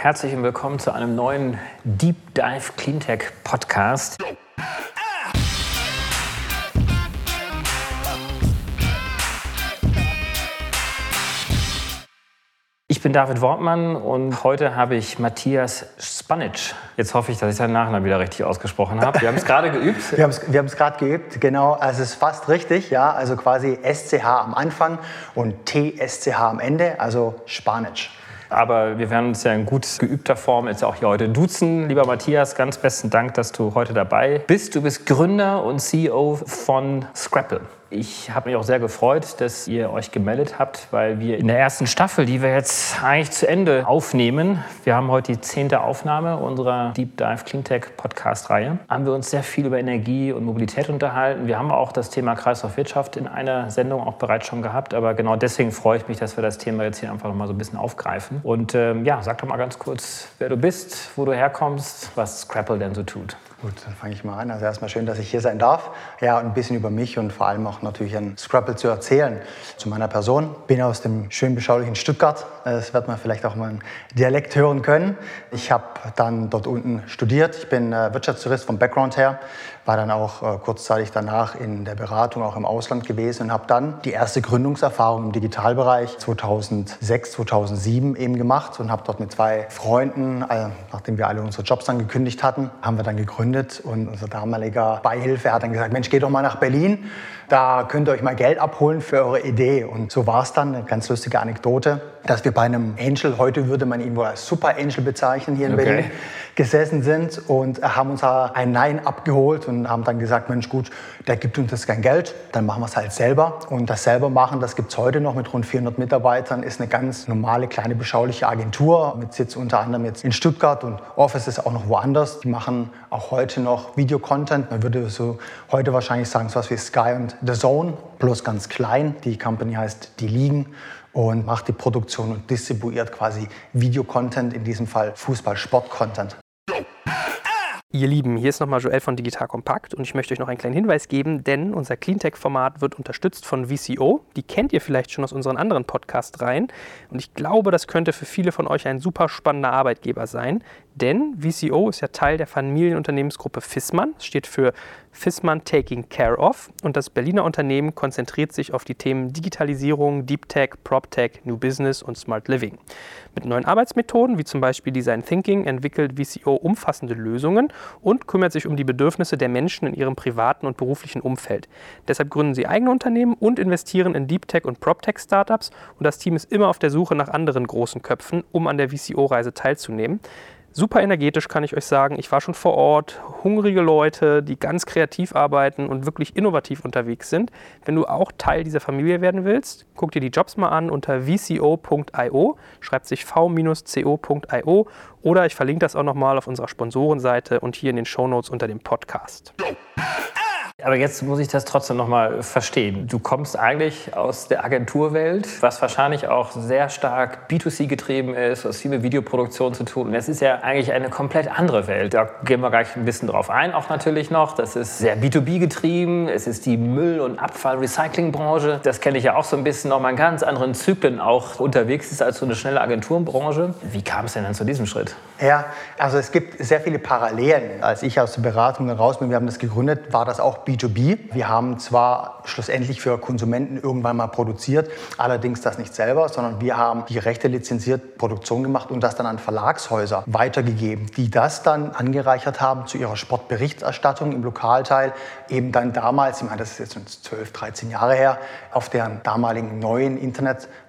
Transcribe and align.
Herzlich 0.00 0.40
willkommen 0.40 0.78
zu 0.78 0.92
einem 0.92 1.16
neuen 1.16 1.58
Deep 1.82 2.32
Dive 2.32 2.72
Cleantech 2.76 3.32
Podcast. 3.42 4.16
Ich 12.86 13.02
bin 13.02 13.12
David 13.12 13.40
Wortmann 13.40 13.96
und 13.96 14.44
heute 14.44 14.76
habe 14.76 14.94
ich 14.94 15.18
Matthias 15.18 15.86
Spanic. 15.98 16.76
Jetzt 16.96 17.14
hoffe 17.14 17.32
ich, 17.32 17.38
dass 17.38 17.50
ich 17.50 17.56
seinen 17.56 17.72
Nachnamen 17.72 18.04
wieder 18.04 18.20
richtig 18.20 18.44
ausgesprochen 18.44 19.00
habe. 19.00 19.20
Wir 19.20 19.26
haben 19.26 19.34
es 19.34 19.44
gerade 19.44 19.72
geübt. 19.72 20.12
Wir 20.16 20.22
haben 20.22 20.30
es 20.30 20.52
wir 20.52 20.62
gerade 20.62 20.98
geübt, 21.04 21.40
genau. 21.40 21.72
Also 21.72 22.04
es 22.04 22.10
ist 22.10 22.14
fast 22.14 22.48
richtig, 22.48 22.90
ja. 22.90 23.10
Also 23.12 23.34
quasi 23.34 23.76
SCH 23.82 24.24
am 24.24 24.54
Anfang 24.54 25.00
und 25.34 25.68
TSCH 25.68 26.38
am 26.38 26.60
Ende, 26.60 27.00
also 27.00 27.34
Spanic. 27.46 28.10
Aber 28.50 28.98
wir 28.98 29.10
werden 29.10 29.28
uns 29.28 29.44
ja 29.44 29.52
in 29.52 29.66
gut 29.66 29.86
geübter 29.98 30.36
Form 30.36 30.68
jetzt 30.68 30.84
auch 30.84 30.96
hier 30.96 31.08
heute 31.08 31.28
duzen. 31.28 31.88
Lieber 31.88 32.06
Matthias, 32.06 32.54
ganz 32.54 32.78
besten 32.78 33.10
Dank, 33.10 33.34
dass 33.34 33.52
du 33.52 33.74
heute 33.74 33.92
dabei 33.92 34.40
bist. 34.46 34.74
Du 34.74 34.82
bist 34.82 35.06
Gründer 35.06 35.64
und 35.64 35.80
CEO 35.80 36.38
von 36.46 37.04
Scrapple. 37.14 37.60
Ich 37.90 38.30
habe 38.30 38.50
mich 38.50 38.56
auch 38.56 38.64
sehr 38.64 38.80
gefreut, 38.80 39.40
dass 39.40 39.66
ihr 39.66 39.90
euch 39.90 40.10
gemeldet 40.10 40.58
habt, 40.58 40.88
weil 40.90 41.20
wir 41.20 41.38
in 41.38 41.46
der 41.46 41.58
ersten 41.58 41.86
Staffel, 41.86 42.26
die 42.26 42.42
wir 42.42 42.52
jetzt 42.52 43.02
eigentlich 43.02 43.30
zu 43.30 43.48
Ende 43.48 43.86
aufnehmen, 43.86 44.62
wir 44.84 44.94
haben 44.94 45.10
heute 45.10 45.32
die 45.32 45.40
zehnte 45.40 45.80
Aufnahme 45.80 46.36
unserer 46.36 46.92
Deep 46.92 47.16
Dive 47.16 47.44
Cleantech 47.46 47.96
Podcast-Reihe, 47.96 48.78
haben 48.90 49.06
wir 49.06 49.14
uns 49.14 49.30
sehr 49.30 49.42
viel 49.42 49.64
über 49.64 49.78
Energie 49.78 50.32
und 50.32 50.44
Mobilität 50.44 50.90
unterhalten. 50.90 51.46
Wir 51.46 51.58
haben 51.58 51.70
auch 51.70 51.90
das 51.90 52.10
Thema 52.10 52.34
Kreislaufwirtschaft 52.34 53.16
in 53.16 53.26
einer 53.26 53.70
Sendung 53.70 54.02
auch 54.02 54.14
bereits 54.16 54.46
schon 54.46 54.60
gehabt, 54.60 54.92
aber 54.92 55.14
genau 55.14 55.36
deswegen 55.36 55.72
freue 55.72 55.96
ich 55.96 56.08
mich, 56.08 56.18
dass 56.18 56.36
wir 56.36 56.42
das 56.42 56.58
Thema 56.58 56.84
jetzt 56.84 57.00
hier 57.00 57.10
einfach 57.10 57.30
noch 57.30 57.36
mal 57.36 57.46
so 57.46 57.54
ein 57.54 57.58
bisschen 57.58 57.78
aufgreifen. 57.78 58.40
Und 58.42 58.74
ähm, 58.74 59.06
ja, 59.06 59.22
sag 59.22 59.38
doch 59.38 59.48
mal 59.48 59.56
ganz 59.56 59.78
kurz, 59.78 60.28
wer 60.38 60.50
du 60.50 60.58
bist, 60.58 61.12
wo 61.16 61.24
du 61.24 61.32
herkommst, 61.32 62.10
was 62.16 62.42
Scrapple 62.42 62.78
denn 62.78 62.94
so 62.94 63.02
tut. 63.02 63.38
Gut, 63.60 63.72
dann 63.84 63.94
fange 63.94 64.12
ich 64.12 64.22
mal 64.22 64.38
an. 64.38 64.52
Also 64.52 64.64
erstmal 64.64 64.88
schön, 64.88 65.04
dass 65.04 65.18
ich 65.18 65.32
hier 65.32 65.40
sein 65.40 65.58
darf. 65.58 65.90
Ja, 66.20 66.38
und 66.38 66.46
ein 66.46 66.54
bisschen 66.54 66.76
über 66.76 66.90
mich 66.90 67.18
und 67.18 67.32
vor 67.32 67.48
allem 67.48 67.66
auch 67.66 67.82
natürlich 67.82 68.16
an 68.16 68.38
Scrapple 68.38 68.76
zu 68.76 68.86
erzählen. 68.86 69.40
Zu 69.76 69.88
meiner 69.88 70.06
Person. 70.06 70.54
Bin 70.68 70.80
aus 70.80 71.00
dem 71.00 71.28
schön 71.32 71.56
beschaulichen 71.56 71.96
Stuttgart. 71.96 72.46
Das 72.64 72.94
wird 72.94 73.08
man 73.08 73.18
vielleicht 73.18 73.44
auch 73.44 73.56
mal 73.56 73.68
im 73.70 73.80
Dialekt 74.14 74.54
hören 74.54 74.82
können. 74.82 75.18
Ich 75.50 75.72
habe 75.72 75.86
dann 76.14 76.50
dort 76.50 76.68
unten 76.68 77.02
studiert. 77.08 77.56
Ich 77.56 77.68
bin 77.68 77.92
äh, 77.92 78.14
Wirtschaftstourist 78.14 78.64
vom 78.64 78.78
Background 78.78 79.16
her 79.16 79.40
war 79.88 79.96
dann 79.96 80.10
auch 80.10 80.42
äh, 80.42 80.58
kurzzeitig 80.58 81.12
danach 81.12 81.54
in 81.54 81.86
der 81.86 81.94
Beratung 81.94 82.42
auch 82.42 82.56
im 82.56 82.66
Ausland 82.66 83.06
gewesen 83.06 83.44
und 83.44 83.52
habe 83.52 83.64
dann 83.66 84.02
die 84.02 84.10
erste 84.10 84.42
Gründungserfahrung 84.42 85.24
im 85.24 85.32
Digitalbereich 85.32 86.18
2006, 86.18 87.32
2007 87.32 88.14
eben 88.14 88.36
gemacht 88.36 88.78
und 88.80 88.90
habe 88.90 89.02
dort 89.06 89.18
mit 89.18 89.32
zwei 89.32 89.66
Freunden, 89.70 90.42
äh, 90.42 90.68
nachdem 90.92 91.16
wir 91.16 91.26
alle 91.26 91.40
unsere 91.40 91.62
Jobs 91.62 91.86
dann 91.86 91.98
gekündigt 91.98 92.42
hatten, 92.42 92.70
haben 92.82 92.98
wir 92.98 93.02
dann 93.02 93.16
gegründet 93.16 93.47
und 93.56 94.08
unser 94.08 94.28
damaliger 94.28 95.00
Beihilfe 95.02 95.52
hat 95.52 95.62
dann 95.62 95.72
gesagt, 95.72 95.92
Mensch, 95.92 96.10
geht 96.10 96.22
doch 96.22 96.30
mal 96.30 96.42
nach 96.42 96.56
Berlin, 96.56 97.10
da 97.48 97.86
könnt 97.88 98.08
ihr 98.08 98.12
euch 98.12 98.22
mal 98.22 98.34
Geld 98.34 98.58
abholen 98.58 99.00
für 99.00 99.24
eure 99.24 99.40
Idee. 99.40 99.84
Und 99.84 100.12
so 100.12 100.26
war 100.26 100.42
es 100.42 100.52
dann, 100.52 100.74
eine 100.74 100.84
ganz 100.84 101.08
lustige 101.08 101.40
Anekdote, 101.40 102.00
dass 102.26 102.44
wir 102.44 102.52
bei 102.52 102.62
einem 102.62 102.94
Angel, 103.00 103.38
heute 103.38 103.68
würde 103.68 103.86
man 103.86 104.00
ihn 104.00 104.14
wohl 104.16 104.26
als 104.26 104.46
Super 104.46 104.76
Angel 104.78 105.02
bezeichnen, 105.02 105.56
hier 105.56 105.68
in 105.68 105.74
okay. 105.74 105.84
Berlin, 105.84 106.10
gesessen 106.58 107.04
sind 107.04 107.40
und 107.48 107.80
haben 107.82 108.10
uns 108.10 108.24
ein 108.24 108.72
Nein 108.72 109.06
abgeholt 109.06 109.68
und 109.68 109.88
haben 109.88 110.02
dann 110.02 110.18
gesagt, 110.18 110.50
Mensch 110.50 110.68
gut, 110.68 110.90
der 111.28 111.36
gibt 111.36 111.56
uns 111.56 111.70
das 111.70 111.86
kein 111.86 112.02
Geld, 112.02 112.34
dann 112.50 112.66
machen 112.66 112.82
wir 112.82 112.86
es 112.86 112.96
halt 112.96 113.12
selber. 113.12 113.60
Und 113.70 113.88
das 113.88 114.02
selber 114.02 114.28
machen, 114.28 114.58
das 114.58 114.74
gibt 114.74 114.90
es 114.90 114.98
heute 114.98 115.20
noch 115.20 115.36
mit 115.36 115.52
rund 115.52 115.64
400 115.64 115.98
Mitarbeitern, 115.98 116.64
ist 116.64 116.80
eine 116.80 116.88
ganz 116.88 117.28
normale, 117.28 117.68
kleine, 117.68 117.94
beschauliche 117.94 118.48
Agentur 118.48 119.16
mit 119.16 119.34
Sitz 119.34 119.54
unter 119.54 119.78
anderem 119.78 120.04
jetzt 120.04 120.24
in 120.24 120.32
Stuttgart 120.32 120.82
und 120.82 120.98
Office 121.14 121.46
ist 121.46 121.64
auch 121.64 121.72
noch 121.72 121.88
woanders. 121.88 122.40
Die 122.40 122.48
machen 122.48 122.90
auch 123.08 123.30
heute 123.30 123.60
noch 123.60 123.96
Videocontent. 123.96 124.68
Man 124.70 124.82
würde 124.82 125.08
so 125.10 125.38
heute 125.70 125.92
wahrscheinlich 125.92 126.28
sagen, 126.28 126.48
so 126.48 126.56
was 126.56 126.70
wie 126.70 126.76
Sky 126.76 127.12
und 127.14 127.37
The 127.40 127.52
Zone, 127.52 127.94
bloß 128.18 128.42
ganz 128.42 128.68
klein. 128.68 129.14
Die 129.24 129.38
Company 129.38 129.74
heißt 129.74 130.14
Die 130.18 130.28
Ligen 130.28 130.74
und 131.12 131.46
macht 131.46 131.68
die 131.68 131.72
Produktion 131.72 132.32
und 132.32 132.50
distribuiert 132.50 133.12
quasi 133.12 133.48
Videocontent, 133.72 134.54
in 134.54 134.64
diesem 134.64 134.86
Fall 134.86 135.12
Fußball-Sport-Content. 135.14 136.36
Ihr 137.90 138.06
Lieben, 138.06 138.36
hier 138.36 138.50
ist 138.50 138.60
nochmal 138.60 138.80
Joel 138.80 139.00
von 139.00 139.16
Digital 139.16 139.48
Kompakt 139.48 139.94
und 139.94 140.02
ich 140.02 140.14
möchte 140.14 140.34
euch 140.34 140.38
noch 140.38 140.48
einen 140.48 140.58
kleinen 140.58 140.74
Hinweis 140.74 141.08
geben, 141.08 141.42
denn 141.42 141.72
unser 141.72 141.96
Cleantech-Format 141.96 142.82
wird 142.82 142.96
unterstützt 142.96 143.46
von 143.46 143.66
VCO. 143.66 144.26
Die 144.36 144.42
kennt 144.42 144.74
ihr 144.74 144.82
vielleicht 144.82 145.10
schon 145.10 145.24
aus 145.24 145.32
unseren 145.32 145.56
anderen 145.56 145.86
Podcast-Reihen 145.86 146.68
und 147.08 147.18
ich 147.18 147.32
glaube, 147.32 147.70
das 147.70 147.86
könnte 147.86 148.12
für 148.12 148.26
viele 148.26 148.52
von 148.52 148.68
euch 148.68 148.86
ein 148.86 149.00
super 149.00 149.30
spannender 149.30 149.72
Arbeitgeber 149.72 150.26
sein, 150.26 150.62
denn 150.96 151.38
VCO 151.40 151.88
ist 151.88 152.02
ja 152.02 152.08
Teil 152.08 152.36
der 152.36 152.46
Familienunternehmensgruppe 152.46 153.62
Fissmann, 153.62 154.14
steht 154.18 154.46
für 154.46 154.74
Fissmann 155.18 155.64
Taking 155.64 156.08
Care 156.08 156.38
of 156.38 156.70
und 156.84 156.96
das 156.96 157.10
Berliner 157.10 157.42
Unternehmen 157.42 157.96
konzentriert 157.96 158.52
sich 158.52 158.72
auf 158.72 158.84
die 158.84 158.94
Themen 158.94 159.32
Digitalisierung, 159.32 160.26
Deep 160.26 160.48
Tech, 160.48 160.70
Prop 160.84 161.10
Tech, 161.10 161.40
New 161.42 161.56
Business 161.56 162.04
und 162.04 162.16
Smart 162.16 162.46
Living. 162.46 162.78
Mit 163.34 163.44
neuen 163.44 163.64
Arbeitsmethoden 163.64 164.38
wie 164.38 164.44
zum 164.44 164.60
Beispiel 164.60 164.92
Design 164.92 165.24
Thinking 165.24 165.64
entwickelt 165.64 166.12
VCO 166.16 166.54
umfassende 166.54 167.14
Lösungen 167.14 167.72
und 168.00 168.28
kümmert 168.28 168.52
sich 168.52 168.68
um 168.68 168.76
die 168.76 168.84
Bedürfnisse 168.84 169.36
der 169.36 169.48
Menschen 169.48 169.88
in 169.88 169.94
ihrem 169.94 170.14
privaten 170.14 170.66
und 170.68 170.76
beruflichen 170.76 171.20
Umfeld. 171.20 171.68
Deshalb 172.06 172.30
gründen 172.30 172.54
sie 172.54 172.68
eigene 172.68 172.92
Unternehmen 172.92 173.34
und 173.34 173.58
investieren 173.58 174.14
in 174.14 174.28
Deep 174.28 174.46
Tech 174.46 174.66
und 174.66 174.78
Prop 174.78 175.02
Tech 175.02 175.18
Startups 175.18 175.70
und 175.98 176.04
das 176.04 176.18
Team 176.18 176.36
ist 176.36 176.52
immer 176.52 176.68
auf 176.68 176.78
der 176.78 176.90
Suche 176.90 177.16
nach 177.16 177.28
anderen 177.28 177.66
großen 177.66 178.02
Köpfen, 178.02 178.44
um 178.52 178.68
an 178.68 178.78
der 178.78 178.90
VCO-Reise 178.90 179.52
teilzunehmen 179.52 180.20
super 180.72 181.00
energetisch, 181.00 181.48
kann 181.48 181.64
ich 181.64 181.76
euch 181.76 181.84
sagen. 181.84 182.18
Ich 182.18 182.30
war 182.30 182.40
schon 182.40 182.54
vor 182.54 182.74
Ort, 182.74 183.20
hungrige 183.42 183.80
Leute, 183.80 184.42
die 184.42 184.58
ganz 184.58 184.86
kreativ 184.86 185.34
arbeiten 185.34 185.86
und 185.86 186.06
wirklich 186.06 186.36
innovativ 186.36 186.84
unterwegs 186.84 187.30
sind. 187.30 187.50
Wenn 187.84 187.94
du 187.94 188.06
auch 188.06 188.32
Teil 188.38 188.64
dieser 188.64 188.80
Familie 188.80 189.20
werden 189.20 189.44
willst, 189.44 189.86
guck 189.94 190.12
dir 190.12 190.20
die 190.20 190.28
Jobs 190.28 190.56
mal 190.56 190.68
an 190.68 190.90
unter 190.90 191.22
vco.io, 191.22 192.56
schreibt 192.80 193.06
sich 193.06 193.24
v-co.io 193.24 194.86
oder 195.22 195.46
ich 195.46 195.54
verlinke 195.54 195.80
das 195.80 195.96
auch 195.96 196.04
nochmal 196.04 196.38
auf 196.38 196.46
unserer 196.46 196.68
Sponsorenseite 196.68 197.60
und 197.60 197.76
hier 197.76 197.90
in 197.90 197.96
den 197.96 198.06
Shownotes 198.06 198.50
unter 198.50 198.68
dem 198.68 198.80
Podcast. 198.80 199.54
Aber 200.80 200.94
jetzt 200.94 201.24
muss 201.24 201.40
ich 201.40 201.48
das 201.48 201.64
trotzdem 201.64 201.96
noch 201.96 202.06
mal 202.06 202.40
verstehen. 202.44 203.08
Du 203.08 203.18
kommst 203.18 203.58
eigentlich 203.58 204.16
aus 204.16 204.46
der 204.46 204.64
Agenturwelt, 204.64 205.60
was 205.60 205.82
wahrscheinlich 205.82 206.28
auch 206.28 206.52
sehr 206.52 206.88
stark 206.88 207.50
B2C 207.50 207.88
getrieben 207.88 208.32
ist, 208.32 208.64
was 208.64 208.80
viel 208.80 208.92
mit 208.92 209.02
Videoproduktion 209.02 209.74
zu 209.74 209.82
tun. 209.82 210.06
Und 210.06 210.14
es 210.14 210.28
ist 210.28 210.40
ja 210.40 210.60
eigentlich 210.60 210.92
eine 210.92 211.10
komplett 211.10 211.50
andere 211.50 211.88
Welt. 211.88 212.14
Da 212.14 212.28
gehen 212.44 212.60
wir 212.60 212.70
gleich 212.70 212.94
ein 212.94 213.04
bisschen 213.04 213.26
drauf 213.26 213.50
ein, 213.50 213.74
auch 213.74 213.88
natürlich 213.88 214.30
noch. 214.30 214.54
Das 214.54 214.76
ist 214.76 214.98
sehr 214.98 215.20
B2B 215.20 215.58
getrieben. 215.58 216.28
Es 216.28 216.46
ist 216.46 216.64
die 216.64 216.76
Müll- 216.76 217.18
und 217.18 217.40
Abfall-Recycling-Branche. 217.40 218.78
Das 218.84 219.00
kenne 219.00 219.18
ich 219.18 219.24
ja 219.24 219.34
auch 219.34 219.42
so 219.42 219.56
ein 219.56 219.64
bisschen, 219.64 219.90
noch 219.90 219.98
mal 219.98 220.10
in 220.10 220.16
ganz 220.16 220.44
anderen 220.44 220.74
Zyklen 220.74 221.18
auch 221.18 221.58
unterwegs 221.58 222.12
ist 222.12 222.22
als 222.22 222.38
so 222.38 222.44
eine 222.44 222.54
schnelle 222.54 222.80
Agenturbranche. 222.80 223.74
Wie 223.82 224.02
kam 224.02 224.26
es 224.26 224.34
denn 224.34 224.44
dann 224.44 224.54
zu 224.54 224.62
diesem 224.62 224.86
Schritt? 224.86 225.16
Ja, 225.40 225.64
also 225.98 226.18
es 226.18 226.30
gibt 226.30 226.64
sehr 226.64 226.80
viele 226.80 227.00
Parallelen. 227.00 227.82
Als 227.82 228.04
ich 228.04 228.20
aus 228.20 228.34
der 228.34 228.42
Beratung 228.42 228.88
raus 228.90 229.18
bin, 229.18 229.28
wir 229.28 229.34
haben 229.34 229.46
das 229.46 229.58
gegründet, 229.58 230.12
war 230.12 230.24
das 230.24 230.38
auch 230.38 230.67
B2B. 230.68 231.18
Wir 231.32 231.48
haben 231.48 231.78
zwar 231.78 232.42
schlussendlich 232.44 233.00
für 233.00 233.16
Konsumenten 233.18 233.78
irgendwann 233.78 234.18
mal 234.18 234.26
produziert, 234.26 234.90
allerdings 235.16 235.62
das 235.62 235.78
nicht 235.78 235.94
selber, 235.94 236.28
sondern 236.28 236.60
wir 236.60 236.76
haben 236.76 237.06
die 237.08 237.16
Rechte 237.18 237.48
lizenziert, 237.48 238.18
Produktion 238.18 238.62
gemacht 238.62 238.90
und 238.90 239.00
das 239.00 239.16
dann 239.16 239.24
an 239.24 239.38
Verlagshäuser 239.38 240.24
weitergegeben, 240.26 241.06
die 241.16 241.30
das 241.30 241.62
dann 241.62 241.92
angereichert 241.92 242.60
haben 242.60 242.86
zu 242.86 242.98
ihrer 242.98 243.16
Sportberichterstattung 243.16 244.32
im 244.32 244.44
Lokalteil, 244.44 245.14
eben 245.48 245.72
dann 245.72 245.94
damals, 245.94 246.42
ich 246.42 246.44
meine, 246.44 246.58
das 246.58 246.78
ist 246.78 246.94
jetzt 246.94 247.24
12, 247.24 247.52
13 247.52 247.90
Jahre 247.90 248.14
her, 248.14 248.38
auf 248.70 248.90
deren 248.90 249.22
damaligen 249.22 249.78
neuen 249.78 250.18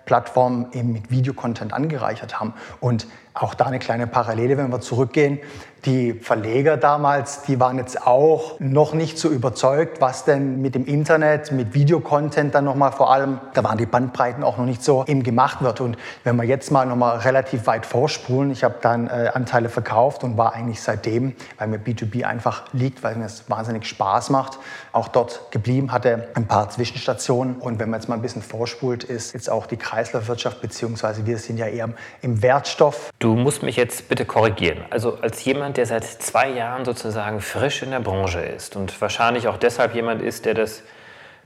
Internetplattform 0.09 0.67
eben 0.73 0.91
mit 0.91 1.11
Videocontent 1.11 1.73
angereichert 1.73 2.39
haben. 2.39 2.53
Und 2.79 3.07
auch 3.33 3.53
da 3.53 3.65
eine 3.65 3.79
kleine 3.79 4.07
Parallele, 4.07 4.57
wenn 4.57 4.69
wir 4.69 4.81
zurückgehen. 4.81 5.39
Die 5.85 6.13
Verleger 6.13 6.75
damals, 6.75 7.43
die 7.43 7.57
waren 7.57 7.77
jetzt 7.77 8.05
auch 8.05 8.59
noch 8.59 8.93
nicht 8.93 9.17
so 9.17 9.29
überzeugt, 9.29 10.01
was 10.01 10.25
denn 10.25 10.61
mit 10.61 10.75
dem 10.75 10.85
Internet, 10.85 11.53
mit 11.53 11.73
Videocontent 11.73 12.53
dann 12.53 12.65
nochmal 12.65 12.91
vor 12.91 13.13
allem, 13.13 13.39
da 13.53 13.63
waren 13.63 13.77
die 13.77 13.85
Bandbreiten 13.85 14.43
auch 14.43 14.57
noch 14.57 14.65
nicht 14.65 14.83
so 14.83 15.05
eben 15.07 15.23
gemacht 15.23 15.61
wird. 15.61 15.79
Und 15.79 15.97
wenn 16.25 16.35
wir 16.35 16.43
jetzt 16.43 16.69
mal 16.71 16.85
nochmal 16.85 17.19
relativ 17.19 17.65
weit 17.65 17.85
vorspulen, 17.85 18.51
ich 18.51 18.65
habe 18.65 18.75
dann 18.81 19.07
äh, 19.07 19.31
Anteile 19.33 19.69
verkauft 19.69 20.25
und 20.25 20.37
war 20.37 20.53
eigentlich 20.53 20.81
seitdem, 20.81 21.33
weil 21.57 21.69
mir 21.69 21.77
B2B 21.77 22.25
einfach 22.25 22.63
liegt, 22.73 23.01
weil 23.01 23.15
mir 23.15 23.25
es 23.25 23.49
wahnsinnig 23.49 23.85
Spaß 23.85 24.31
macht, 24.31 24.59
auch 24.91 25.07
dort 25.07 25.49
geblieben, 25.51 25.93
hatte 25.93 26.27
ein 26.33 26.45
paar 26.45 26.69
Zwischenstationen. 26.69 27.55
Und 27.55 27.79
wenn 27.79 27.89
man 27.89 28.01
jetzt 28.01 28.09
mal 28.09 28.15
ein 28.15 28.21
bisschen 28.21 28.41
vorspult, 28.41 29.05
ist 29.05 29.33
jetzt 29.33 29.49
auch 29.49 29.65
die 29.65 29.77
Kreislaufwirtschaft, 29.99 30.61
beziehungsweise 30.61 31.25
wir 31.25 31.37
sind 31.37 31.57
ja 31.57 31.67
eher 31.67 31.89
im 32.21 32.41
Wertstoff. 32.41 33.11
Du 33.19 33.35
musst 33.35 33.63
mich 33.63 33.75
jetzt 33.75 34.07
bitte 34.07 34.23
korrigieren. 34.23 34.85
Also 34.89 35.17
als 35.21 35.43
jemand, 35.43 35.75
der 35.75 35.85
seit 35.85 36.05
zwei 36.05 36.49
Jahren 36.49 36.85
sozusagen 36.85 37.41
frisch 37.41 37.83
in 37.83 37.91
der 37.91 37.99
Branche 37.99 38.39
ist 38.39 38.77
und 38.77 39.01
wahrscheinlich 39.01 39.49
auch 39.49 39.57
deshalb 39.57 39.93
jemand 39.93 40.21
ist, 40.21 40.45
der 40.45 40.53
das 40.53 40.83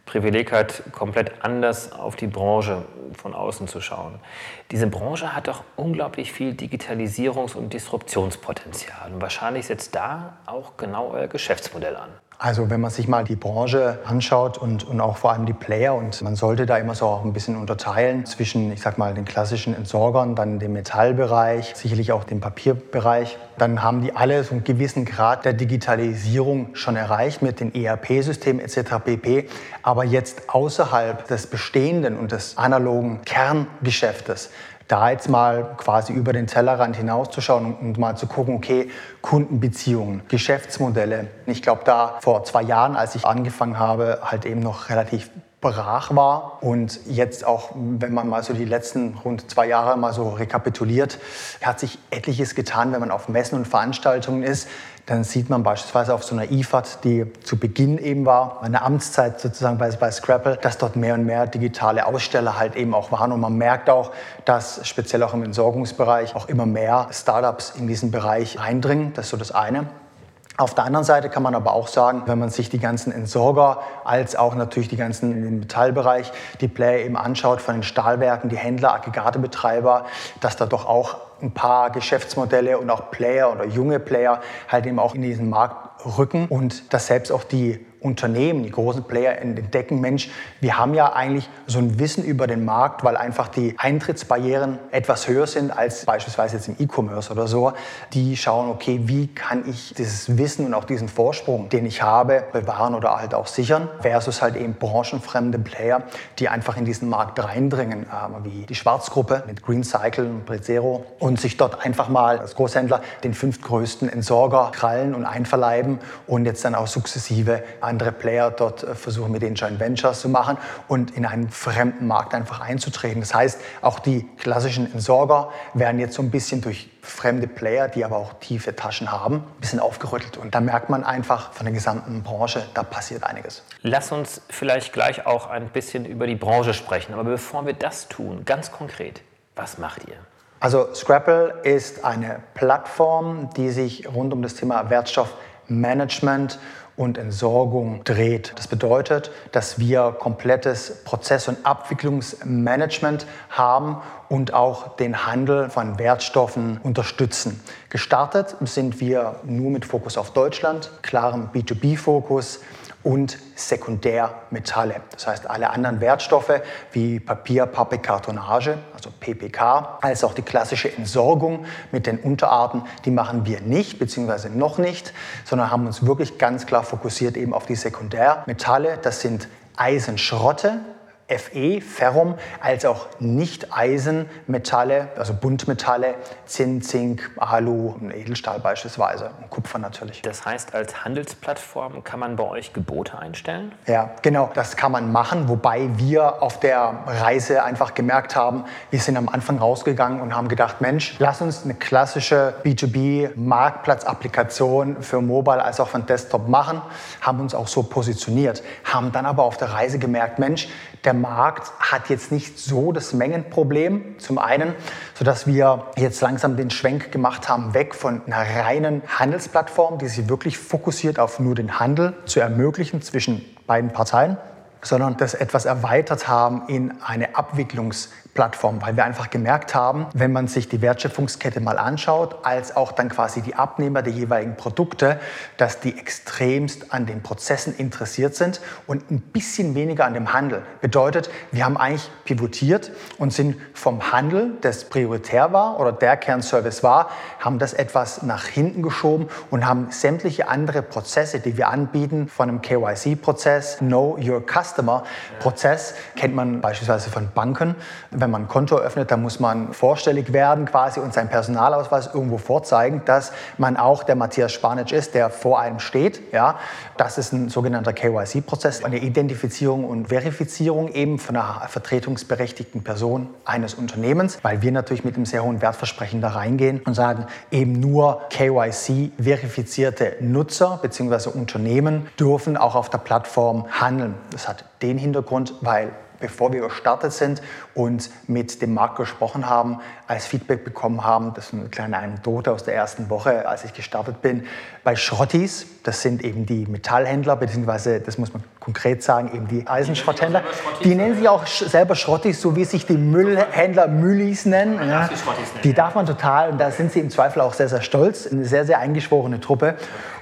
Privileg 0.05 0.51
hat, 0.51 0.83
komplett 0.91 1.31
anders 1.43 1.93
auf 1.93 2.15
die 2.15 2.27
Branche 2.27 2.83
von 3.17 3.33
außen 3.33 3.67
zu 3.67 3.81
schauen. 3.81 4.19
Diese 4.69 4.85
Branche 4.85 5.33
hat 5.33 5.47
doch 5.47 5.63
unglaublich 5.75 6.31
viel 6.31 6.51
Digitalisierungs- 6.51 7.55
und 7.55 7.73
Disruptionspotenzial. 7.73 9.13
Und 9.13 9.21
wahrscheinlich 9.21 9.65
setzt 9.65 9.95
da 9.95 10.37
auch 10.45 10.77
genau 10.77 11.09
euer 11.11 11.27
Geschäftsmodell 11.27 11.95
an. 11.95 12.09
Also 12.43 12.69
wenn 12.69 12.81
man 12.81 12.91
sich 12.91 13.07
mal 13.07 13.23
die 13.23 13.37
Branche 13.37 13.99
anschaut 14.03 14.57
und, 14.57 14.83
und 14.83 14.99
auch 14.99 15.15
vor 15.15 15.31
allem 15.31 15.45
die 15.45 15.53
Player 15.53 15.95
und 15.95 16.21
man 16.23 16.35
sollte 16.35 16.65
da 16.65 16.75
immer 16.75 16.93
so 16.93 17.05
auch 17.05 17.23
ein 17.23 17.31
bisschen 17.31 17.55
unterteilen 17.55 18.25
zwischen, 18.25 18.73
ich 18.73 18.81
sag 18.81 18.97
mal, 18.97 19.13
den 19.13 19.23
klassischen 19.23 19.73
Entsorgern, 19.73 20.35
dann 20.35 20.59
dem 20.59 20.73
Metallbereich, 20.73 21.71
sicherlich 21.73 22.11
auch 22.11 22.25
dem 22.25 22.41
Papierbereich, 22.41 23.37
dann 23.57 23.81
haben 23.81 24.01
die 24.01 24.13
alle 24.13 24.43
so 24.43 24.55
einen 24.55 24.65
gewissen 24.65 25.05
Grad 25.05 25.45
der 25.45 25.53
Digitalisierung 25.53 26.75
schon 26.75 26.97
erreicht 26.97 27.41
mit 27.41 27.61
den 27.61 27.73
ERP-Systemen 27.73 28.59
etc. 28.59 28.95
pp. 29.05 29.47
Aber 29.81 30.03
jetzt 30.03 30.49
außerhalb 30.49 31.25
des 31.25 31.47
bestehenden 31.47 32.17
und 32.17 32.33
des 32.33 32.57
analogen 32.57 33.21
Kerngeschäftes 33.23 34.49
da 34.87 35.09
jetzt 35.09 35.29
mal 35.29 35.75
quasi 35.77 36.13
über 36.13 36.33
den 36.33 36.47
Tellerrand 36.47 36.95
hinauszuschauen 36.95 37.75
und 37.75 37.97
mal 37.97 38.15
zu 38.15 38.27
gucken, 38.27 38.55
okay, 38.55 38.89
Kundenbeziehungen, 39.21 40.21
Geschäftsmodelle. 40.27 41.27
Ich 41.45 41.61
glaube, 41.61 41.81
da 41.85 42.17
vor 42.21 42.43
zwei 42.43 42.61
Jahren, 42.63 42.95
als 42.95 43.15
ich 43.15 43.25
angefangen 43.25 43.79
habe, 43.79 44.19
halt 44.23 44.45
eben 44.45 44.59
noch 44.59 44.89
relativ 44.89 45.29
brach 45.63 46.13
war 46.13 46.61
und 46.61 46.99
jetzt 47.07 47.45
auch, 47.45 47.71
wenn 47.73 48.13
man 48.13 48.27
mal 48.27 48.43
so 48.43 48.53
die 48.53 48.65
letzten 48.65 49.17
rund 49.23 49.49
zwei 49.49 49.65
Jahre 49.65 49.97
mal 49.97 50.11
so 50.11 50.29
rekapituliert, 50.29 51.19
hat 51.63 51.79
sich 51.79 51.97
etliches 52.11 52.53
getan, 52.53 52.91
wenn 52.91 52.99
man 52.99 53.11
auf 53.11 53.29
Messen 53.29 53.57
und 53.57 53.65
Veranstaltungen 53.65 54.43
ist. 54.43 54.67
Dann 55.05 55.25
sieht 55.25 55.49
man 55.49 55.63
beispielsweise 55.63 56.13
auf 56.13 56.23
so 56.23 56.33
einer 56.33 56.49
IFAD, 56.49 57.03
die 57.03 57.25
zu 57.43 57.57
Beginn 57.57 57.97
eben 57.97 58.25
war, 58.25 58.59
meine 58.61 58.81
Amtszeit 58.83 59.41
sozusagen 59.41 59.77
bei, 59.77 59.89
bei 59.91 60.09
Scrapple, 60.09 60.57
dass 60.61 60.77
dort 60.77 60.95
mehr 60.95 61.15
und 61.15 61.25
mehr 61.25 61.45
digitale 61.45 62.05
Aussteller 62.05 62.57
halt 62.57 62.77
eben 62.77 62.93
auch 62.93 63.11
waren. 63.11 63.33
Und 63.33 63.41
man 63.41 63.57
merkt 63.57 63.89
auch, 63.89 64.11
dass 64.45 64.87
speziell 64.87 65.21
auch 65.23 65.33
im 65.33 65.43
Entsorgungsbereich 65.43 66.35
auch 66.35 66.47
immer 66.47 66.65
mehr 66.65 67.09
Startups 67.11 67.73
in 67.77 67.87
diesen 67.87 68.11
Bereich 68.11 68.59
eindringen. 68.59 69.11
Das 69.13 69.25
ist 69.25 69.31
so 69.31 69.37
das 69.37 69.51
eine. 69.51 69.87
Auf 70.55 70.75
der 70.75 70.83
anderen 70.83 71.03
Seite 71.03 71.29
kann 71.29 71.41
man 71.41 71.55
aber 71.55 71.73
auch 71.73 71.87
sagen, 71.87 72.23
wenn 72.27 72.37
man 72.37 72.49
sich 72.49 72.69
die 72.69 72.77
ganzen 72.77 73.11
Entsorger 73.11 73.81
als 74.03 74.35
auch 74.35 74.53
natürlich 74.53 74.87
die 74.87 74.97
ganzen 74.97 75.31
im 75.31 75.59
Metallbereich, 75.61 76.31
die 76.61 76.67
Player 76.67 77.03
eben 77.03 77.17
anschaut, 77.17 77.59
von 77.59 77.75
den 77.75 77.83
Stahlwerken, 77.83 78.51
die 78.51 78.57
Händler, 78.57 78.93
Aggregatebetreiber, 78.93 80.05
dass 80.41 80.55
da 80.55 80.67
doch 80.67 80.85
auch 80.85 81.17
ein 81.41 81.51
paar 81.51 81.89
Geschäftsmodelle 81.89 82.77
und 82.77 82.91
auch 82.91 83.09
Player 83.09 83.51
oder 83.51 83.65
junge 83.65 83.99
Player 83.99 84.41
halt 84.69 84.85
eben 84.85 84.99
auch 84.99 85.15
in 85.15 85.23
diesen 85.23 85.49
Markt 85.49 85.75
rücken 86.17 86.47
und 86.47 86.93
dass 86.93 87.07
selbst 87.07 87.31
auch 87.31 87.43
die 87.43 87.83
Unternehmen, 88.03 88.63
die 88.63 88.71
großen 88.71 89.03
Player 89.03 89.39
entdecken, 89.39 90.01
Mensch, 90.01 90.29
wir 90.59 90.77
haben 90.77 90.93
ja 90.93 91.13
eigentlich 91.13 91.49
so 91.67 91.79
ein 91.79 91.99
Wissen 91.99 92.23
über 92.23 92.47
den 92.47 92.65
Markt, 92.65 93.03
weil 93.03 93.17
einfach 93.17 93.47
die 93.47 93.75
Eintrittsbarrieren 93.77 94.79
etwas 94.91 95.27
höher 95.27 95.47
sind 95.47 95.75
als 95.75 96.05
beispielsweise 96.05 96.57
jetzt 96.57 96.67
im 96.67 96.75
E-Commerce 96.79 97.31
oder 97.31 97.47
so. 97.47 97.73
Die 98.13 98.35
schauen, 98.37 98.69
okay, 98.69 99.01
wie 99.05 99.27
kann 99.27 99.67
ich 99.67 99.93
dieses 99.95 100.37
Wissen 100.37 100.65
und 100.65 100.73
auch 100.73 100.83
diesen 100.83 101.07
Vorsprung, 101.07 101.69
den 101.69 101.85
ich 101.85 102.01
habe, 102.01 102.43
bewahren 102.51 102.95
oder 102.95 103.15
halt 103.17 103.33
auch 103.33 103.47
sichern, 103.47 103.89
versus 104.01 104.41
halt 104.41 104.55
eben 104.55 104.73
branchenfremde 104.75 105.59
Player, 105.59 106.03
die 106.39 106.49
einfach 106.49 106.77
in 106.77 106.85
diesen 106.85 107.09
Markt 107.09 107.43
reindringen, 107.43 108.03
äh, 108.03 108.43
wie 108.43 108.65
die 108.65 108.75
Schwarzgruppe 108.75 109.43
mit 109.47 109.63
Green 109.63 109.83
Cycle 109.83 110.25
und 110.25 110.45
Prezero 110.45 111.05
und 111.19 111.39
sich 111.39 111.57
dort 111.57 111.85
einfach 111.85 112.09
mal 112.09 112.39
als 112.39 112.55
Großhändler 112.55 113.01
den 113.23 113.33
fünftgrößten 113.33 114.09
Entsorger 114.09 114.71
krallen 114.73 115.15
und 115.15 115.25
einverleiben 115.25 115.99
und 116.27 116.45
jetzt 116.45 116.65
dann 116.65 116.75
auch 116.75 116.87
sukzessive 116.87 117.63
andere 117.93 118.11
Player 118.11 118.51
dort 118.51 118.83
äh, 118.83 118.95
versuchen, 118.95 119.31
mit 119.31 119.41
den 119.41 119.55
Joint 119.55 119.79
Ventures 119.79 120.19
zu 120.19 120.29
machen 120.29 120.57
und 120.87 121.11
in 121.11 121.25
einen 121.25 121.49
fremden 121.49 122.07
Markt 122.07 122.33
einfach 122.33 122.59
einzutreten. 122.59 123.21
Das 123.21 123.33
heißt, 123.33 123.59
auch 123.81 123.99
die 123.99 124.27
klassischen 124.37 124.91
Entsorger 124.91 125.49
werden 125.73 125.99
jetzt 125.99 126.15
so 126.15 126.21
ein 126.21 126.31
bisschen 126.31 126.61
durch 126.61 126.89
fremde 127.01 127.47
Player, 127.47 127.87
die 127.87 128.03
aber 128.03 128.17
auch 128.17 128.33
tiefe 128.39 128.75
Taschen 128.75 129.11
haben, 129.11 129.35
ein 129.35 129.59
bisschen 129.59 129.79
aufgerüttelt. 129.79 130.37
Und 130.37 130.55
da 130.55 130.61
merkt 130.61 130.89
man 130.89 131.03
einfach 131.03 131.51
von 131.51 131.65
der 131.65 131.73
gesamten 131.73 132.23
Branche, 132.23 132.63
da 132.73 132.83
passiert 132.83 133.23
einiges. 133.23 133.63
Lass 133.81 134.11
uns 134.11 134.41
vielleicht 134.49 134.93
gleich 134.93 135.25
auch 135.25 135.49
ein 135.49 135.67
bisschen 135.67 136.05
über 136.05 136.27
die 136.27 136.35
Branche 136.35 136.73
sprechen. 136.73 137.13
Aber 137.13 137.23
bevor 137.23 137.65
wir 137.65 137.73
das 137.73 138.07
tun, 138.07 138.43
ganz 138.45 138.71
konkret, 138.71 139.21
was 139.55 139.77
macht 139.77 140.07
ihr? 140.07 140.15
Also 140.63 140.93
Scrapple 140.95 141.55
ist 141.63 142.05
eine 142.05 142.39
Plattform, 142.53 143.49
die 143.57 143.69
sich 143.69 144.07
rund 144.07 144.31
um 144.31 144.41
das 144.41 144.55
Thema 144.55 144.89
Wertstoffmanagement 144.89 146.57
und 146.95 147.17
Entsorgung 147.17 148.03
dreht. 148.03 148.53
Das 148.55 148.67
bedeutet, 148.67 149.31
dass 149.51 149.79
wir 149.79 150.15
komplettes 150.19 151.03
Prozess- 151.03 151.47
und 151.47 151.65
Abwicklungsmanagement 151.65 153.25
haben 153.49 153.97
und 154.29 154.53
auch 154.53 154.95
den 154.95 155.25
Handel 155.25 155.69
von 155.69 155.97
Wertstoffen 155.97 156.79
unterstützen. 156.83 157.63
Gestartet 157.89 158.55
sind 158.61 158.99
wir 158.99 159.39
nur 159.43 159.71
mit 159.71 159.85
Fokus 159.85 160.17
auf 160.17 160.31
Deutschland, 160.33 160.91
klarem 161.01 161.49
B2B-Fokus 161.53 162.59
und 163.03 163.37
Sekundärmetalle. 163.55 165.01
Das 165.11 165.27
heißt, 165.27 165.49
alle 165.49 165.69
anderen 165.69 165.99
Wertstoffe 165.99 166.61
wie 166.91 167.19
Papier, 167.19 167.65
Pappe, 167.65 167.99
Kartonage, 167.99 168.77
also 168.93 169.09
PPK, 169.19 169.99
als 170.01 170.23
auch 170.23 170.33
die 170.33 170.41
klassische 170.41 170.95
Entsorgung 170.95 171.65
mit 171.91 172.07
den 172.07 172.17
Unterarten, 172.19 172.83
die 173.05 173.11
machen 173.11 173.45
wir 173.45 173.61
nicht, 173.61 173.99
beziehungsweise 173.99 174.49
noch 174.49 174.77
nicht, 174.77 175.13
sondern 175.43 175.71
haben 175.71 175.85
uns 175.85 176.05
wirklich 176.05 176.37
ganz 176.37 176.65
klar 176.65 176.83
fokussiert 176.83 177.35
eben 177.37 177.53
auf 177.53 177.65
die 177.65 177.75
Sekundärmetalle. 177.75 178.97
Das 179.01 179.21
sind 179.21 179.47
Eisenschrotte, 179.75 180.79
Fe, 181.27 181.81
Ferrum, 181.81 182.35
als 182.61 182.85
auch 182.85 183.07
Nicht-Eisenmetalle, 183.19 185.09
also 185.17 185.33
Buntmetalle, 185.33 186.13
Zinn, 186.45 186.81
Zink, 186.81 187.29
Alu, 187.37 187.95
Edelstahl 188.13 188.59
beispielsweise 188.59 189.31
und 189.41 189.49
Kupfer 189.49 189.79
natürlich. 189.79 190.21
Das 190.21 190.45
heißt, 190.45 190.75
als 190.75 191.03
Handelsplattform 191.03 192.03
kann 192.03 192.19
man 192.19 192.35
bei 192.35 192.43
euch 192.43 192.73
Gebote 192.73 193.17
einstellen? 193.17 193.71
Ja, 193.87 194.11
genau, 194.21 194.51
das 194.53 194.75
kann 194.75 194.91
man 194.91 195.11
machen, 195.11 195.49
wobei 195.49 195.89
wir 195.97 196.43
auf 196.43 196.59
der 196.59 196.99
Reise 197.07 197.63
einfach 197.63 197.93
gemerkt 197.93 198.35
haben, 198.35 198.65
wir 198.91 198.99
sind 198.99 199.15
am 199.17 199.29
Anfang 199.29 199.59
rausgegangen 199.59 200.19
und 200.21 200.35
haben 200.35 200.49
gedacht, 200.49 200.81
Mensch, 200.81 201.15
lass 201.19 201.41
uns 201.41 201.63
eine 201.63 201.75
klassische 201.75 202.55
B2B-Marktplatz-Applikation 202.63 205.01
für 205.01 205.21
Mobile 205.21 205.63
als 205.63 205.79
auch 205.79 205.87
für 205.87 205.99
Desktop 205.99 206.49
machen, 206.49 206.81
haben 207.21 207.39
uns 207.39 207.55
auch 207.55 207.67
so 207.67 207.83
positioniert, 207.83 208.63
haben 208.83 209.11
dann 209.11 209.25
aber 209.25 209.43
auf 209.43 209.57
der 209.57 209.73
Reise 209.73 209.99
gemerkt, 209.99 210.39
Mensch, 210.39 210.67
der 211.03 211.12
Markt 211.13 211.71
hat 211.79 212.09
jetzt 212.09 212.31
nicht 212.31 212.59
so 212.59 212.91
das 212.91 213.13
Mengenproblem, 213.13 214.19
zum 214.19 214.37
einen, 214.37 214.75
sodass 215.15 215.47
wir 215.47 215.85
jetzt 215.95 216.21
langsam 216.21 216.57
den 216.57 216.69
Schwenk 216.69 217.11
gemacht 217.11 217.49
haben, 217.49 217.73
weg 217.73 217.95
von 217.95 218.21
einer 218.25 218.37
reinen 218.37 219.01
Handelsplattform, 219.07 219.97
die 219.97 220.07
sich 220.07 220.29
wirklich 220.29 220.57
fokussiert 220.57 221.19
auf 221.19 221.39
nur 221.39 221.55
den 221.55 221.79
Handel 221.79 222.13
zu 222.25 222.39
ermöglichen 222.39 223.01
zwischen 223.01 223.43
beiden 223.67 223.91
Parteien, 223.91 224.37
sondern 224.81 225.17
das 225.17 225.33
etwas 225.33 225.65
erweitert 225.65 226.27
haben 226.27 226.63
in 226.67 226.93
eine 227.01 227.35
Abwicklungs- 227.35 228.09
Plattform, 228.33 228.81
weil 228.81 228.95
wir 228.95 229.03
einfach 229.05 229.29
gemerkt 229.29 229.75
haben, 229.75 230.07
wenn 230.13 230.31
man 230.31 230.47
sich 230.47 230.67
die 230.67 230.81
Wertschöpfungskette 230.81 231.59
mal 231.59 231.77
anschaut, 231.77 232.37
als 232.43 232.75
auch 232.75 232.91
dann 232.91 233.09
quasi 233.09 233.41
die 233.41 233.55
Abnehmer 233.55 234.01
der 234.01 234.13
jeweiligen 234.13 234.55
Produkte, 234.57 235.19
dass 235.57 235.79
die 235.79 235.97
extremst 235.97 236.91
an 236.91 237.05
den 237.05 237.21
Prozessen 237.21 237.75
interessiert 237.75 238.35
sind 238.35 238.59
und 238.87 239.11
ein 239.11 239.21
bisschen 239.21 239.75
weniger 239.75 240.05
an 240.05 240.15
dem 240.15 240.33
Handel. 240.33 240.63
Bedeutet, 240.81 241.29
wir 241.51 241.63
haben 241.65 241.77
eigentlich 241.77 242.09
pivotiert 242.25 242.91
und 243.19 243.31
sind 243.31 243.55
vom 243.73 244.11
Handel, 244.11 244.53
das 244.61 244.85
prioritär 244.85 245.53
war 245.53 245.79
oder 245.79 245.91
der 245.91 246.17
Kernservice 246.17 246.81
war, 246.81 247.09
haben 247.39 247.59
das 247.59 247.73
etwas 247.73 248.23
nach 248.23 248.45
hinten 248.45 248.81
geschoben 248.81 249.27
und 249.51 249.67
haben 249.67 249.91
sämtliche 249.91 250.47
andere 250.47 250.81
Prozesse, 250.81 251.39
die 251.39 251.55
wir 251.57 251.67
anbieten, 251.67 252.27
von 252.27 252.49
einem 252.49 252.61
KYC-Prozess, 252.61 253.77
Know 253.77 254.17
Your 254.19 254.41
Customer-Prozess, 254.41 255.93
kennt 256.15 256.35
man 256.35 256.61
beispielsweise 256.61 257.11
von 257.11 257.29
Banken 257.33 257.75
wenn 258.23 258.31
man 258.31 258.43
ein 258.43 258.47
Konto 258.47 258.77
öffnet, 258.77 259.11
dann 259.11 259.21
muss 259.21 259.41
man 259.41 259.73
vorstellig 259.73 260.31
werden 260.31 260.65
quasi 260.65 261.01
und 261.01 261.13
seinen 261.13 261.27
Personalausweis 261.27 262.09
irgendwo 262.13 262.37
vorzeigen, 262.37 263.01
dass 263.03 263.33
man 263.57 263.75
auch 263.75 264.03
der 264.03 264.15
Matthias 264.15 264.53
Spanic 264.53 264.93
ist, 264.93 265.13
der 265.13 265.29
vor 265.29 265.59
einem 265.59 265.79
steht. 265.79 266.31
Ja, 266.31 266.57
das 266.95 267.17
ist 267.17 267.33
ein 267.33 267.49
sogenannter 267.49 267.91
KYC-Prozess, 267.91 268.85
eine 268.85 268.99
Identifizierung 268.99 269.83
und 269.83 270.07
Verifizierung 270.07 270.87
eben 270.87 271.19
von 271.19 271.35
einer 271.35 271.67
vertretungsberechtigten 271.67 272.85
Person 272.85 273.27
eines 273.43 273.73
Unternehmens, 273.73 274.39
weil 274.41 274.61
wir 274.61 274.71
natürlich 274.71 275.03
mit 275.03 275.17
einem 275.17 275.25
sehr 275.25 275.43
hohen 275.43 275.61
Wertversprechen 275.61 276.21
da 276.21 276.29
reingehen 276.29 276.79
und 276.85 276.93
sagen, 276.93 277.25
eben 277.51 277.73
nur 277.73 278.21
KYC-verifizierte 278.29 280.15
Nutzer 280.21 280.79
bzw. 280.81 281.29
Unternehmen 281.29 282.07
dürfen 282.17 282.55
auch 282.55 282.75
auf 282.75 282.89
der 282.89 282.99
Plattform 282.99 283.65
handeln. 283.69 284.15
Das 284.31 284.47
hat 284.47 284.63
den 284.81 284.97
Hintergrund, 284.97 285.55
weil 285.59 285.91
bevor 286.23 286.53
wir 286.53 286.61
gestartet 286.61 287.11
sind 287.11 287.41
und 287.75 288.09
mit 288.29 288.61
dem 288.61 288.73
Markt 288.73 288.95
gesprochen 288.95 289.49
haben, 289.49 289.81
als 290.07 290.25
Feedback 290.25 290.63
bekommen 290.63 291.03
haben, 291.03 291.33
das 291.33 291.47
ist 291.47 291.53
eine 291.53 291.67
kleine 291.67 291.97
Anekdote 291.97 292.53
aus 292.53 292.63
der 292.63 292.75
ersten 292.75 293.09
Woche, 293.09 293.45
als 293.45 293.65
ich 293.65 293.73
gestartet 293.73 294.21
bin, 294.21 294.47
bei 294.83 294.95
Schrottis, 294.95 295.65
das 295.83 296.01
sind 296.01 296.23
eben 296.23 296.45
die 296.45 296.65
Metallhändler, 296.65 297.35
beziehungsweise 297.37 298.01
das 298.01 298.17
muss 298.17 298.33
man 298.33 298.43
konkret 298.59 299.03
sagen, 299.03 299.31
eben 299.33 299.47
die 299.47 299.67
Eisenschrotthändler. 299.67 300.41
Die 300.83 300.95
nennen 300.95 301.15
sich 301.15 301.27
auch 301.27 301.45
selber 301.45 301.95
Schrottis, 301.95 302.41
so 302.41 302.55
wie 302.55 302.63
sich 302.63 302.85
die 302.85 302.97
Müllhändler 302.97 303.87
Müllis 303.87 304.45
nennen. 304.45 304.79
Ja. 304.87 305.09
Die 305.63 305.73
darf 305.73 305.95
man 305.95 306.05
total 306.05 306.51
und 306.51 306.57
da 306.59 306.71
sind 306.71 306.91
sie 306.91 306.99
im 306.99 307.09
Zweifel 307.09 307.41
auch 307.41 307.53
sehr, 307.53 307.67
sehr 307.67 307.81
stolz. 307.81 308.27
Eine 308.27 308.45
sehr, 308.45 308.65
sehr 308.65 308.79
eingeschworene 308.79 309.39
Truppe. 309.41 309.75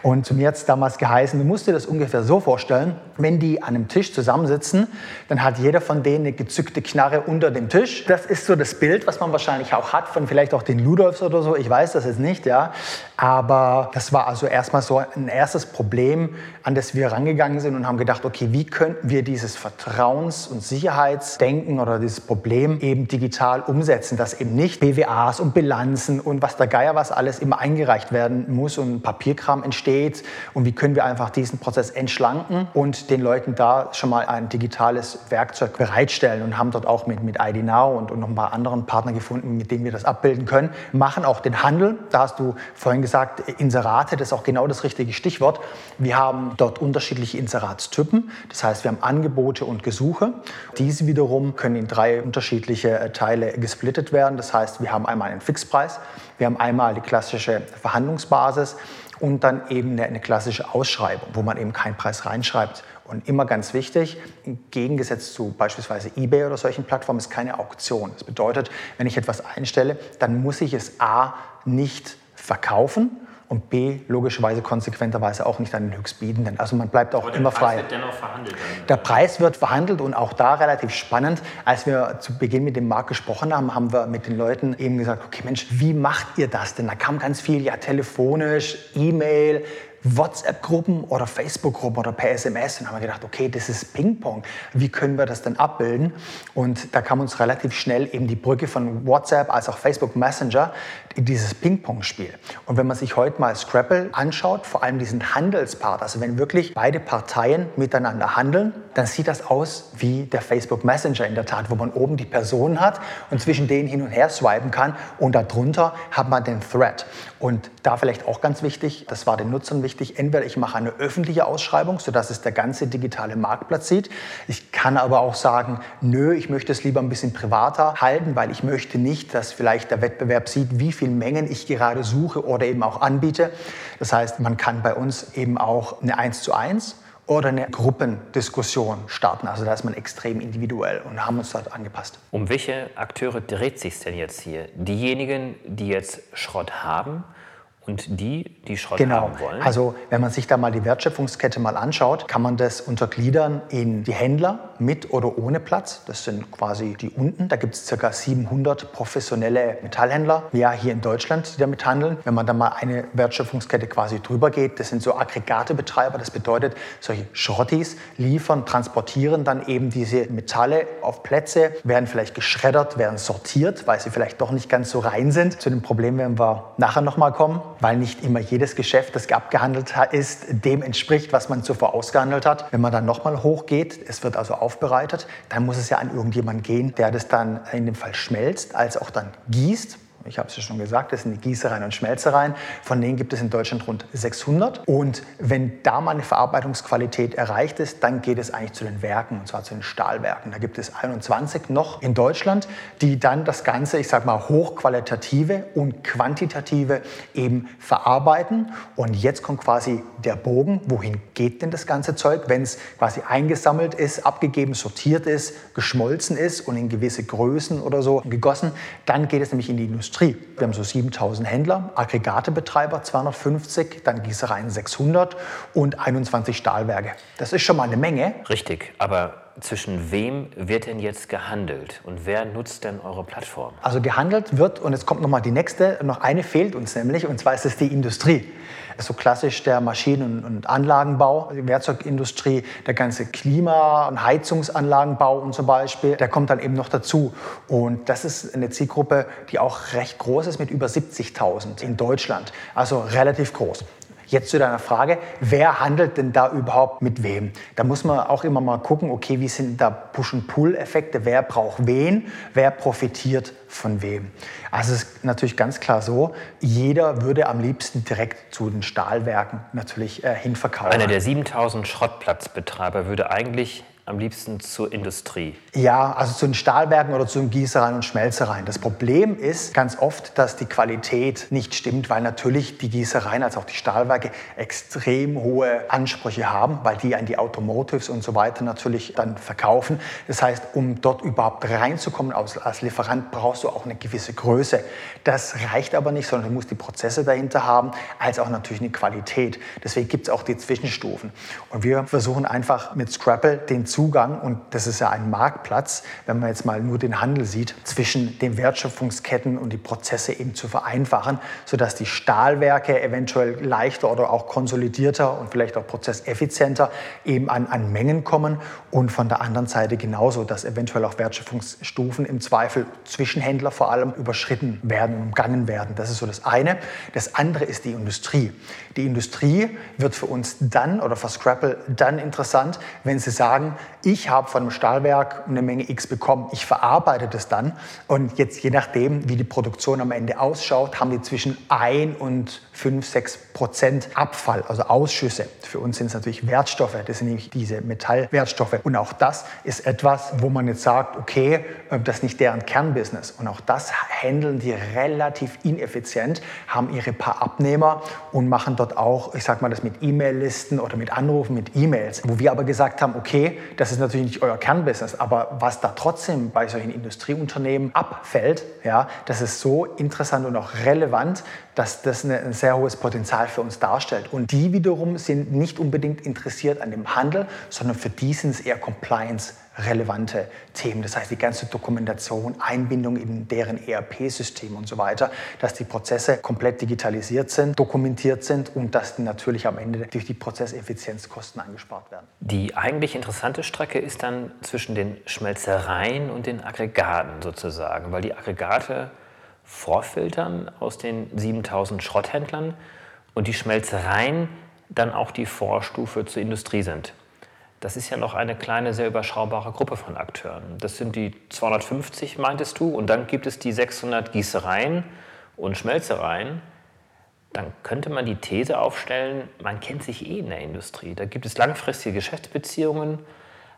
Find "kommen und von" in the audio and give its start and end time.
318.24-319.30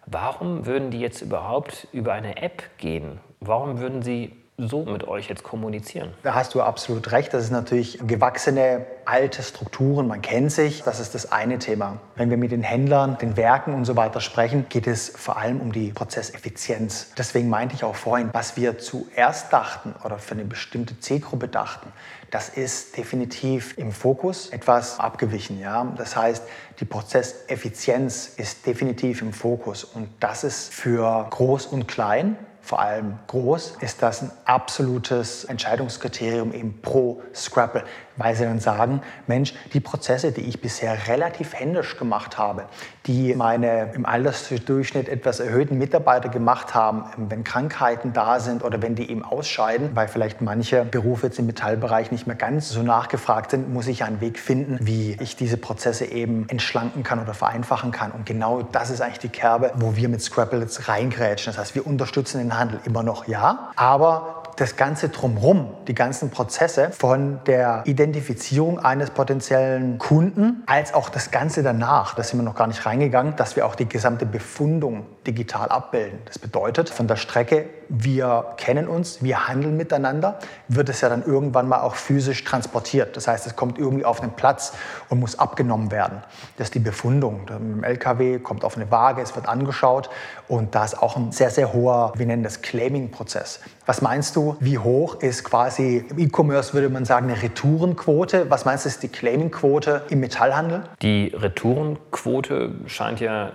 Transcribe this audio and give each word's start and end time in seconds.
Warum 0.08 0.66
würden 0.66 0.90
die 0.90 1.00
jetzt 1.00 1.22
überhaupt 1.22 1.88
über 1.94 2.14
eine 2.14 2.42
App 2.42 2.78
gehen? 2.78 3.20
Warum 3.40 3.80
würden 3.80 4.02
sie 4.02 4.43
so 4.58 4.86
mit 4.86 5.08
euch 5.08 5.30
jetzt 5.30 5.44
kommunizieren? 5.44 6.14
Da 6.22 6.36
hast 6.36 6.54
du 6.54 6.62
absolut 6.62 7.12
recht. 7.12 7.34
Das 7.34 7.44
ist 7.44 7.52
natürlich 7.52 8.00
gewachsene 8.06 8.86
alte 9.06 9.42
Strukturen. 9.42 10.08
Man 10.08 10.22
kennt 10.22 10.52
sich. 10.52 10.84
Das 10.84 11.00
ist 11.00 11.16
das 11.16 11.32
eine 11.32 11.60
Thema. 11.60 11.98
Wenn 12.16 12.30
wir 12.30 12.38
mit 12.38 12.52
den 12.52 12.62
Händlern, 12.62 13.18
den 13.18 13.36
Werken 13.36 13.74
und 13.74 13.86
so 13.86 13.96
weiter 13.96 14.22
sprechen, 14.22 14.68
geht 14.70 14.88
es 14.88 15.10
vor 15.10 15.38
allem 15.38 15.60
um 15.60 15.72
die 15.72 15.92
Prozesseffizienz. 15.92 17.12
Deswegen 17.18 17.50
meinte 17.50 17.76
ich 17.76 17.84
auch 17.84 17.96
vorhin, 17.96 18.30
was 18.34 18.56
wir 18.56 18.78
zuerst 18.78 19.52
dachten 19.52 19.96
oder 20.04 20.20
für 20.20 20.36
eine 20.36 20.46
bestimmte 20.46 21.00
Zielgruppe 21.00 21.48
dachten, 21.48 21.92
das 22.30 22.50
ist 22.50 22.98
definitiv 22.98 23.78
im 23.78 23.92
Fokus 23.92 24.50
etwas 24.50 25.00
abgewichen. 25.00 25.60
Ja? 25.60 25.94
Das 25.98 26.16
heißt, 26.16 26.44
die 26.80 26.86
Prozesseffizienz 26.86 28.34
ist 28.38 28.66
definitiv 28.66 29.22
im 29.22 29.34
Fokus 29.34 29.84
und 29.84 30.10
das 30.20 30.44
ist 30.44 30.74
für 30.74 31.28
groß 31.30 31.68
und 31.68 31.88
klein 31.88 32.38
vor 32.64 32.80
allem 32.80 33.20
groß, 33.28 33.78
ist 33.82 34.02
das 34.02 34.22
ein 34.22 34.32
absolutes 34.46 35.44
Entscheidungskriterium 35.44 36.54
eben 36.54 36.82
pro 36.82 37.22
Scrapple 37.36 37.84
weil 38.18 38.36
sie 38.36 38.44
dann 38.44 38.60
sagen, 38.60 39.02
Mensch, 39.28 39.54
die 39.74 39.80
Prozesse, 39.80 40.32
die 40.32 40.42
ich 40.42 40.62
bisher 40.62 41.08
relativ 41.08 41.54
händisch 41.54 41.98
gemacht 41.98 42.38
habe, 42.38 42.66
die 43.06 43.36
meine 43.36 43.92
im 43.94 44.06
Altersdurchschnitt 44.06 45.10
etwas 45.10 45.40
erhöhten 45.40 45.78
Mitarbeiter 45.78 46.30
gemacht 46.30 46.74
haben, 46.74 47.06
wenn 47.18 47.44
Krankheiten 47.44 48.14
da 48.14 48.40
sind 48.40 48.64
oder 48.64 48.82
wenn 48.82 48.96
die 48.96 49.10
eben 49.10 49.24
ausscheiden, 49.24 49.92
weil 49.94 50.08
vielleicht 50.08 50.42
manche 50.42 50.86
Berufe 50.86 51.28
jetzt 51.28 51.40
im 51.40 51.46
Metallbereich 51.46 52.12
nicht 52.12 52.28
mehr 52.28 52.36
ganz 52.36 52.70
so 52.70 52.84
nachgefragt 52.84 53.52
sind, 53.52 53.74
muss 53.74 53.88
ich 53.88 54.04
einen 54.04 54.22
Weg 54.22 54.40
finden, 54.40 54.80
wie 54.82 55.18
ich 55.20 55.36
diese 55.36 55.58
Prozesse 55.58 56.06
eben 56.06 56.48
entschlanken 56.50 57.04
kann 57.04 57.20
oder 57.20 57.34
vereinfachen 57.34 57.92
kann. 57.92 58.12
Und 58.12 58.26
genau 58.26 58.62
das 58.62 58.90
ist 58.90 59.02
eigentlich 59.02 59.20
die 59.20 59.30
Kerbe, 59.30 59.72
wo 59.76 59.96
wir 59.96 60.10
mit 60.10 60.22
Scrapple 60.22 60.60
jetzt 60.60 60.88
reingrätschen. 60.88 61.52
Das 61.54 61.60
heißt, 61.60 61.76
wir 61.76 61.86
unterstützen 61.86 62.40
den 62.40 62.58
Handel 62.58 62.80
immer 62.86 63.04
noch, 63.04 63.28
ja, 63.28 63.72
aber 63.76 64.43
das 64.56 64.76
Ganze 64.76 65.10
drumherum, 65.10 65.70
die 65.88 65.96
ganzen 65.96 66.30
Prozesse 66.30 66.92
von 66.92 67.40
der 67.46 67.84
Identifizierung 67.86 68.80
eines 68.80 69.10
potenziellen 69.10 69.98
Kunden 69.98 70.64
als 70.66 70.94
auch 70.94 71.10
das 71.10 71.32
Ganze 71.32 71.64
danach, 71.64 72.16
da 72.16 72.24
sind 72.24 72.40
wir 72.40 72.44
noch 72.44 72.56
gar 72.56 72.68
nicht 72.68 72.86
reingegangen, 72.86 73.36
dass 73.36 73.56
wir 73.56 73.66
auch 73.66 73.76
die 73.76 73.88
gesamte 73.88 74.26
Befundung 74.26 75.06
digital 75.26 75.70
abbilden. 75.70 76.20
Das 76.26 76.40
bedeutet, 76.40 76.90
von 76.90 77.08
der 77.08 77.16
Strecke, 77.16 77.66
wir 77.96 78.56
kennen 78.58 78.88
uns, 78.88 79.22
wir 79.22 79.48
handeln 79.48 79.78
miteinander, 79.78 80.40
wird 80.68 80.90
es 80.90 81.02
ja 81.02 81.10
dann 81.10 81.24
irgendwann 81.24 81.68
mal 81.68 81.82
auch 81.82 81.94
physisch 81.94 82.44
transportiert. 82.44 83.16
Das 83.16 83.28
heißt, 83.28 83.46
es 83.46 83.56
kommt 83.56 83.78
irgendwie 83.78 84.04
auf 84.04 84.20
einen 84.22 84.32
Platz 84.32 84.74
und 85.10 85.20
muss 85.20 85.38
abgenommen 85.38 85.92
werden. 85.92 86.24
Das 86.58 86.68
ist 86.68 86.74
die 86.74 86.80
Befundung. 86.80 87.48
Im 87.50 87.84
LKW 87.84 88.40
kommt 88.40 88.66
auf 88.66 88.78
eine 88.78 88.90
Waage, 88.90 89.22
es 89.22 89.36
wird 89.36 89.48
angeschaut 89.48 90.10
und 90.48 90.74
da 90.74 90.86
ist 90.86 90.98
auch 91.00 91.16
ein 91.16 91.32
sehr, 91.32 91.52
sehr 91.52 91.72
hoher, 91.72 92.14
wir 92.16 92.26
nennen 92.26 92.42
das 92.42 92.64
Claiming-Prozess. 92.64 93.60
Was 93.86 94.02
meinst 94.02 94.36
du, 94.36 94.58
wie 94.60 94.80
hoch 94.80 95.22
ist 95.22 95.44
quasi 95.44 96.04
im 96.10 96.18
E-Commerce, 96.18 96.74
würde 96.74 96.90
man 96.90 97.06
sagen, 97.06 97.30
eine 97.30 97.44
Retourenquote? 97.44 98.50
Was 98.50 98.66
meinst 98.66 98.86
du, 98.86 98.90
ist 98.90 99.04
die 99.04 99.10
Claiming-Quote 99.10 100.02
im 100.10 100.20
Metallhandel? 100.20 100.86
Die 101.04 101.28
Retourenquote 101.28 102.72
scheint 102.88 103.20
ja 103.20 103.52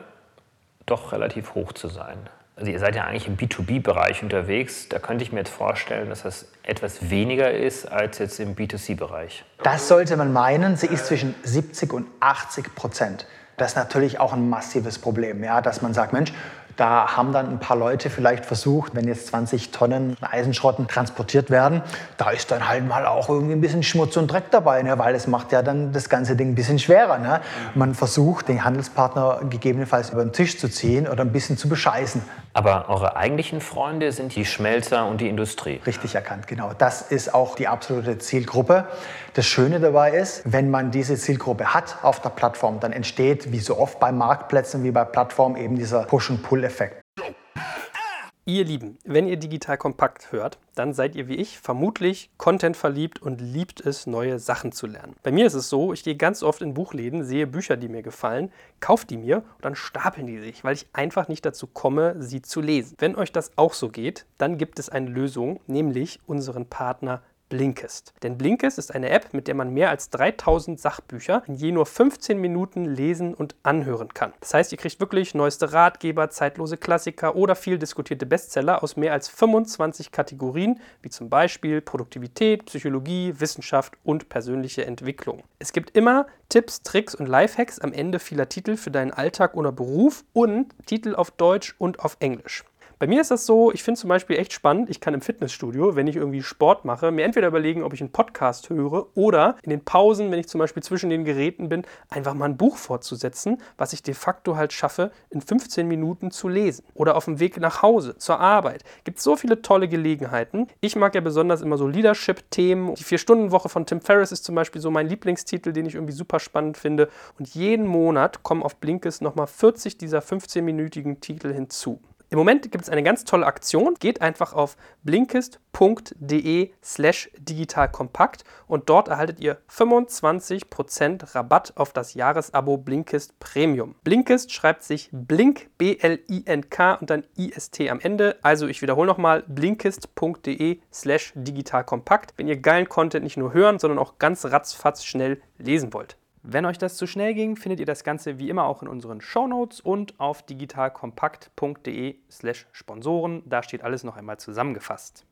doch 0.87 1.11
relativ 1.11 1.57
hoch 1.57 1.72
zu 1.72 1.88
sein. 1.88 2.18
Also 2.59 2.73
ihr 2.73 2.81
seid 2.81 2.97
ja 2.97 3.05
eigentlich 3.05 3.29
im 3.29 3.37
B2B-Bereich 3.37 4.25
unterwegs. 4.25 4.88
Da 4.88 4.99
könnte 4.99 5.23
ich 5.23 5.31
mir 5.31 5.38
jetzt 5.38 5.53
vorstellen, 5.53 6.09
dass 6.09 6.23
das 6.23 6.47
etwas 6.64 7.09
weniger 7.09 7.53
ist 7.53 7.87
als 7.87 8.18
jetzt 8.18 8.40
im 8.40 8.57
B2C-Bereich. 8.57 9.44
Das 9.62 9.87
sollte 9.87 10.16
man 10.16 10.33
meinen. 10.33 10.77
Sie 10.77 10.88
ist 10.88 11.07
zwischen 11.07 11.37
70 11.44 11.92
und 11.92 12.09
80 12.18 12.75
Prozent. 12.75 13.27
Das 13.59 13.73
ist 13.73 13.77
natürlich 13.77 14.18
auch 14.18 14.33
ein 14.33 14.49
massives 14.49 14.99
Problem, 14.99 15.44
ja, 15.44 15.61
dass 15.61 15.83
man 15.83 15.94
sagt, 15.94 16.12
Mensch, 16.12 16.33
da 16.79 17.16
haben 17.16 17.33
dann 17.33 17.51
ein 17.51 17.59
paar 17.59 17.77
Leute 17.77 18.09
vielleicht 18.09 18.47
versucht, 18.47 18.94
wenn 18.94 19.09
jetzt 19.09 19.27
20 19.29 19.73
Tonnen 19.73 20.16
Eisenschrotten 20.21 20.87
transportiert 20.87 21.51
werden, 21.51 21.83
da 22.18 22.31
ist 22.31 22.53
dann 22.53 22.68
halt 22.68 22.87
mal 22.87 23.05
auch 23.05 23.29
irgendwie 23.29 23.55
ein 23.55 23.61
bisschen 23.61 23.83
Schmutz 23.83 24.16
und 24.16 24.29
Dreck 24.29 24.53
dabei, 24.53 24.83
ne? 24.85 24.97
weil 24.97 25.16
es 25.16 25.27
macht 25.27 25.51
ja 25.51 25.62
dann 25.62 25.92
das 25.92 26.09
ganze 26.09 26.37
Ding 26.37 26.51
ein 26.51 26.55
bisschen 26.55 26.79
schwerer. 26.79 27.18
Ne? 27.18 27.40
Man 27.75 27.97
versucht, 27.97 28.47
den 28.47 28.64
Handelspartner 28.64 29.40
gegebenenfalls 29.51 30.11
über 30.11 30.25
den 30.25 30.33
Tisch 30.33 30.57
zu 30.57 30.68
ziehen 30.68 31.09
oder 31.09 31.23
ein 31.23 31.33
bisschen 31.33 31.59
zu 31.59 31.68
bescheißen. 31.68 32.23
Aber 32.59 32.88
eure 32.88 33.14
eigentlichen 33.14 33.61
Freunde 33.61 34.11
sind 34.11 34.35
die 34.35 34.44
Schmelzer 34.44 35.07
und 35.07 35.21
die 35.21 35.29
Industrie. 35.29 35.81
Richtig 35.87 36.16
erkannt, 36.16 36.49
genau. 36.49 36.73
Das 36.77 37.03
ist 37.03 37.33
auch 37.33 37.55
die 37.55 37.68
absolute 37.68 38.18
Zielgruppe. 38.18 38.88
Das 39.35 39.47
Schöne 39.47 39.79
dabei 39.79 40.11
ist, 40.11 40.42
wenn 40.44 40.68
man 40.68 40.90
diese 40.90 41.14
Zielgruppe 41.14 41.73
hat 41.73 41.99
auf 42.03 42.21
der 42.21 42.31
Plattform, 42.31 42.81
dann 42.81 42.92
entsteht, 42.92 43.53
wie 43.53 43.61
so 43.61 43.79
oft 43.79 44.01
bei 44.01 44.11
Marktplätzen 44.11 44.83
wie 44.83 44.90
bei 44.90 45.05
Plattformen, 45.05 45.55
eben 45.55 45.77
dieser 45.77 46.03
Push-and-Pull-Effekt. 46.03 47.01
Ihr 48.49 48.65
Lieben, 48.65 48.97
wenn 49.05 49.29
ihr 49.29 49.37
digital 49.37 49.77
kompakt 49.77 50.33
hört, 50.33 50.59
dann 50.75 50.95
seid 50.95 51.15
ihr 51.15 51.29
wie 51.29 51.35
ich 51.35 51.59
vermutlich 51.59 52.31
Content 52.39 52.79
verliebt 52.79 53.21
und 53.21 53.43
liebt 53.43 53.85
es, 53.85 54.07
neue 54.07 54.39
Sachen 54.39 54.73
zu 54.73 54.87
lernen. 54.87 55.15
Bei 55.23 55.31
mir 55.31 55.47
ist 55.47 55.53
es 55.53 55.69
so, 55.69 55.93
ich 55.93 56.03
gehe 56.03 56.17
ganz 56.17 56.43
oft 56.43 56.63
in 56.63 56.73
Buchläden, 56.73 57.25
sehe 57.25 57.47
Bücher, 57.47 57.77
die 57.77 57.91
mir 57.91 58.01
gefallen, 58.01 58.51
kaufe 58.81 59.07
die 59.07 59.19
mir 59.19 59.39
und 59.57 59.67
dann 59.67 59.75
stapeln 59.75 60.27
die 60.27 60.39
sich, 60.39 60.65
weil 60.65 60.73
ich 60.73 60.87
einfach 60.95 61.29
nicht 61.29 61.45
dazu 61.45 61.67
komme, 61.67 62.17
sie 62.23 62.41
zu 62.41 62.63
lesen. 62.63 62.97
Wenn 62.99 63.17
euch 63.17 63.33
das 63.33 63.53
auch 63.57 63.75
so 63.75 63.91
geht, 63.91 64.25
dann 64.39 64.57
gibt 64.57 64.79
es 64.79 64.89
eine 64.89 65.11
Lösung, 65.11 65.61
nämlich 65.67 66.19
unseren 66.27 66.65
Partner 66.65 67.21
Blinkist. 67.49 68.13
Denn 68.23 68.39
Blinkist 68.39 68.79
ist 68.79 68.95
eine 68.95 69.11
App, 69.11 69.33
mit 69.33 69.49
der 69.49 69.55
man 69.55 69.73
mehr 69.73 69.91
als 69.91 70.11
3000 70.11 70.81
Sachbücher 70.81 71.43
in 71.47 71.55
je 71.55 71.73
nur 71.73 71.87
15 71.87 72.39
Minuten 72.41 72.85
lesen 72.85 73.35
und 73.35 73.55
anhören 73.63 74.13
kann. 74.15 74.33
Das 74.41 74.55
heißt, 74.55 74.73
ihr 74.73 74.79
kriegt 74.79 75.01
wirklich 75.01 75.35
neueste 75.35 75.73
Ratgeber, 75.73 76.31
zeitlose 76.31 76.77
Klassiker 76.77 77.37
oder 77.37 77.55
viel 77.55 77.79
diskutierte 77.79 78.27
Bestseller 78.27 78.83
aus 78.83 78.97
mehr 78.97 79.13
als 79.13 79.29
25 79.29 80.13
Kategorien, 80.13 80.81
wie 81.03 81.11
zum 81.11 81.31
Beispiel 81.31 81.81
Produktivität, 81.81 82.67
Psychologie, 82.67 83.35
Wissenschaft 83.39 83.95
und 84.05 84.29
persönliche 84.29 84.85
Entwicklung. 84.85 85.43
Es 85.59 85.73
gibt 85.73 85.97
immer 85.97 86.27
Tipps, 86.49 86.83
Tricks 86.83 87.15
und 87.15 87.27
Lifehacks 87.27 87.79
am 87.79 87.93
Ende 87.93 88.19
vieler 88.19 88.49
Titel 88.49 88.77
für 88.77 88.91
deinen 88.91 89.13
Alltag 89.13 89.55
oder 89.55 89.73
Beruf 89.73 90.25
und 90.33 90.75
Titel 90.87 91.15
auf 91.15 91.31
Deutsch 91.31 91.75
und 91.79 92.01
auf 92.01 92.17
Englisch. 92.21 92.65
Bei 93.01 93.07
mir 93.07 93.21
ist 93.21 93.31
das 93.31 93.47
so, 93.47 93.71
ich 93.71 93.85
finde 93.85 94.01
zum 94.01 94.09
Beispiel 94.09 94.37
echt 94.39 94.53
spannend, 94.53 94.91
ich 94.91 95.01
kann 95.01 95.15
im 95.15 95.21
Fitnessstudio, 95.21 95.95
wenn 95.95 96.09
ich 96.09 96.17
irgendwie 96.17 96.43
Sport 96.43 96.85
mache, 96.85 97.13
mir 97.13 97.25
entweder 97.25 97.47
überlegen, 97.47 97.85
ob 97.85 97.95
ich 97.95 98.01
einen 98.01 98.11
Podcast 98.11 98.71
höre 98.71 99.07
oder 99.15 99.57
in 99.63 99.71
den 99.71 99.85
Pausen, 99.85 100.33
wenn 100.33 100.41
ich 100.41 100.49
zum 100.49 100.59
Beispiel 100.59 100.83
zwischen 100.83 101.09
den 101.09 101.25
Geräten 101.25 101.69
bin, 101.69 101.85
einfach 102.11 102.35
mal 102.35 102.47
ein 102.47 102.57
Buch 102.57 102.77
fortzusetzen, 102.77 103.59
was 103.77 103.93
ich 103.93 104.03
de 104.03 104.15
facto 104.15 104.57
halt 104.57 104.73
schaffe, 104.73 105.13
in 105.31 105.41
15 105.41 105.87
Minuten 105.87 106.33
zu 106.33 106.49
lesen. 106.49 106.85
Oder 106.95 107.17
auf 107.17 107.27
dem 107.27 107.39
Weg 107.39 107.61
nach 107.61 107.83
Hause, 107.83 108.17
zur 108.19 108.41
Arbeit. 108.41 108.83
Gibt 109.05 109.21
so 109.21 109.37
viele 109.37 109.63
tolle 109.63 109.87
Gelegenheiten. 109.87 110.67
Ich 110.81 110.97
mag 110.97 111.15
ja 111.15 111.21
besonders 111.21 111.61
immer 111.61 111.79
so 111.79 111.87
Leadership-Themen. 111.87 112.97
Die 112.97 113.05
Vier-Stunden-Woche 113.05 113.69
von 113.69 113.87
Tim 113.87 114.01
Ferriss 114.01 114.33
ist 114.33 114.45
zum 114.45 114.57
Beispiel 114.57 114.83
so 114.83 114.91
mein 114.91 115.07
Lieblingstitel, 115.07 115.73
den 115.73 115.87
ich 115.87 115.95
irgendwie 115.95 116.15
super 116.15 116.41
spannend 116.41 116.77
finde. 116.77 117.09
Und 117.39 117.47
jeden 117.55 117.87
Monat 117.87 118.43
kommen 118.43 118.65
auf 118.65 118.75
Blinkes 118.75 119.21
nochmal 119.21 119.47
40 119.47 119.99
dieser 119.99 120.19
15-minütigen 120.19 121.21
Titel 121.21 121.53
hinzu. 121.53 122.01
Im 122.31 122.37
Moment 122.37 122.71
gibt 122.71 122.85
es 122.85 122.91
eine 122.91 123.03
ganz 123.03 123.25
tolle 123.25 123.47
Aktion. 123.47 123.95
Geht 123.95 124.21
einfach 124.21 124.53
auf 124.53 124.77
blinkist.de 125.03 126.71
slash 126.83 127.31
digitalkompakt 127.38 128.45
und 128.67 128.91
dort 128.91 129.09
erhaltet 129.09 129.41
ihr 129.41 129.57
25% 129.71 131.35
Rabatt 131.35 131.73
auf 131.77 131.95
das 131.95 132.12
Jahresabo 132.12 132.77
Blinkist 132.77 133.38
Premium. 133.38 133.95
Blinkist 134.05 134.53
schreibt 134.53 134.83
sich 134.83 135.09
Blink, 135.11 135.71
B-L-I-N-K 135.79 136.95
und 136.95 137.09
dann 137.09 137.25
I-S-T 137.38 137.88
am 137.88 138.01
Ende. 138.01 138.37
Also 138.43 138.67
ich 138.67 138.83
wiederhole 138.83 139.07
nochmal 139.07 139.45
blinkist.de 139.49 140.81
slash 140.93 141.33
digitalkompakt, 141.35 142.35
wenn 142.37 142.47
ihr 142.47 142.59
geilen 142.59 142.91
Content 142.91 143.25
nicht 143.25 143.38
nur 143.38 143.55
hören, 143.55 143.79
sondern 143.79 143.99
auch 143.99 144.19
ganz 144.19 144.45
ratzfatz 144.45 145.03
schnell 145.03 145.41
lesen 145.57 145.95
wollt. 145.95 146.19
Wenn 146.51 146.65
euch 146.65 146.79
das 146.79 146.97
zu 146.97 147.07
schnell 147.07 147.35
ging, 147.35 147.57
findet 147.57 147.79
ihr 147.79 147.85
das 147.85 148.05
Ganze 148.05 148.39
wie 148.39 148.49
immer 148.49 148.65
auch 148.65 148.81
in 148.81 148.89
unseren 148.89 149.21
Shownotes 149.21 149.83
und 149.83 150.19
auf 150.19 150.41
digitalkompakt.de 150.41 152.17
slash 152.31 152.67
Sponsoren. 152.73 153.43
Da 153.45 153.63
steht 153.63 153.85
alles 153.85 154.03
noch 154.03 154.17
einmal 154.17 154.39
zusammengefasst. 154.39 155.27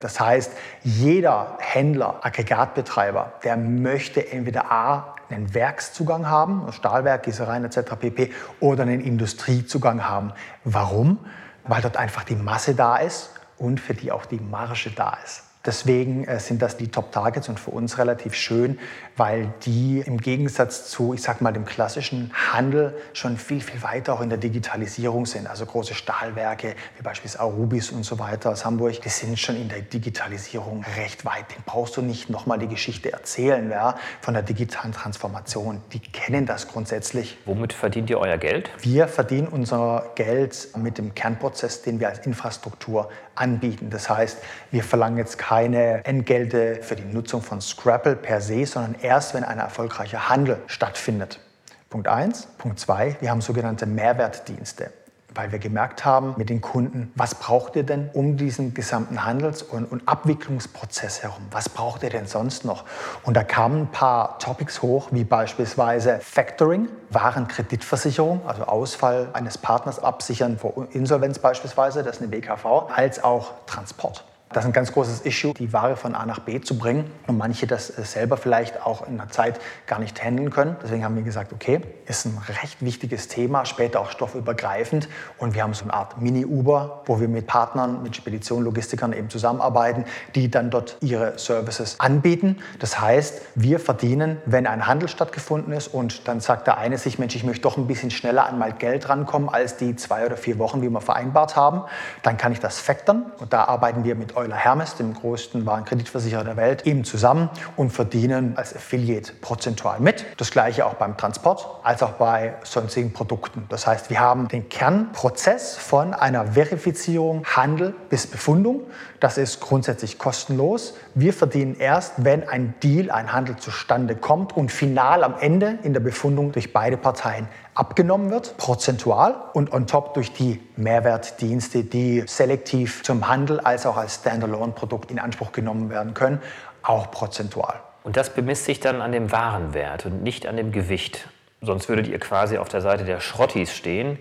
Das 0.00 0.20
heißt, 0.20 0.52
jeder 0.82 1.56
Händler, 1.60 2.20
Aggregatbetreiber, 2.20 3.40
der 3.42 3.56
möchte 3.56 4.30
entweder 4.30 4.70
A, 4.70 5.16
einen 5.30 5.54
Werkszugang 5.54 6.28
haben, 6.28 6.70
Stahlwerk, 6.72 7.22
Gießereien 7.22 7.64
etc. 7.64 7.96
pp. 7.98 8.34
oder 8.60 8.82
einen 8.82 9.00
Industriezugang 9.00 10.06
haben. 10.06 10.34
Warum? 10.64 11.24
Weil 11.64 11.80
dort 11.80 11.96
einfach 11.96 12.24
die 12.24 12.36
Masse 12.36 12.74
da 12.74 12.98
ist 12.98 13.30
und 13.56 13.80
für 13.80 13.94
die 13.94 14.12
auch 14.12 14.26
die 14.26 14.40
Marge 14.40 14.90
da 14.94 15.16
ist. 15.24 15.45
Deswegen 15.66 16.24
äh, 16.24 16.38
sind 16.38 16.62
das 16.62 16.76
die 16.76 16.88
Top-Targets 16.88 17.48
und 17.48 17.58
für 17.58 17.72
uns 17.72 17.98
relativ 17.98 18.34
schön, 18.34 18.78
weil 19.16 19.52
die 19.64 19.98
im 20.06 20.18
Gegensatz 20.18 20.88
zu, 20.88 21.12
ich 21.12 21.22
sag 21.22 21.40
mal, 21.40 21.52
dem 21.52 21.64
klassischen 21.64 22.32
Handel 22.52 22.96
schon 23.12 23.36
viel, 23.36 23.60
viel 23.60 23.82
weiter 23.82 24.14
auch 24.14 24.20
in 24.20 24.28
der 24.28 24.38
Digitalisierung 24.38 25.26
sind. 25.26 25.48
Also 25.48 25.66
große 25.66 25.94
Stahlwerke 25.94 26.76
wie 26.96 27.02
beispielsweise 27.02 27.42
Arubis 27.42 27.90
und 27.90 28.04
so 28.04 28.20
weiter 28.20 28.50
aus 28.50 28.64
Hamburg, 28.64 29.00
die 29.02 29.08
sind 29.08 29.38
schon 29.38 29.56
in 29.56 29.68
der 29.68 29.80
Digitalisierung 29.80 30.84
recht 30.96 31.24
weit. 31.24 31.50
Den 31.50 31.64
brauchst 31.66 31.96
du 31.96 32.02
nicht 32.02 32.30
nochmal 32.30 32.60
die 32.60 32.68
Geschichte 32.68 33.12
erzählen 33.12 33.68
ja, 33.68 33.96
von 34.20 34.34
der 34.34 34.44
digitalen 34.44 34.92
Transformation. 34.92 35.82
Die 35.92 36.00
kennen 36.00 36.46
das 36.46 36.68
grundsätzlich. 36.68 37.38
Womit 37.44 37.72
verdient 37.72 38.08
ihr 38.10 38.20
euer 38.20 38.38
Geld? 38.38 38.70
Wir 38.80 39.08
verdienen 39.08 39.48
unser 39.48 40.12
Geld 40.14 40.68
mit 40.76 40.98
dem 40.98 41.14
Kernprozess, 41.14 41.82
den 41.82 41.98
wir 41.98 42.08
als 42.08 42.24
Infrastruktur 42.24 43.08
anbieten. 43.34 43.90
Das 43.90 44.08
heißt, 44.08 44.38
wir 44.70 44.84
verlangen 44.84 45.18
jetzt 45.18 45.38
keine 45.38 45.55
Entgelte 45.64 46.82
für 46.82 46.96
die 46.96 47.04
Nutzung 47.04 47.42
von 47.42 47.60
Scrapple 47.60 48.16
per 48.16 48.40
se, 48.40 48.66
sondern 48.66 48.96
erst, 49.00 49.34
wenn 49.34 49.44
ein 49.44 49.58
erfolgreicher 49.58 50.28
Handel 50.28 50.58
stattfindet. 50.66 51.40
Punkt 51.88 52.08
1. 52.08 52.48
Punkt 52.58 52.78
2. 52.78 53.16
Wir 53.20 53.30
haben 53.30 53.40
sogenannte 53.40 53.86
Mehrwertdienste 53.86 54.90
weil 55.36 55.52
wir 55.52 55.58
gemerkt 55.58 56.04
haben 56.04 56.34
mit 56.36 56.48
den 56.48 56.60
Kunden, 56.60 57.12
was 57.14 57.34
braucht 57.34 57.76
ihr 57.76 57.82
denn 57.82 58.10
um 58.12 58.36
diesen 58.36 58.74
gesamten 58.74 59.24
Handels- 59.24 59.62
und, 59.62 59.84
und, 59.84 60.08
Abwicklungsprozess 60.08 61.22
herum? 61.22 61.44
Was 61.50 61.68
braucht 61.68 62.02
ihr 62.02 62.10
denn 62.10 62.26
sonst 62.26 62.64
noch? 62.64 62.84
Und 63.22 63.36
da 63.36 63.44
kamen 63.44 63.82
ein 63.82 63.90
paar 63.92 64.38
Topics 64.38 64.82
hoch, 64.82 65.08
wie 65.10 65.24
beispielsweise 65.24 66.18
Factoring, 66.20 66.88
Warenkreditversicherung, 67.10 68.40
also 68.46 68.64
Ausfall 68.64 69.28
eines 69.32 69.58
Partners 69.58 69.98
absichern 69.98 70.58
vor 70.58 70.88
Insolvenz 70.92 71.38
beispielsweise, 71.38 72.02
das 72.02 72.16
ist 72.16 72.22
eine 72.22 72.32
WKV, 72.32 72.90
als 72.94 73.22
auch 73.22 73.52
Transport. 73.66 74.24
Das 74.52 74.62
ist 74.62 74.70
ein 74.70 74.72
ganz 74.72 74.92
großes 74.92 75.22
Issue, 75.22 75.54
die 75.54 75.72
Ware 75.72 75.96
von 75.96 76.14
A 76.14 76.24
nach 76.24 76.38
B 76.38 76.60
zu 76.60 76.78
bringen 76.78 77.10
und 77.26 77.36
manche 77.36 77.66
das 77.66 77.90
äh, 77.90 78.04
selber 78.04 78.36
vielleicht 78.36 78.80
auch 78.86 79.06
in 79.06 79.16
der 79.16 79.28
Zeit 79.28 79.58
gar 79.88 79.98
nicht 79.98 80.22
handeln 80.22 80.50
können. 80.50 80.76
Deswegen 80.82 81.04
haben 81.04 81.16
wir 81.16 81.24
gesagt, 81.24 81.52
okay, 81.52 81.80
ist 82.06 82.26
ein 82.26 82.38
recht 82.62 82.80
wichtiges 82.80 83.26
Thema, 83.26 83.64
später 83.64 84.00
auch 84.00 84.10
stoffübergreifend 84.12 85.08
und 85.38 85.54
wir 85.54 85.64
haben 85.64 85.74
so 85.74 85.82
eine 85.82 85.94
Art 85.94 86.20
Mini-Uber, 86.20 87.02
wo 87.06 87.20
wir 87.20 87.26
mit 87.26 87.48
Partnern, 87.48 88.04
mit 88.04 88.14
Speditionen, 88.14 88.64
Logistikern 88.64 89.12
eben 89.12 89.30
zusammenarbeiten, 89.30 90.04
die 90.36 90.48
dann 90.48 90.70
dort 90.70 90.96
ihre 91.00 91.38
Services 91.40 91.98
anbieten. 91.98 92.58
Das 92.78 93.00
heißt, 93.00 93.42
wir 93.56 93.80
verdienen, 93.80 94.38
wenn 94.46 94.68
ein 94.68 94.86
Handel 94.86 95.08
stattgefunden 95.08 95.72
ist 95.72 95.88
und 95.88 96.28
dann 96.28 96.38
sagt 96.38 96.68
der 96.68 96.78
eine 96.78 96.98
sich, 96.98 97.18
Mensch, 97.18 97.34
ich 97.34 97.42
möchte 97.42 97.62
doch 97.62 97.76
ein 97.76 97.88
bisschen 97.88 98.12
schneller 98.12 98.46
an 98.46 98.60
mein 98.60 98.78
Geld 98.78 99.08
rankommen 99.08 99.48
als 99.48 99.76
die 99.76 99.96
zwei 99.96 100.24
oder 100.24 100.36
vier 100.36 100.60
Wochen, 100.60 100.82
wie 100.82 100.88
wir 100.88 101.00
vereinbart 101.00 101.56
haben, 101.56 101.82
dann 102.22 102.36
kann 102.36 102.52
ich 102.52 102.60
das 102.60 102.78
factoren 102.78 103.26
und 103.38 103.52
da 103.52 103.64
arbeiten 103.64 104.04
wir 104.04 104.14
mit 104.14 104.35
Euler 104.36 104.56
Hermes, 104.56 104.96
dem 104.96 105.14
größten 105.14 105.64
Warenkreditversicherer 105.64 106.44
der 106.44 106.58
Welt, 106.58 106.86
eben 106.86 107.04
zusammen 107.04 107.48
und 107.74 107.90
verdienen 107.90 108.54
als 108.56 108.76
Affiliate 108.76 109.32
prozentual 109.40 109.98
mit. 109.98 110.26
Das 110.36 110.50
gleiche 110.50 110.84
auch 110.84 110.94
beim 110.94 111.16
Transport 111.16 111.66
als 111.82 112.02
auch 112.02 112.12
bei 112.12 112.54
sonstigen 112.62 113.14
Produkten. 113.14 113.64
Das 113.70 113.86
heißt, 113.86 114.10
wir 114.10 114.20
haben 114.20 114.48
den 114.48 114.68
Kernprozess 114.68 115.76
von 115.78 116.12
einer 116.12 116.52
Verifizierung, 116.52 117.46
Handel 117.46 117.94
bis 118.10 118.26
Befundung. 118.26 118.82
Das 119.20 119.38
ist 119.38 119.60
grundsätzlich 119.60 120.18
kostenlos. 120.18 120.94
Wir 121.14 121.32
verdienen 121.32 121.74
erst, 121.78 122.12
wenn 122.18 122.46
ein 122.46 122.74
Deal, 122.82 123.10
ein 123.10 123.32
Handel 123.32 123.56
zustande 123.56 124.16
kommt 124.16 124.54
und 124.54 124.70
final 124.70 125.24
am 125.24 125.36
Ende 125.40 125.78
in 125.82 125.94
der 125.94 126.00
Befundung 126.00 126.52
durch 126.52 126.74
beide 126.74 126.98
Parteien 126.98 127.48
abgenommen 127.76 128.30
wird, 128.30 128.56
prozentual 128.56 129.36
und 129.52 129.72
on 129.72 129.86
top 129.86 130.14
durch 130.14 130.32
die 130.32 130.60
Mehrwertdienste, 130.76 131.84
die 131.84 132.24
selektiv 132.26 133.02
zum 133.04 133.28
Handel 133.28 133.60
als 133.60 133.86
auch 133.86 133.96
als 133.96 134.16
Standalone-Produkt 134.16 135.10
in 135.10 135.18
Anspruch 135.18 135.52
genommen 135.52 135.90
werden 135.90 136.14
können, 136.14 136.40
auch 136.82 137.10
prozentual. 137.10 137.80
Und 138.02 138.16
das 138.16 138.30
bemisst 138.30 138.64
sich 138.64 138.80
dann 138.80 139.02
an 139.02 139.12
dem 139.12 139.30
Warenwert 139.30 140.06
und 140.06 140.22
nicht 140.22 140.46
an 140.46 140.56
dem 140.56 140.72
Gewicht. 140.72 141.28
Sonst 141.60 141.88
würdet 141.88 142.08
ihr 142.08 142.18
quasi 142.18 142.58
auf 142.58 142.68
der 142.68 142.80
Seite 142.80 143.04
der 143.04 143.20
Schrottis 143.20 143.72
stehen, 143.72 144.18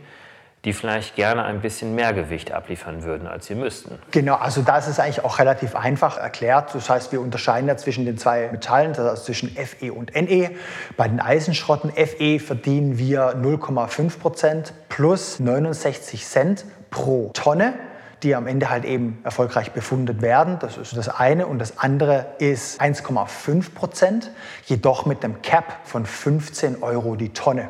die 0.65 0.73
vielleicht 0.73 1.15
gerne 1.15 1.43
ein 1.43 1.61
bisschen 1.61 1.95
mehr 1.95 2.11
Gewicht 2.11 2.51
abliefern 2.51 3.03
würden, 3.03 3.27
als 3.27 3.45
sie 3.45 3.55
müssten. 3.55 3.99
Genau, 4.11 4.35
also 4.35 4.61
das 4.61 4.87
ist 4.87 4.99
eigentlich 4.99 5.23
auch 5.23 5.39
relativ 5.39 5.75
einfach 5.75 6.17
erklärt. 6.17 6.73
Das 6.73 6.89
heißt, 6.89 7.11
wir 7.11 7.21
unterscheiden 7.21 7.67
ja 7.67 7.77
zwischen 7.77 8.05
den 8.05 8.17
zwei 8.17 8.49
Metallen, 8.51 8.93
heißt 8.93 9.23
zwischen 9.23 9.55
Fe 9.55 9.93
und 9.93 10.11
Ne. 10.15 10.51
Bei 10.97 11.07
den 11.07 11.19
Eisenschrotten 11.19 11.91
Fe 11.91 12.39
verdienen 12.39 12.97
wir 12.97 13.35
0,5 13.35 14.19
Prozent 14.19 14.73
plus 14.89 15.39
69 15.39 16.25
Cent 16.25 16.65
pro 16.89 17.29
Tonne 17.33 17.75
die 18.23 18.33
am 18.33 18.47
Ende 18.47 18.71
halt 18.71 18.85
eben 18.85 19.19
erfolgreich 19.23 19.73
befundet 19.73 20.21
werden. 20.23 20.57
Das 20.59 20.77
ist 20.77 20.97
das 20.97 21.09
eine. 21.09 21.45
Und 21.45 21.59
das 21.59 21.77
andere 21.77 22.25
ist 22.39 22.81
1,5 22.81 23.75
Prozent, 23.75 24.31
jedoch 24.65 25.05
mit 25.05 25.23
einem 25.23 25.43
Cap 25.43 25.81
von 25.83 26.07
15 26.07 26.81
Euro 26.81 27.15
die 27.15 27.33
Tonne. 27.33 27.69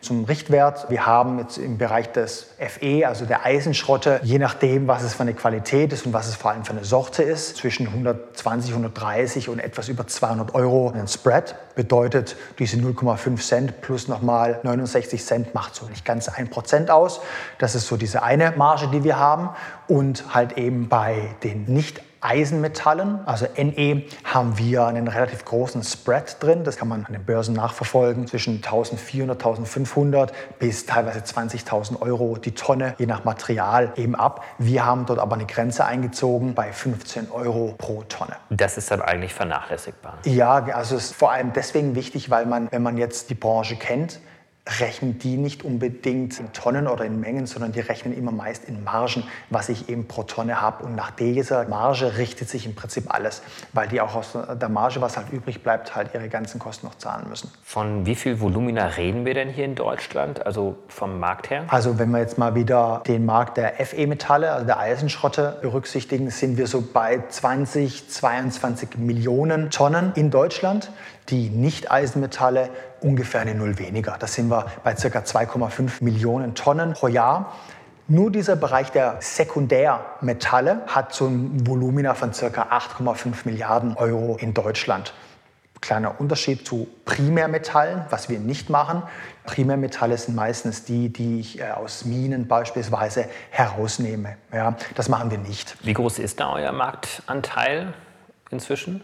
Zum 0.00 0.24
Richtwert, 0.24 0.90
wir 0.90 1.06
haben 1.06 1.38
jetzt 1.38 1.58
im 1.58 1.78
Bereich 1.78 2.12
des 2.12 2.48
FE, 2.58 3.06
also 3.06 3.24
der 3.24 3.44
Eisenschrotte, 3.44 4.20
je 4.22 4.38
nachdem, 4.38 4.86
was 4.86 5.02
es 5.02 5.14
für 5.14 5.22
eine 5.22 5.34
Qualität 5.34 5.92
ist 5.92 6.06
und 6.06 6.12
was 6.12 6.28
es 6.28 6.36
vor 6.36 6.52
allem 6.52 6.64
für 6.64 6.72
eine 6.72 6.84
Sorte 6.84 7.22
ist, 7.22 7.56
zwischen 7.56 7.88
120, 7.88 8.70
130 8.70 9.48
und 9.48 9.58
etwas 9.58 9.88
über 9.88 10.06
200 10.06 10.54
Euro 10.54 10.92
ein 10.94 11.08
Spread. 11.08 11.56
Bedeutet, 11.74 12.36
diese 12.58 12.76
0,5 12.76 13.36
Cent 13.40 13.80
plus 13.80 14.06
nochmal 14.06 14.60
69 14.62 15.24
Cent 15.24 15.54
macht 15.54 15.74
so 15.74 15.86
nicht 15.86 16.04
ganz 16.04 16.28
ein 16.28 16.48
Prozent 16.48 16.90
aus. 16.90 17.20
Das 17.58 17.74
ist 17.74 17.86
so 17.86 17.96
diese 17.96 18.22
eine 18.22 18.52
Marge, 18.56 18.88
die 18.88 19.02
wir 19.02 19.18
haben. 19.18 19.50
Und 19.88 20.34
halt 20.34 20.56
eben 20.56 20.88
bei 20.88 21.34
den 21.42 21.64
nicht 21.64 22.00
Eisenmetallen, 22.26 23.20
also 23.26 23.46
Ne, 23.56 24.04
haben 24.24 24.58
wir 24.58 24.86
einen 24.86 25.08
relativ 25.08 25.44
großen 25.44 25.82
Spread 25.82 26.42
drin. 26.42 26.64
Das 26.64 26.76
kann 26.76 26.88
man 26.88 27.04
an 27.04 27.12
den 27.12 27.24
Börsen 27.24 27.54
nachverfolgen, 27.54 28.26
zwischen 28.26 28.56
1400, 28.56 29.36
1500 29.36 30.32
bis 30.58 30.86
teilweise 30.86 31.20
20.000 31.20 32.00
Euro 32.00 32.36
die 32.36 32.52
Tonne, 32.52 32.94
je 32.98 33.06
nach 33.06 33.24
Material 33.24 33.92
eben 33.96 34.14
ab. 34.14 34.44
Wir 34.58 34.84
haben 34.84 35.06
dort 35.06 35.18
aber 35.18 35.36
eine 35.36 35.46
Grenze 35.46 35.84
eingezogen 35.84 36.54
bei 36.54 36.72
15 36.72 37.30
Euro 37.30 37.74
pro 37.78 38.02
Tonne. 38.02 38.36
Das 38.50 38.76
ist 38.76 38.90
dann 38.90 39.02
eigentlich 39.02 39.34
vernachlässigbar. 39.34 40.18
Ja, 40.24 40.64
also 40.64 40.96
es 40.96 41.06
ist 41.06 41.14
vor 41.14 41.32
allem 41.32 41.52
deswegen 41.52 41.94
wichtig, 41.94 42.30
weil 42.30 42.46
man, 42.46 42.68
wenn 42.70 42.82
man 42.82 42.98
jetzt 42.98 43.30
die 43.30 43.34
Branche 43.34 43.76
kennt, 43.76 44.20
rechnen 44.80 45.18
die 45.18 45.36
nicht 45.36 45.64
unbedingt 45.64 46.40
in 46.40 46.52
Tonnen 46.52 46.88
oder 46.88 47.04
in 47.04 47.20
Mengen, 47.20 47.46
sondern 47.46 47.72
die 47.72 47.80
rechnen 47.80 48.16
immer 48.16 48.32
meist 48.32 48.64
in 48.64 48.82
Margen, 48.82 49.24
was 49.48 49.68
ich 49.68 49.88
eben 49.88 50.08
pro 50.08 50.24
Tonne 50.24 50.60
habe. 50.60 50.84
Und 50.84 50.96
nach 50.96 51.12
dieser 51.12 51.68
Marge 51.68 52.18
richtet 52.18 52.48
sich 52.48 52.66
im 52.66 52.74
Prinzip 52.74 53.14
alles, 53.14 53.42
weil 53.72 53.86
die 53.88 54.00
auch 54.00 54.14
aus 54.16 54.32
der 54.32 54.68
Marge, 54.68 55.00
was 55.00 55.16
halt 55.16 55.30
übrig 55.30 55.62
bleibt, 55.62 55.94
halt 55.94 56.10
ihre 56.14 56.28
ganzen 56.28 56.58
Kosten 56.58 56.86
noch 56.86 56.96
zahlen 56.96 57.28
müssen. 57.28 57.50
Von 57.62 58.06
wie 58.06 58.16
viel 58.16 58.40
Volumina 58.40 58.86
reden 58.86 59.24
wir 59.24 59.34
denn 59.34 59.48
hier 59.48 59.64
in 59.64 59.76
Deutschland, 59.76 60.44
also 60.44 60.76
vom 60.88 61.20
Markt 61.20 61.50
her? 61.50 61.64
Also 61.68 61.98
wenn 61.98 62.10
wir 62.10 62.18
jetzt 62.18 62.38
mal 62.38 62.54
wieder 62.54 63.02
den 63.06 63.24
Markt 63.24 63.56
der 63.58 63.74
FE-Metalle, 63.74 64.50
also 64.50 64.66
der 64.66 64.78
Eisenschrotte 64.78 65.58
berücksichtigen, 65.62 66.30
sind 66.30 66.56
wir 66.56 66.66
so 66.66 66.82
bei 66.82 67.22
20, 67.28 68.08
22 68.08 68.98
Millionen 68.98 69.70
Tonnen 69.70 70.12
in 70.16 70.30
Deutschland 70.30 70.90
die 71.28 71.50
Nicht-Eisenmetalle 71.50 72.70
ungefähr 73.00 73.40
eine 73.40 73.54
Null 73.54 73.78
weniger. 73.78 74.16
Da 74.18 74.26
sind 74.26 74.48
wir 74.48 74.66
bei 74.84 74.94
ca. 74.94 75.18
2,5 75.18 76.02
Millionen 76.02 76.54
Tonnen 76.54 76.92
pro 76.92 77.08
Jahr. 77.08 77.52
Nur 78.08 78.30
dieser 78.30 78.54
Bereich 78.54 78.92
der 78.92 79.16
Sekundärmetalle 79.20 80.82
hat 80.86 81.12
so 81.12 81.26
ein 81.26 81.66
Volumina 81.66 82.14
von 82.14 82.30
ca. 82.30 82.46
8,5 82.46 83.38
Milliarden 83.44 83.96
Euro 83.96 84.36
in 84.36 84.54
Deutschland. 84.54 85.12
Kleiner 85.80 86.20
Unterschied 86.20 86.66
zu 86.66 86.86
Primärmetallen, 87.04 88.04
was 88.10 88.28
wir 88.28 88.38
nicht 88.38 88.70
machen. 88.70 89.02
Primärmetalle 89.44 90.16
sind 90.16 90.34
meistens 90.34 90.84
die, 90.84 91.12
die 91.12 91.40
ich 91.40 91.60
äh, 91.60 91.70
aus 91.70 92.04
Minen 92.04 92.48
beispielsweise 92.48 93.26
herausnehme. 93.50 94.36
Ja, 94.52 94.76
das 94.94 95.08
machen 95.08 95.30
wir 95.30 95.38
nicht. 95.38 95.76
Wie 95.82 95.92
groß 95.92 96.18
ist 96.20 96.40
da 96.40 96.52
euer 96.52 96.72
Marktanteil 96.72 97.92
inzwischen? 98.50 99.02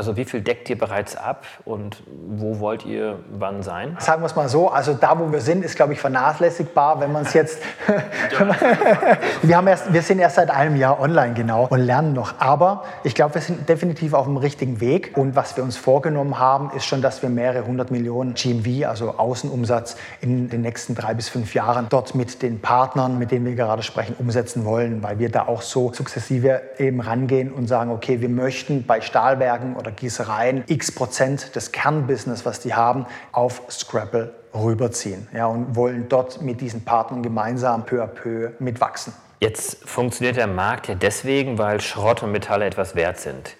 Also 0.00 0.16
wie 0.16 0.24
viel 0.24 0.40
deckt 0.40 0.70
ihr 0.70 0.78
bereits 0.78 1.14
ab 1.14 1.44
und 1.66 2.02
wo 2.26 2.58
wollt 2.58 2.86
ihr 2.86 3.18
wann 3.32 3.62
sein? 3.62 3.98
Sagen 3.98 4.22
wir 4.22 4.26
es 4.28 4.34
mal 4.34 4.48
so, 4.48 4.70
also 4.70 4.94
da, 4.94 5.18
wo 5.18 5.30
wir 5.30 5.42
sind, 5.42 5.62
ist, 5.62 5.76
glaube 5.76 5.92
ich, 5.92 6.00
vernachlässigbar, 6.00 7.00
wenn 7.00 7.12
man 7.12 7.26
es 7.26 7.34
jetzt... 7.34 7.60
wir, 9.42 9.56
haben 9.58 9.66
erst, 9.66 9.92
wir 9.92 10.00
sind 10.00 10.18
erst 10.18 10.36
seit 10.36 10.48
einem 10.48 10.76
Jahr 10.76 11.00
online, 11.00 11.34
genau, 11.34 11.66
und 11.66 11.80
lernen 11.80 12.14
noch. 12.14 12.32
Aber 12.38 12.84
ich 13.04 13.14
glaube, 13.14 13.34
wir 13.34 13.42
sind 13.42 13.68
definitiv 13.68 14.14
auf 14.14 14.24
dem 14.24 14.38
richtigen 14.38 14.80
Weg. 14.80 15.18
Und 15.18 15.36
was 15.36 15.54
wir 15.58 15.64
uns 15.64 15.76
vorgenommen 15.76 16.38
haben, 16.38 16.70
ist 16.74 16.86
schon, 16.86 17.02
dass 17.02 17.20
wir 17.20 17.28
mehrere 17.28 17.66
hundert 17.66 17.90
Millionen 17.90 18.32
GMV, 18.32 18.88
also 18.88 19.18
Außenumsatz, 19.18 19.96
in 20.22 20.48
den 20.48 20.62
nächsten 20.62 20.94
drei 20.94 21.12
bis 21.12 21.28
fünf 21.28 21.52
Jahren 21.52 21.88
dort 21.90 22.14
mit 22.14 22.40
den 22.40 22.62
Partnern, 22.62 23.18
mit 23.18 23.32
denen 23.32 23.44
wir 23.44 23.54
gerade 23.54 23.82
sprechen, 23.82 24.16
umsetzen 24.18 24.64
wollen, 24.64 25.02
weil 25.02 25.18
wir 25.18 25.30
da 25.30 25.46
auch 25.46 25.60
so 25.60 25.92
sukzessive 25.92 26.62
eben 26.78 27.02
rangehen 27.02 27.52
und 27.52 27.66
sagen, 27.66 27.90
okay, 27.90 28.22
wir 28.22 28.30
möchten 28.30 28.86
bei 28.86 29.02
Stahlwerken 29.02 29.76
oder 29.76 29.89
Gießereien 29.90 30.64
x 30.66 30.92
Prozent 30.92 31.54
des 31.56 31.72
Kernbusiness, 31.72 32.44
was 32.44 32.60
die 32.60 32.74
haben, 32.74 33.06
auf 33.32 33.62
Scrabble 33.70 34.34
rüberziehen 34.54 35.28
ja, 35.34 35.46
und 35.46 35.76
wollen 35.76 36.08
dort 36.08 36.42
mit 36.42 36.60
diesen 36.60 36.84
Partnern 36.84 37.22
gemeinsam 37.22 37.84
peu 37.84 38.02
à 38.02 38.06
peu 38.06 38.50
mitwachsen. 38.58 39.12
Jetzt 39.40 39.88
funktioniert 39.88 40.36
der 40.36 40.46
Markt 40.46 40.88
ja 40.88 40.94
deswegen, 40.94 41.56
weil 41.56 41.80
Schrott 41.80 42.22
und 42.22 42.32
Metalle 42.32 42.66
etwas 42.66 42.94
wert 42.94 43.18
sind. 43.18 43.56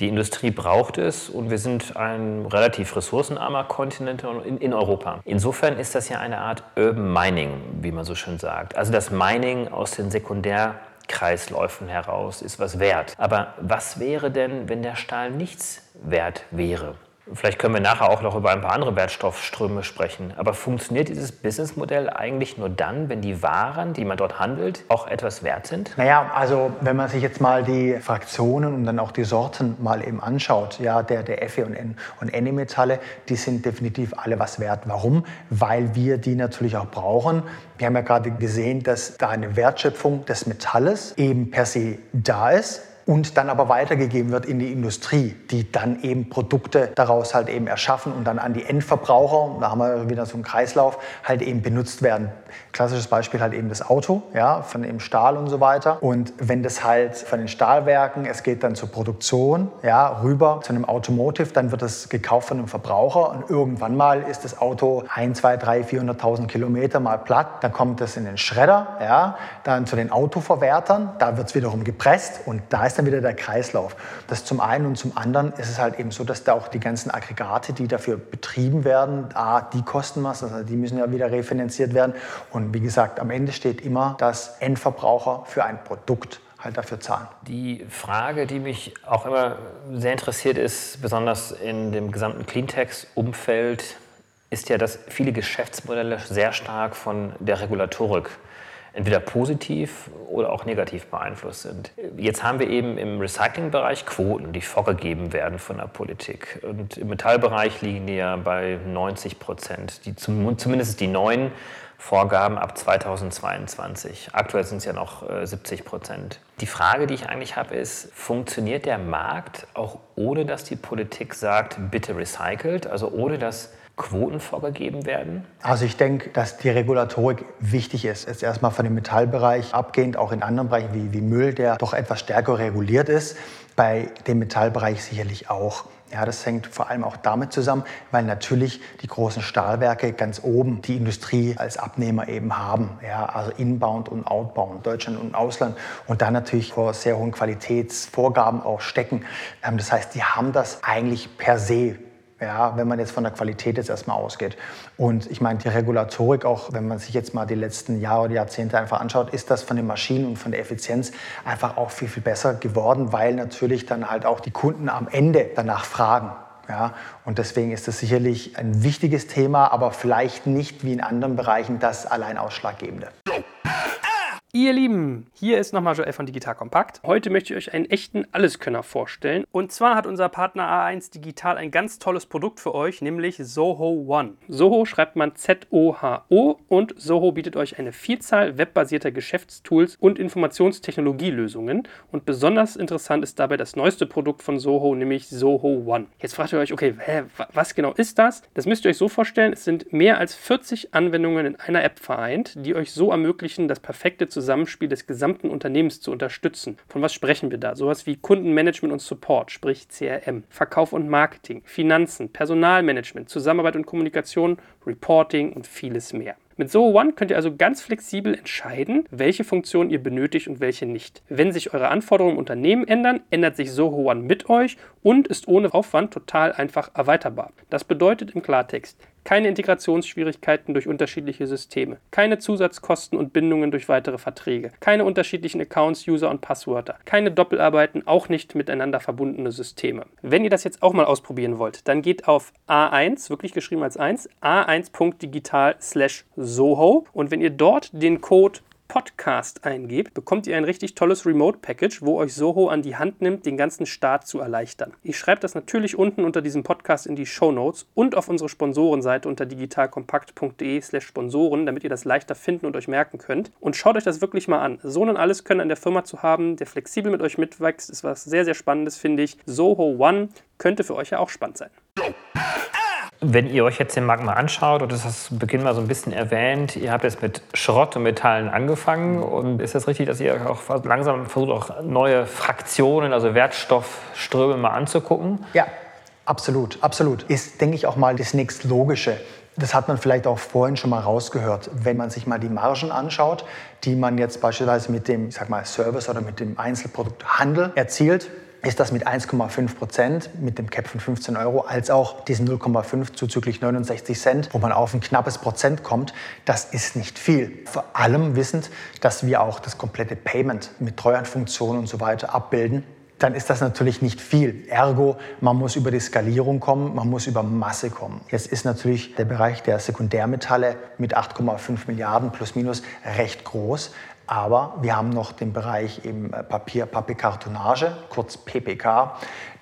Die 0.00 0.08
Industrie 0.08 0.50
braucht 0.50 0.96
es 0.96 1.28
und 1.28 1.50
wir 1.50 1.58
sind 1.58 1.94
ein 1.94 2.46
relativ 2.46 2.96
ressourcenarmer 2.96 3.64
Kontinent 3.64 4.24
in, 4.46 4.56
in, 4.56 4.72
Europa. 4.72 5.20
Insofern 5.26 5.78
ist 5.78 5.94
das 5.94 6.08
ja 6.08 6.18
eine 6.20 6.38
Art 6.38 6.62
Urban 6.74 7.12
Mining, 7.12 7.50
wie 7.82 7.92
man 7.92 8.06
so 8.06 8.14
schön 8.14 8.38
sagt. 8.38 8.76
Also 8.76 8.92
das 8.92 9.10
Mining 9.10 9.68
aus 9.68 9.90
den 9.90 10.10
Sekundär- 10.10 10.76
Kreisläufen 11.10 11.88
heraus 11.88 12.40
ist 12.40 12.60
was 12.60 12.78
wert. 12.78 13.14
Aber 13.18 13.54
was 13.60 13.98
wäre 13.98 14.30
denn, 14.30 14.68
wenn 14.68 14.82
der 14.82 14.96
Stahl 14.96 15.30
nichts 15.30 15.82
wert 15.94 16.44
wäre? 16.52 16.94
Vielleicht 17.32 17.58
können 17.58 17.74
wir 17.74 17.80
nachher 17.80 18.10
auch 18.10 18.22
noch 18.22 18.34
über 18.34 18.50
ein 18.50 18.60
paar 18.60 18.72
andere 18.72 18.96
Wertstoffströme 18.96 19.84
sprechen. 19.84 20.32
Aber 20.36 20.54
funktioniert 20.54 21.08
dieses 21.08 21.32
Businessmodell 21.32 22.10
eigentlich 22.10 22.58
nur 22.58 22.68
dann, 22.68 23.08
wenn 23.08 23.20
die 23.20 23.42
Waren, 23.42 23.92
die 23.92 24.04
man 24.04 24.16
dort 24.16 24.40
handelt, 24.40 24.84
auch 24.88 25.06
etwas 25.06 25.42
wert 25.42 25.66
sind? 25.66 25.96
Naja, 25.96 26.30
also 26.34 26.72
wenn 26.80 26.96
man 26.96 27.08
sich 27.08 27.22
jetzt 27.22 27.40
mal 27.40 27.62
die 27.62 27.98
Fraktionen 28.00 28.74
und 28.74 28.84
dann 28.84 28.98
auch 28.98 29.12
die 29.12 29.24
Sorten 29.24 29.76
mal 29.80 30.06
eben 30.06 30.20
anschaut, 30.20 30.80
ja, 30.80 31.02
der, 31.02 31.22
der 31.22 31.48
Fe 31.48 31.64
und, 31.64 31.74
N 31.74 31.96
und 32.20 32.32
Ne-Metalle, 32.32 32.98
die 33.28 33.36
sind 33.36 33.64
definitiv 33.64 34.12
alle 34.16 34.38
was 34.38 34.58
wert. 34.58 34.82
Warum? 34.86 35.24
Weil 35.50 35.94
wir 35.94 36.18
die 36.18 36.34
natürlich 36.34 36.76
auch 36.76 36.86
brauchen. 36.86 37.44
Wir 37.78 37.86
haben 37.86 37.94
ja 37.94 38.02
gerade 38.02 38.30
gesehen, 38.32 38.82
dass 38.82 39.16
da 39.18 39.28
eine 39.28 39.56
Wertschöpfung 39.56 40.24
des 40.24 40.46
Metalles 40.46 41.16
eben 41.16 41.50
per 41.50 41.64
se 41.64 41.98
da 42.12 42.50
ist 42.50 42.89
und 43.10 43.36
dann 43.36 43.50
aber 43.50 43.68
weitergegeben 43.68 44.30
wird 44.30 44.46
in 44.46 44.60
die 44.60 44.72
Industrie, 44.72 45.34
die 45.50 45.72
dann 45.72 46.00
eben 46.02 46.28
Produkte 46.28 46.92
daraus 46.94 47.34
halt 47.34 47.48
eben 47.48 47.66
erschaffen 47.66 48.12
und 48.12 48.22
dann 48.22 48.38
an 48.38 48.52
die 48.52 48.64
Endverbraucher, 48.64 49.56
da 49.60 49.72
haben 49.72 49.80
wir 49.80 50.08
wieder 50.08 50.26
so 50.26 50.34
einen 50.34 50.44
Kreislauf, 50.44 50.96
halt 51.24 51.42
eben 51.42 51.60
benutzt 51.60 52.02
werden. 52.02 52.30
Klassisches 52.70 53.08
Beispiel 53.08 53.40
halt 53.40 53.52
eben 53.52 53.68
das 53.68 53.82
Auto, 53.82 54.22
ja, 54.32 54.62
von 54.62 54.84
eben 54.84 55.00
Stahl 55.00 55.36
und 55.36 55.48
so 55.48 55.58
weiter. 55.58 56.00
Und 56.04 56.32
wenn 56.38 56.62
das 56.62 56.84
halt 56.84 57.16
von 57.16 57.40
den 57.40 57.48
Stahlwerken, 57.48 58.26
es 58.26 58.44
geht 58.44 58.62
dann 58.62 58.76
zur 58.76 58.92
Produktion, 58.92 59.72
ja, 59.82 60.20
rüber 60.22 60.60
zu 60.62 60.72
einem 60.72 60.84
Automotive, 60.84 61.52
dann 61.52 61.72
wird 61.72 61.82
das 61.82 62.10
gekauft 62.10 62.46
von 62.46 62.58
einem 62.58 62.68
Verbraucher 62.68 63.30
und 63.30 63.50
irgendwann 63.50 63.96
mal 63.96 64.22
ist 64.22 64.44
das 64.44 64.60
Auto 64.60 65.02
1, 65.12 65.38
2, 65.40 65.56
3, 65.56 65.80
400.000 65.80 66.46
Kilometer 66.46 67.00
mal 67.00 67.16
platt, 67.16 67.64
dann 67.64 67.72
kommt 67.72 68.00
das 68.00 68.16
in 68.16 68.24
den 68.24 68.38
Schredder, 68.38 68.98
ja, 69.00 69.36
dann 69.64 69.86
zu 69.86 69.96
den 69.96 70.12
Autoverwertern, 70.12 71.14
da 71.18 71.36
wird 71.36 71.48
es 71.48 71.56
wiederum 71.56 71.82
gepresst 71.82 72.42
und 72.46 72.62
da 72.68 72.86
ist 72.86 72.99
dann 73.00 73.06
wieder 73.06 73.20
der 73.20 73.34
Kreislauf. 73.34 73.96
Das 74.26 74.44
zum 74.44 74.60
einen 74.60 74.86
und 74.86 74.96
zum 74.96 75.16
anderen 75.16 75.52
ist 75.54 75.70
es 75.70 75.78
halt 75.78 75.98
eben 75.98 76.10
so, 76.10 76.24
dass 76.24 76.44
da 76.44 76.52
auch 76.52 76.68
die 76.68 76.80
ganzen 76.80 77.10
Aggregate, 77.10 77.72
die 77.72 77.88
dafür 77.88 78.16
betrieben 78.16 78.84
werden, 78.84 79.28
A, 79.34 79.62
die 79.62 79.82
kosten 79.82 80.22
was, 80.22 80.42
also 80.42 80.62
die 80.62 80.76
müssen 80.76 80.98
ja 80.98 81.10
wieder 81.10 81.30
refinanziert 81.30 81.94
werden. 81.94 82.14
Und 82.50 82.74
wie 82.74 82.80
gesagt, 82.80 83.20
am 83.20 83.30
Ende 83.30 83.52
steht 83.52 83.80
immer, 83.80 84.16
dass 84.18 84.56
Endverbraucher 84.60 85.44
für 85.46 85.64
ein 85.64 85.82
Produkt 85.82 86.40
halt 86.58 86.76
dafür 86.76 87.00
zahlen. 87.00 87.26
Die 87.48 87.86
Frage, 87.88 88.46
die 88.46 88.58
mich 88.58 88.94
auch 89.06 89.24
immer 89.24 89.56
sehr 89.94 90.12
interessiert 90.12 90.58
ist, 90.58 91.00
besonders 91.00 91.52
in 91.52 91.92
dem 91.92 92.12
gesamten 92.12 92.44
Cleantech-Umfeld, 92.44 93.96
ist 94.50 94.68
ja, 94.68 94.76
dass 94.76 94.98
viele 95.08 95.32
Geschäftsmodelle 95.32 96.18
sehr 96.28 96.52
stark 96.52 96.96
von 96.96 97.32
der 97.38 97.60
Regulatorik 97.60 98.30
entweder 98.92 99.20
positiv 99.20 100.10
oder 100.28 100.52
auch 100.52 100.64
negativ 100.64 101.06
beeinflusst 101.06 101.62
sind. 101.62 101.92
Jetzt 102.16 102.42
haben 102.42 102.58
wir 102.58 102.68
eben 102.68 102.98
im 102.98 103.20
Recyclingbereich 103.20 104.06
Quoten, 104.06 104.52
die 104.52 104.60
vorgegeben 104.60 105.32
werden 105.32 105.58
von 105.58 105.78
der 105.78 105.86
Politik. 105.86 106.60
Und 106.62 106.96
im 106.96 107.08
Metallbereich 107.08 107.82
liegen 107.82 108.06
die 108.06 108.16
ja 108.16 108.36
bei 108.36 108.78
90 108.86 109.38
Prozent, 109.38 110.06
die 110.06 110.16
zum, 110.16 110.58
zumindest 110.58 111.00
die 111.00 111.06
neuen 111.06 111.52
Vorgaben 112.00 112.56
ab 112.56 112.78
2022. 112.78 114.30
Aktuell 114.32 114.64
sind 114.64 114.78
es 114.78 114.86
ja 114.86 114.94
noch 114.94 115.22
70 115.44 115.80
äh, 115.80 115.82
Prozent. 115.82 116.40
Die 116.60 116.66
Frage, 116.66 117.06
die 117.06 117.12
ich 117.12 117.28
eigentlich 117.28 117.56
habe, 117.56 117.74
ist, 117.74 118.10
funktioniert 118.14 118.86
der 118.86 118.96
Markt 118.96 119.66
auch 119.74 119.98
ohne, 120.16 120.46
dass 120.46 120.64
die 120.64 120.76
Politik 120.76 121.34
sagt, 121.34 121.76
bitte 121.90 122.16
recycelt, 122.16 122.86
also 122.86 123.10
ohne 123.10 123.38
dass 123.38 123.74
Quoten 124.00 124.40
vorgegeben 124.40 125.04
werden? 125.04 125.44
Also 125.60 125.84
ich 125.84 125.98
denke, 125.98 126.30
dass 126.30 126.56
die 126.56 126.70
Regulatorik 126.70 127.44
wichtig 127.60 128.06
ist. 128.06 128.26
Jetzt 128.26 128.42
erstmal 128.42 128.70
von 128.70 128.86
dem 128.86 128.94
Metallbereich 128.94 129.74
abgehend, 129.74 130.16
auch 130.16 130.32
in 130.32 130.42
anderen 130.42 130.70
Bereichen 130.70 130.94
wie, 130.94 131.12
wie 131.12 131.20
Müll, 131.20 131.52
der 131.52 131.76
doch 131.76 131.92
etwas 131.92 132.20
stärker 132.20 132.58
reguliert 132.58 133.10
ist. 133.10 133.36
Bei 133.76 134.08
dem 134.26 134.38
Metallbereich 134.38 135.04
sicherlich 135.04 135.50
auch. 135.50 135.84
Ja, 136.10 136.24
das 136.24 136.44
hängt 136.46 136.66
vor 136.66 136.88
allem 136.88 137.04
auch 137.04 137.18
damit 137.18 137.52
zusammen, 137.52 137.84
weil 138.10 138.24
natürlich 138.24 138.80
die 139.02 139.06
großen 139.06 139.42
Stahlwerke 139.42 140.12
ganz 140.12 140.40
oben 140.42 140.80
die 140.80 140.96
Industrie 140.96 141.54
als 141.58 141.76
Abnehmer 141.76 142.26
eben 142.26 142.56
haben. 142.56 142.98
Ja, 143.06 143.26
also 143.26 143.52
inbound 143.58 144.08
und 144.08 144.26
outbound, 144.26 144.86
Deutschland 144.86 145.20
und 145.20 145.34
Ausland. 145.34 145.76
Und 146.06 146.22
dann 146.22 146.32
natürlich 146.32 146.72
vor 146.72 146.94
sehr 146.94 147.18
hohen 147.18 147.32
Qualitätsvorgaben 147.32 148.62
auch 148.62 148.80
stecken. 148.80 149.26
Ähm, 149.62 149.76
das 149.76 149.92
heißt, 149.92 150.14
die 150.14 150.24
haben 150.24 150.52
das 150.52 150.82
eigentlich 150.82 151.36
per 151.36 151.58
se 151.58 151.96
Ja, 152.40 152.74
wenn 152.76 152.88
man 152.88 152.98
jetzt 152.98 153.12
von 153.12 153.22
der 153.22 153.32
Qualität 153.34 153.76
jetzt 153.76 153.90
erstmal 153.90 154.16
ausgeht. 154.16 154.56
Und 154.96 155.30
ich 155.30 155.42
meine, 155.42 155.58
die 155.58 155.68
Regulatorik, 155.68 156.46
auch 156.46 156.72
wenn 156.72 156.88
man 156.88 156.98
sich 156.98 157.12
jetzt 157.12 157.34
mal 157.34 157.44
die 157.44 157.54
letzten 157.54 158.00
Jahre 158.00 158.24
oder 158.24 158.34
Jahrzehnte 158.34 158.78
einfach 158.78 159.00
anschaut, 159.00 159.34
ist 159.34 159.50
das 159.50 159.62
von 159.62 159.76
den 159.76 159.86
Maschinen 159.86 160.26
und 160.26 160.36
von 160.36 160.50
der 160.50 160.60
Effizienz 160.60 161.12
einfach 161.44 161.76
auch 161.76 161.90
viel, 161.90 162.08
viel 162.08 162.22
besser 162.22 162.54
geworden, 162.54 163.12
weil 163.12 163.34
natürlich 163.34 163.84
dann 163.84 164.10
halt 164.10 164.24
auch 164.24 164.40
die 164.40 164.52
Kunden 164.52 164.88
am 164.88 165.06
Ende 165.08 165.50
danach 165.54 165.84
fragen. 165.84 166.32
Ja, 166.70 166.94
und 167.24 167.38
deswegen 167.38 167.72
ist 167.72 167.88
das 167.88 167.98
sicherlich 167.98 168.56
ein 168.56 168.84
wichtiges 168.84 169.26
Thema, 169.26 169.72
aber 169.72 169.90
vielleicht 169.90 170.46
nicht 170.46 170.84
wie 170.84 170.92
in 170.92 171.00
anderen 171.00 171.34
Bereichen 171.34 171.80
das 171.80 172.06
allein 172.06 172.38
ausschlaggebende. 172.38 173.08
Ihr 174.52 174.72
Lieben, 174.72 175.28
hier 175.32 175.58
ist 175.58 175.72
nochmal 175.72 175.94
Joel 175.94 176.12
von 176.12 176.26
Digital 176.26 176.56
Kompakt. 176.56 177.00
Heute 177.04 177.30
möchte 177.30 177.54
ich 177.54 177.56
euch 177.68 177.72
einen 177.72 177.84
echten 177.84 178.26
Alleskönner 178.32 178.82
vorstellen. 178.82 179.44
Und 179.52 179.70
zwar 179.70 179.94
hat 179.94 180.08
unser 180.08 180.28
Partner 180.28 180.64
A1 180.64 181.12
Digital 181.12 181.56
ein 181.56 181.70
ganz 181.70 182.00
tolles 182.00 182.26
Produkt 182.26 182.58
für 182.58 182.74
euch, 182.74 183.00
nämlich 183.00 183.36
Soho 183.36 184.04
One. 184.08 184.32
Soho 184.48 184.86
schreibt 184.86 185.14
man 185.14 185.36
Z-O-H-O 185.36 186.56
und 186.66 186.94
Soho 187.00 187.30
bietet 187.30 187.54
euch 187.54 187.78
eine 187.78 187.92
Vielzahl 187.92 188.58
webbasierter 188.58 189.12
Geschäftstools 189.12 189.94
und 190.00 190.18
Informationstechnologielösungen. 190.18 191.86
Und 192.10 192.24
besonders 192.24 192.74
interessant 192.74 193.22
ist 193.22 193.38
dabei 193.38 193.56
das 193.56 193.76
neueste 193.76 194.04
Produkt 194.04 194.42
von 194.42 194.58
Soho, 194.58 194.96
nämlich 194.96 195.28
Soho 195.28 195.84
One. 195.86 196.06
Jetzt 196.20 196.34
fragt 196.34 196.52
ihr 196.52 196.58
euch, 196.58 196.72
okay, 196.72 196.96
hä, 196.98 197.22
was 197.52 197.76
genau 197.76 197.92
ist 197.92 198.18
das? 198.18 198.42
Das 198.54 198.66
müsst 198.66 198.84
ihr 198.84 198.90
euch 198.90 198.98
so 198.98 199.08
vorstellen, 199.08 199.52
es 199.52 199.64
sind 199.64 199.92
mehr 199.92 200.18
als 200.18 200.34
40 200.34 200.92
Anwendungen 200.92 201.46
in 201.46 201.56
einer 201.56 201.84
App 201.84 202.00
vereint, 202.00 202.54
die 202.56 202.74
euch 202.74 202.90
so 202.90 203.12
ermöglichen, 203.12 203.68
das 203.68 203.78
perfekte 203.78 204.26
zu 204.26 204.39
Zusammenspiel 204.40 204.88
des 204.88 205.06
gesamten 205.06 205.50
Unternehmens 205.50 206.00
zu 206.00 206.10
unterstützen. 206.10 206.78
Von 206.88 207.02
was 207.02 207.12
sprechen 207.12 207.50
wir 207.50 207.58
da? 207.58 207.76
Sowas 207.76 208.06
wie 208.06 208.16
Kundenmanagement 208.16 208.92
und 208.92 209.02
Support, 209.02 209.50
sprich 209.50 209.88
CRM, 209.88 210.44
Verkauf 210.48 210.92
und 210.92 211.08
Marketing, 211.08 211.62
Finanzen, 211.64 212.32
Personalmanagement, 212.32 213.28
Zusammenarbeit 213.28 213.76
und 213.76 213.86
Kommunikation, 213.86 214.56
Reporting 214.86 215.52
und 215.52 215.66
vieles 215.66 216.12
mehr. 216.12 216.36
Mit 216.60 216.70
Zoho 216.70 216.98
One 216.98 217.14
könnt 217.14 217.30
ihr 217.30 217.38
also 217.38 217.56
ganz 217.56 217.80
flexibel 217.80 218.34
entscheiden, 218.34 219.06
welche 219.10 219.44
Funktionen 219.44 219.88
ihr 219.88 220.02
benötigt 220.02 220.46
und 220.46 220.60
welche 220.60 220.84
nicht. 220.84 221.22
Wenn 221.30 221.52
sich 221.52 221.72
eure 221.72 221.88
Anforderungen 221.88 222.34
im 222.34 222.38
Unternehmen 222.38 222.86
ändern, 222.86 223.22
ändert 223.30 223.56
sich 223.56 223.72
Zoho 223.72 224.10
One 224.10 224.20
mit 224.20 224.50
euch 224.50 224.76
und 225.02 225.26
ist 225.26 225.48
ohne 225.48 225.72
Aufwand 225.72 226.12
total 226.12 226.52
einfach 226.52 226.90
erweiterbar. 226.94 227.52
Das 227.70 227.84
bedeutet 227.84 228.32
im 228.32 228.42
Klartext, 228.42 229.00
keine 229.24 229.48
Integrationsschwierigkeiten 229.48 230.74
durch 230.74 230.86
unterschiedliche 230.86 231.46
Systeme, 231.46 231.98
keine 232.10 232.38
Zusatzkosten 232.38 233.18
und 233.18 233.32
Bindungen 233.32 233.70
durch 233.70 233.88
weitere 233.88 234.18
Verträge, 234.18 234.72
keine 234.80 235.04
unterschiedlichen 235.04 235.60
Accounts, 235.60 236.06
User 236.06 236.30
und 236.30 236.40
Passwörter, 236.40 236.98
keine 237.04 237.30
Doppelarbeiten, 237.30 238.06
auch 238.06 238.28
nicht 238.28 238.54
miteinander 238.54 239.00
verbundene 239.00 239.52
Systeme. 239.52 240.06
Wenn 240.22 240.44
ihr 240.44 240.50
das 240.50 240.64
jetzt 240.64 240.82
auch 240.82 240.92
mal 240.92 241.04
ausprobieren 241.04 241.58
wollt, 241.58 241.86
dann 241.88 242.02
geht 242.02 242.28
auf 242.28 242.52
A1, 242.68 243.30
wirklich 243.30 243.52
geschrieben 243.52 243.82
als 243.82 243.96
1, 243.96 244.28
a1.digital 244.42 245.76
slash 245.80 246.24
Soho. 246.36 247.06
Und 247.12 247.30
wenn 247.30 247.40
ihr 247.40 247.50
dort 247.50 247.90
den 247.92 248.20
Code 248.20 248.60
Podcast 248.90 249.64
eingebt, 249.64 250.14
bekommt 250.14 250.48
ihr 250.48 250.56
ein 250.56 250.64
richtig 250.64 250.96
tolles 250.96 251.24
Remote-Package, 251.24 252.02
wo 252.02 252.18
euch 252.18 252.34
Soho 252.34 252.66
an 252.66 252.82
die 252.82 252.96
Hand 252.96 253.20
nimmt, 253.20 253.46
den 253.46 253.56
ganzen 253.56 253.86
Start 253.86 254.26
zu 254.26 254.40
erleichtern. 254.40 254.94
Ich 255.04 255.16
schreibe 255.16 255.40
das 255.40 255.54
natürlich 255.54 255.96
unten 255.96 256.24
unter 256.24 256.42
diesem 256.42 256.64
Podcast 256.64 257.06
in 257.06 257.14
die 257.14 257.24
Show 257.24 257.52
Notes 257.52 257.86
und 257.94 258.16
auf 258.16 258.28
unsere 258.28 258.48
Sponsorenseite 258.48 259.28
unter 259.28 259.46
digitalkompakt.de/slash 259.46 261.06
Sponsoren, 261.06 261.66
damit 261.66 261.84
ihr 261.84 261.88
das 261.88 262.04
leichter 262.04 262.34
finden 262.34 262.66
und 262.66 262.74
euch 262.74 262.88
merken 262.88 263.18
könnt. 263.18 263.52
Und 263.60 263.76
schaut 263.76 263.96
euch 263.96 264.02
das 264.02 264.20
wirklich 264.20 264.48
mal 264.48 264.58
an. 264.58 264.80
So 264.82 265.04
ein 265.04 265.16
alles 265.16 265.44
können 265.44 265.60
an 265.60 265.68
der 265.68 265.76
Firma 265.76 266.02
zu 266.02 266.24
haben, 266.24 266.56
der 266.56 266.66
flexibel 266.66 267.12
mit 267.12 267.22
euch 267.22 267.38
mitwächst, 267.38 267.90
ist 267.90 268.02
was 268.02 268.24
sehr, 268.24 268.44
sehr 268.44 268.54
Spannendes, 268.54 268.96
finde 268.96 269.22
ich. 269.22 269.38
Soho 269.46 269.94
One 270.00 270.30
könnte 270.58 270.82
für 270.82 270.96
euch 270.96 271.10
ja 271.10 271.20
auch 271.20 271.28
spannend 271.28 271.58
sein. 271.58 271.70
Wenn 273.22 273.50
ihr 273.50 273.64
euch 273.64 273.78
jetzt 273.78 273.94
den 273.96 274.06
Markt 274.06 274.24
mal 274.24 274.32
anschaut, 274.32 274.80
und 274.80 274.90
das 274.90 275.04
hast 275.04 275.26
du 275.26 275.34
zu 275.34 275.38
Beginn 275.38 275.62
mal 275.62 275.74
so 275.74 275.82
ein 275.82 275.88
bisschen 275.88 276.10
erwähnt, 276.14 276.74
ihr 276.76 276.90
habt 276.90 277.04
jetzt 277.04 277.20
mit 277.20 277.42
Schrott 277.52 277.94
und 277.94 278.02
Metallen 278.02 278.48
angefangen. 278.48 279.22
Und 279.22 279.60
ist 279.60 279.74
das 279.74 279.86
richtig, 279.86 280.06
dass 280.06 280.20
ihr 280.20 280.50
auch 280.50 280.84
langsam 280.84 281.26
versucht, 281.26 281.50
auch 281.50 281.82
neue 281.82 282.24
Fraktionen, 282.24 283.12
also 283.12 283.34
Wertstoffströme 283.34 284.56
mal 284.56 284.70
anzugucken? 284.70 285.44
Ja, 285.52 285.66
absolut, 286.24 286.78
absolut. 286.80 287.24
Ist, 287.24 287.60
denke 287.60 287.76
ich, 287.76 287.86
auch 287.86 287.96
mal 287.96 288.16
das 288.16 288.32
nächstlogische. 288.32 289.20
Das 289.56 289.74
hat 289.74 289.88
man 289.88 289.98
vielleicht 289.98 290.26
auch 290.26 290.38
vorhin 290.38 290.78
schon 290.78 290.88
mal 290.88 291.00
rausgehört. 291.00 291.68
Wenn 291.74 291.98
man 291.98 292.08
sich 292.08 292.26
mal 292.26 292.38
die 292.38 292.48
Margen 292.48 292.90
anschaut, 292.90 293.44
die 293.84 293.96
man 293.96 294.16
jetzt 294.16 294.40
beispielsweise 294.40 294.90
mit 294.90 295.08
dem, 295.08 295.28
ich 295.28 295.34
sag 295.34 295.50
mal, 295.50 295.66
Service 295.66 296.08
oder 296.08 296.22
mit 296.22 296.40
dem 296.40 296.58
Einzelprodukthandel 296.58 297.72
erzielt, 297.74 298.30
ist 298.62 298.78
das 298.78 298.92
mit 298.92 299.06
1,5 299.06 299.74
Prozent 299.74 300.30
mit 300.40 300.58
dem 300.58 300.68
Cap 300.68 300.86
von 300.86 301.00
15 301.00 301.36
Euro 301.36 301.60
als 301.60 301.90
auch 301.90 302.24
diesen 302.24 302.48
0,5 302.48 303.14
zuzüglich 303.14 303.60
69 303.60 304.18
Cent, 304.18 304.48
wo 304.52 304.58
man 304.58 304.72
auf 304.72 304.92
ein 304.94 305.00
knappes 305.00 305.38
Prozent 305.38 305.82
kommt, 305.82 306.12
das 306.44 306.66
ist 306.66 306.96
nicht 306.96 307.18
viel. 307.18 307.58
Vor 307.64 307.84
allem 307.94 308.36
wissend, 308.36 308.70
dass 309.00 309.26
wir 309.26 309.42
auch 309.42 309.60
das 309.60 309.78
komplette 309.78 310.16
Payment 310.16 310.70
mit 310.78 310.96
Treuhandfunktionen 310.96 311.80
und 311.80 311.86
so 311.88 312.00
weiter 312.00 312.34
abbilden 312.34 312.84
dann 313.20 313.34
ist 313.34 313.50
das 313.50 313.60
natürlich 313.60 314.00
nicht 314.00 314.20
viel. 314.20 314.64
Ergo, 314.68 315.16
man 315.40 315.56
muss 315.56 315.76
über 315.76 315.90
die 315.90 316.00
Skalierung 316.00 316.58
kommen, 316.58 316.94
man 316.94 317.08
muss 317.08 317.26
über 317.26 317.42
Masse 317.42 317.90
kommen. 317.90 318.22
Jetzt 318.30 318.46
ist 318.46 318.64
natürlich 318.64 319.14
der 319.14 319.26
Bereich 319.26 319.62
der 319.62 319.78
Sekundärmetalle 319.78 320.76
mit 320.96 321.16
8,5 321.16 321.80
Milliarden 321.86 322.32
plus 322.32 322.54
minus 322.54 322.82
recht 323.18 323.44
groß. 323.44 323.92
Aber 324.30 324.78
wir 324.80 324.96
haben 324.96 325.10
noch 325.10 325.32
den 325.32 325.52
Bereich 325.52 326.04
eben 326.04 326.32
äh, 326.32 326.44
Papier, 326.44 326.86
Papierkartonage, 326.86 327.96
kurz 328.10 328.36
PPK. 328.36 329.16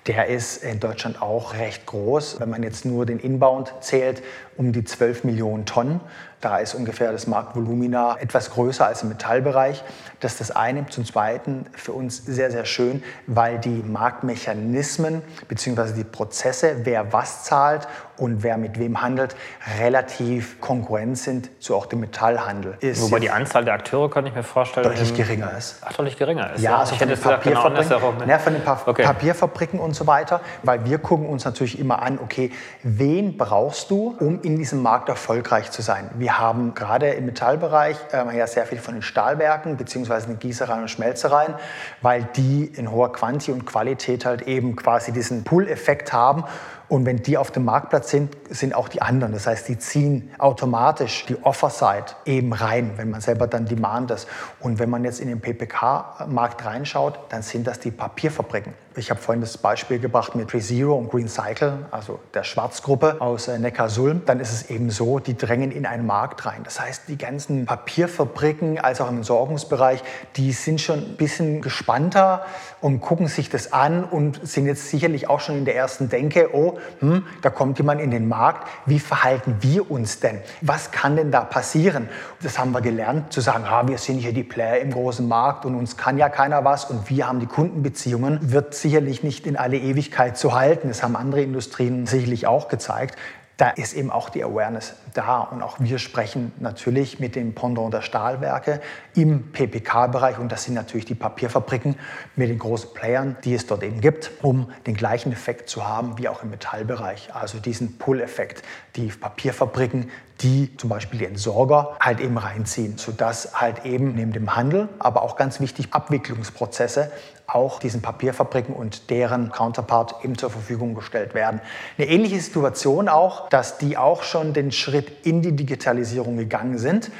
Der 0.05 0.27
ist 0.27 0.63
in 0.63 0.79
Deutschland 0.79 1.23
auch 1.23 1.55
recht 1.55 1.87
groß. 1.87 2.39
Wenn 2.39 2.51
man 2.51 2.61
jetzt 2.61 2.85
nur 2.85 3.07
den 3.07 3.17
Inbound 3.17 3.73
zählt, 3.79 4.21
um 4.57 4.71
die 4.71 4.83
12 4.83 5.23
Millionen 5.23 5.65
Tonnen. 5.65 6.01
Da 6.41 6.57
ist 6.59 6.73
ungefähr 6.73 7.11
das 7.11 7.27
Marktvolumina 7.27 8.17
etwas 8.19 8.51
größer 8.51 8.85
als 8.85 9.03
im 9.03 9.09
Metallbereich. 9.09 9.83
Das 10.21 10.33
ist 10.33 10.39
das 10.39 10.51
eine. 10.51 10.85
Zum 10.87 11.05
Zweiten 11.05 11.65
für 11.73 11.91
uns 11.91 12.25
sehr, 12.25 12.49
sehr 12.51 12.65
schön, 12.65 13.03
weil 13.27 13.59
die 13.59 13.83
Marktmechanismen 13.85 15.21
bzw. 15.47 15.93
die 15.93 16.03
Prozesse, 16.03 16.77
wer 16.83 17.11
was 17.11 17.43
zahlt 17.43 17.87
und 18.19 18.43
wer 18.43 18.57
mit 18.57 18.79
wem 18.79 19.01
handelt, 19.01 19.35
relativ 19.79 20.59
konkurrent 20.59 21.17
sind 21.17 21.49
zu 21.59 21.75
auch 21.75 21.85
dem 21.85 22.01
Metallhandel. 22.01 22.77
Ist 22.81 23.01
Wobei 23.01 23.19
die 23.19 23.31
Anzahl 23.31 23.65
der 23.65 23.73
Akteure, 23.73 24.09
kann 24.09 24.25
ich 24.25 24.35
mir 24.35 24.43
vorstellen, 24.43 24.85
deutlich 24.85 25.15
geringer 25.15 25.57
ist. 25.57 25.77
Ach, 25.81 25.93
deutlich 25.93 26.17
geringer 26.17 26.53
ist. 26.53 26.61
Ja, 26.61 26.79
also 26.79 26.93
ich 26.93 26.99
von 26.99 27.07
den, 27.07 27.19
Papierfabriken, 27.19 27.89
genau 27.89 28.11
ne? 28.11 28.31
ja, 28.31 28.39
von 28.39 28.53
den 28.53 28.63
pa 28.63 28.81
okay. 28.85 29.03
Papierfabriken 29.03 29.79
und 29.79 29.95
so 29.95 30.05
weiter, 30.07 30.41
weil 30.63 30.85
wir 30.85 30.97
gucken 30.99 31.27
uns 31.27 31.45
natürlich 31.45 31.79
immer 31.79 32.01
an, 32.01 32.19
okay, 32.21 32.51
wen 32.83 33.37
brauchst 33.37 33.89
du, 33.89 34.15
um 34.19 34.41
in 34.41 34.57
diesem 34.57 34.81
Markt 34.81 35.09
erfolgreich 35.09 35.71
zu 35.71 35.81
sein? 35.81 36.09
Wir 36.15 36.28
haben 36.37 36.73
gerade 36.73 37.09
im 37.09 37.25
Metallbereich 37.25 37.97
äh, 38.11 38.37
ja 38.37 38.45
sehr 38.45 38.65
viel 38.65 38.77
von 38.77 38.95
den 38.95 39.01
Stahlwerken 39.01 39.77
bzw. 39.77 40.27
den 40.27 40.39
Gießereien 40.39 40.81
und 40.81 40.89
Schmelzereien, 40.89 41.55
weil 42.01 42.23
die 42.35 42.65
in 42.65 42.91
hoher 42.91 43.11
Quantität 43.11 43.55
und 43.55 43.65
Qualität 43.65 44.25
halt 44.25 44.43
eben 44.43 44.75
quasi 44.75 45.11
diesen 45.11 45.43
Pull-Effekt 45.43 46.13
haben 46.13 46.43
und 46.89 47.05
wenn 47.05 47.17
die 47.17 47.37
auf 47.37 47.51
dem 47.51 47.65
Marktplatz 47.65 48.09
sind, 48.09 48.35
sind 48.49 48.73
auch 48.73 48.89
die 48.89 49.01
anderen. 49.01 49.31
Das 49.31 49.45
heißt, 49.45 49.67
die 49.67 49.77
ziehen 49.77 50.31
automatisch 50.39 51.25
die 51.27 51.41
Offer-Side 51.41 52.05
eben 52.25 52.51
rein, 52.51 52.93
wenn 52.97 53.11
man 53.11 53.21
selber 53.21 53.45
dann 53.45 53.65
demand 53.65 54.09
ist. 54.09 54.27
Und 54.59 54.79
wenn 54.79 54.89
man 54.89 55.03
jetzt 55.03 55.19
in 55.19 55.27
den 55.27 55.39
PPK-Markt 55.39 56.65
reinschaut, 56.65 57.19
dann 57.29 57.43
sind 57.43 57.67
das 57.67 57.79
die 57.79 57.91
Papierfabriken. 57.91 58.73
Ich 58.95 59.11
habe 59.11 59.21
vorhin 59.21 59.39
das 59.39 59.57
Beispiel 59.57 59.99
gebracht 59.99 60.35
mit 60.35 60.47
PreZero 60.47 60.95
und 60.95 61.09
Green 61.09 61.27
Cycle, 61.27 61.85
also 61.91 62.19
der 62.33 62.43
Schwarzgruppe 62.43 63.21
aus 63.21 63.47
äh, 63.47 63.59
Neckarsulm. 63.59 64.23
Dann 64.25 64.39
ist 64.39 64.51
es 64.51 64.69
eben 64.69 64.89
so, 64.89 65.19
die 65.19 65.37
drängen 65.37 65.71
in 65.71 65.85
einen 65.85 66.05
Markt 66.07 66.45
rein. 66.45 66.63
Das 66.63 66.81
heißt, 66.81 67.03
die 67.07 67.17
ganzen 67.17 67.65
Papierfabriken, 67.65 68.79
als 68.79 68.99
auch 68.99 69.09
im 69.09 69.17
Entsorgungsbereich, 69.17 70.03
die 70.35 70.51
sind 70.51 70.81
schon 70.81 70.99
ein 70.99 71.17
bisschen 71.17 71.61
gespannter 71.61 72.43
und 72.81 72.99
gucken 72.99 73.27
sich 73.27 73.49
das 73.49 73.71
an 73.71 74.03
und 74.03 74.45
sind 74.45 74.65
jetzt 74.65 74.89
sicherlich 74.89 75.29
auch 75.29 75.39
schon 75.39 75.55
in 75.55 75.65
der 75.65 75.75
ersten 75.75 76.09
Denke, 76.09 76.49
oh, 76.53 76.78
hm, 76.99 77.25
da 77.41 77.49
kommt 77.49 77.77
jemand 77.77 78.01
in 78.01 78.11
den 78.11 78.27
Markt, 78.27 78.67
wie 78.85 78.99
verhalten 78.99 79.57
wir 79.61 79.89
uns 79.89 80.19
denn? 80.19 80.39
Was 80.61 80.91
kann 80.91 81.15
denn 81.15 81.31
da 81.31 81.41
passieren? 81.41 82.09
Das 82.41 82.59
haben 82.59 82.71
wir 82.71 82.81
gelernt, 82.81 83.33
zu 83.33 83.41
sagen, 83.41 83.65
ah, 83.67 83.87
wir 83.87 83.97
sind 83.97 84.19
hier 84.19 84.33
die 84.33 84.43
Player 84.43 84.79
im 84.79 84.91
großen 84.91 85.27
Markt 85.27 85.65
und 85.65 85.75
uns 85.75 85.97
kann 85.97 86.17
ja 86.17 86.29
keiner 86.29 86.63
was 86.65 86.85
und 86.85 87.09
wir 87.09 87.27
haben 87.27 87.39
die 87.39 87.47
Kundenbeziehungen, 87.47 88.51
wird 88.51 88.73
sicherlich 88.73 89.23
nicht 89.23 89.47
in 89.47 89.57
alle 89.57 89.77
Ewigkeit 89.77 90.37
zu 90.37 90.53
halten. 90.53 90.87
Das 90.87 91.03
haben 91.03 91.15
andere 91.15 91.41
Industrien 91.41 92.05
sicherlich 92.05 92.47
auch 92.47 92.67
gezeigt 92.67 93.17
da 93.59 93.71
ist 93.71 93.93
eben 93.93 94.09
auch 94.09 94.29
die 94.29 94.41
Awareness 94.41 94.93
da. 95.13 95.41
Und 95.41 95.61
auch 95.61 95.81
wir 95.81 95.99
sprechen 95.99 96.53
natürlich 96.59 97.19
mit 97.19 97.35
dem 97.35 97.53
Pendant 97.53 97.93
der 97.93 98.01
Stahlwerke 98.01 98.79
im 99.15 99.51
PPK-Bereich. 99.51 100.39
Und 100.39 100.49
das 100.49 100.63
sind 100.63 100.75
natürlich 100.75 101.05
die 101.05 101.13
Papierfabriken 101.13 101.97
mit 102.37 102.49
den 102.49 102.57
großen 102.57 102.93
Playern, 102.93 103.35
die 103.43 103.53
es 103.53 103.67
dort 103.67 103.83
eben 103.83 103.99
gibt, 103.99 104.31
um 104.43 104.71
den 104.87 104.95
gleichen 104.95 105.33
Effekt 105.33 105.69
zu 105.69 105.85
haben 105.85 106.17
wie 106.17 106.29
auch 106.29 106.41
im 106.41 106.51
Metallbereich. 106.51 107.35
Also 107.35 107.59
diesen 107.59 107.97
Pull-Effekt. 107.97 108.63
Die 108.95 109.07
Papierfabriken, 109.07 110.09
die 110.39 110.77
zum 110.77 110.89
Beispiel 110.89 111.19
die 111.19 111.25
Entsorger 111.25 111.97
halt 111.99 112.21
eben 112.21 112.37
reinziehen, 112.37 112.97
sodass 112.97 113.59
halt 113.59 113.85
eben 113.85 114.15
neben 114.15 114.31
dem 114.31 114.55
Handel, 114.55 114.87
aber 114.99 115.21
auch 115.21 115.35
ganz 115.35 115.59
wichtig 115.59 115.89
Abwicklungsprozesse 115.91 117.11
auch 117.49 117.79
diesen 117.79 118.01
Papierfabriken 118.01 118.75
und 118.75 119.09
deren 119.09 119.51
Counterpart 119.51 120.23
eben 120.23 120.37
zur 120.37 120.49
Verfügung 120.49 120.93
gestellt 120.93 121.33
werden. 121.33 121.61
Eine 121.97 122.07
ähnliche 122.07 122.39
Situation 122.39 123.09
auch, 123.09 123.49
dass 123.49 123.77
die 123.77 123.97
auch 123.97 124.23
schon 124.23 124.53
den 124.53 124.71
Schritt 124.71 125.25
in 125.25 125.41
die 125.41 125.53
Digitalisierung 125.53 126.37
gegangen 126.37 126.77
sind 126.77 127.11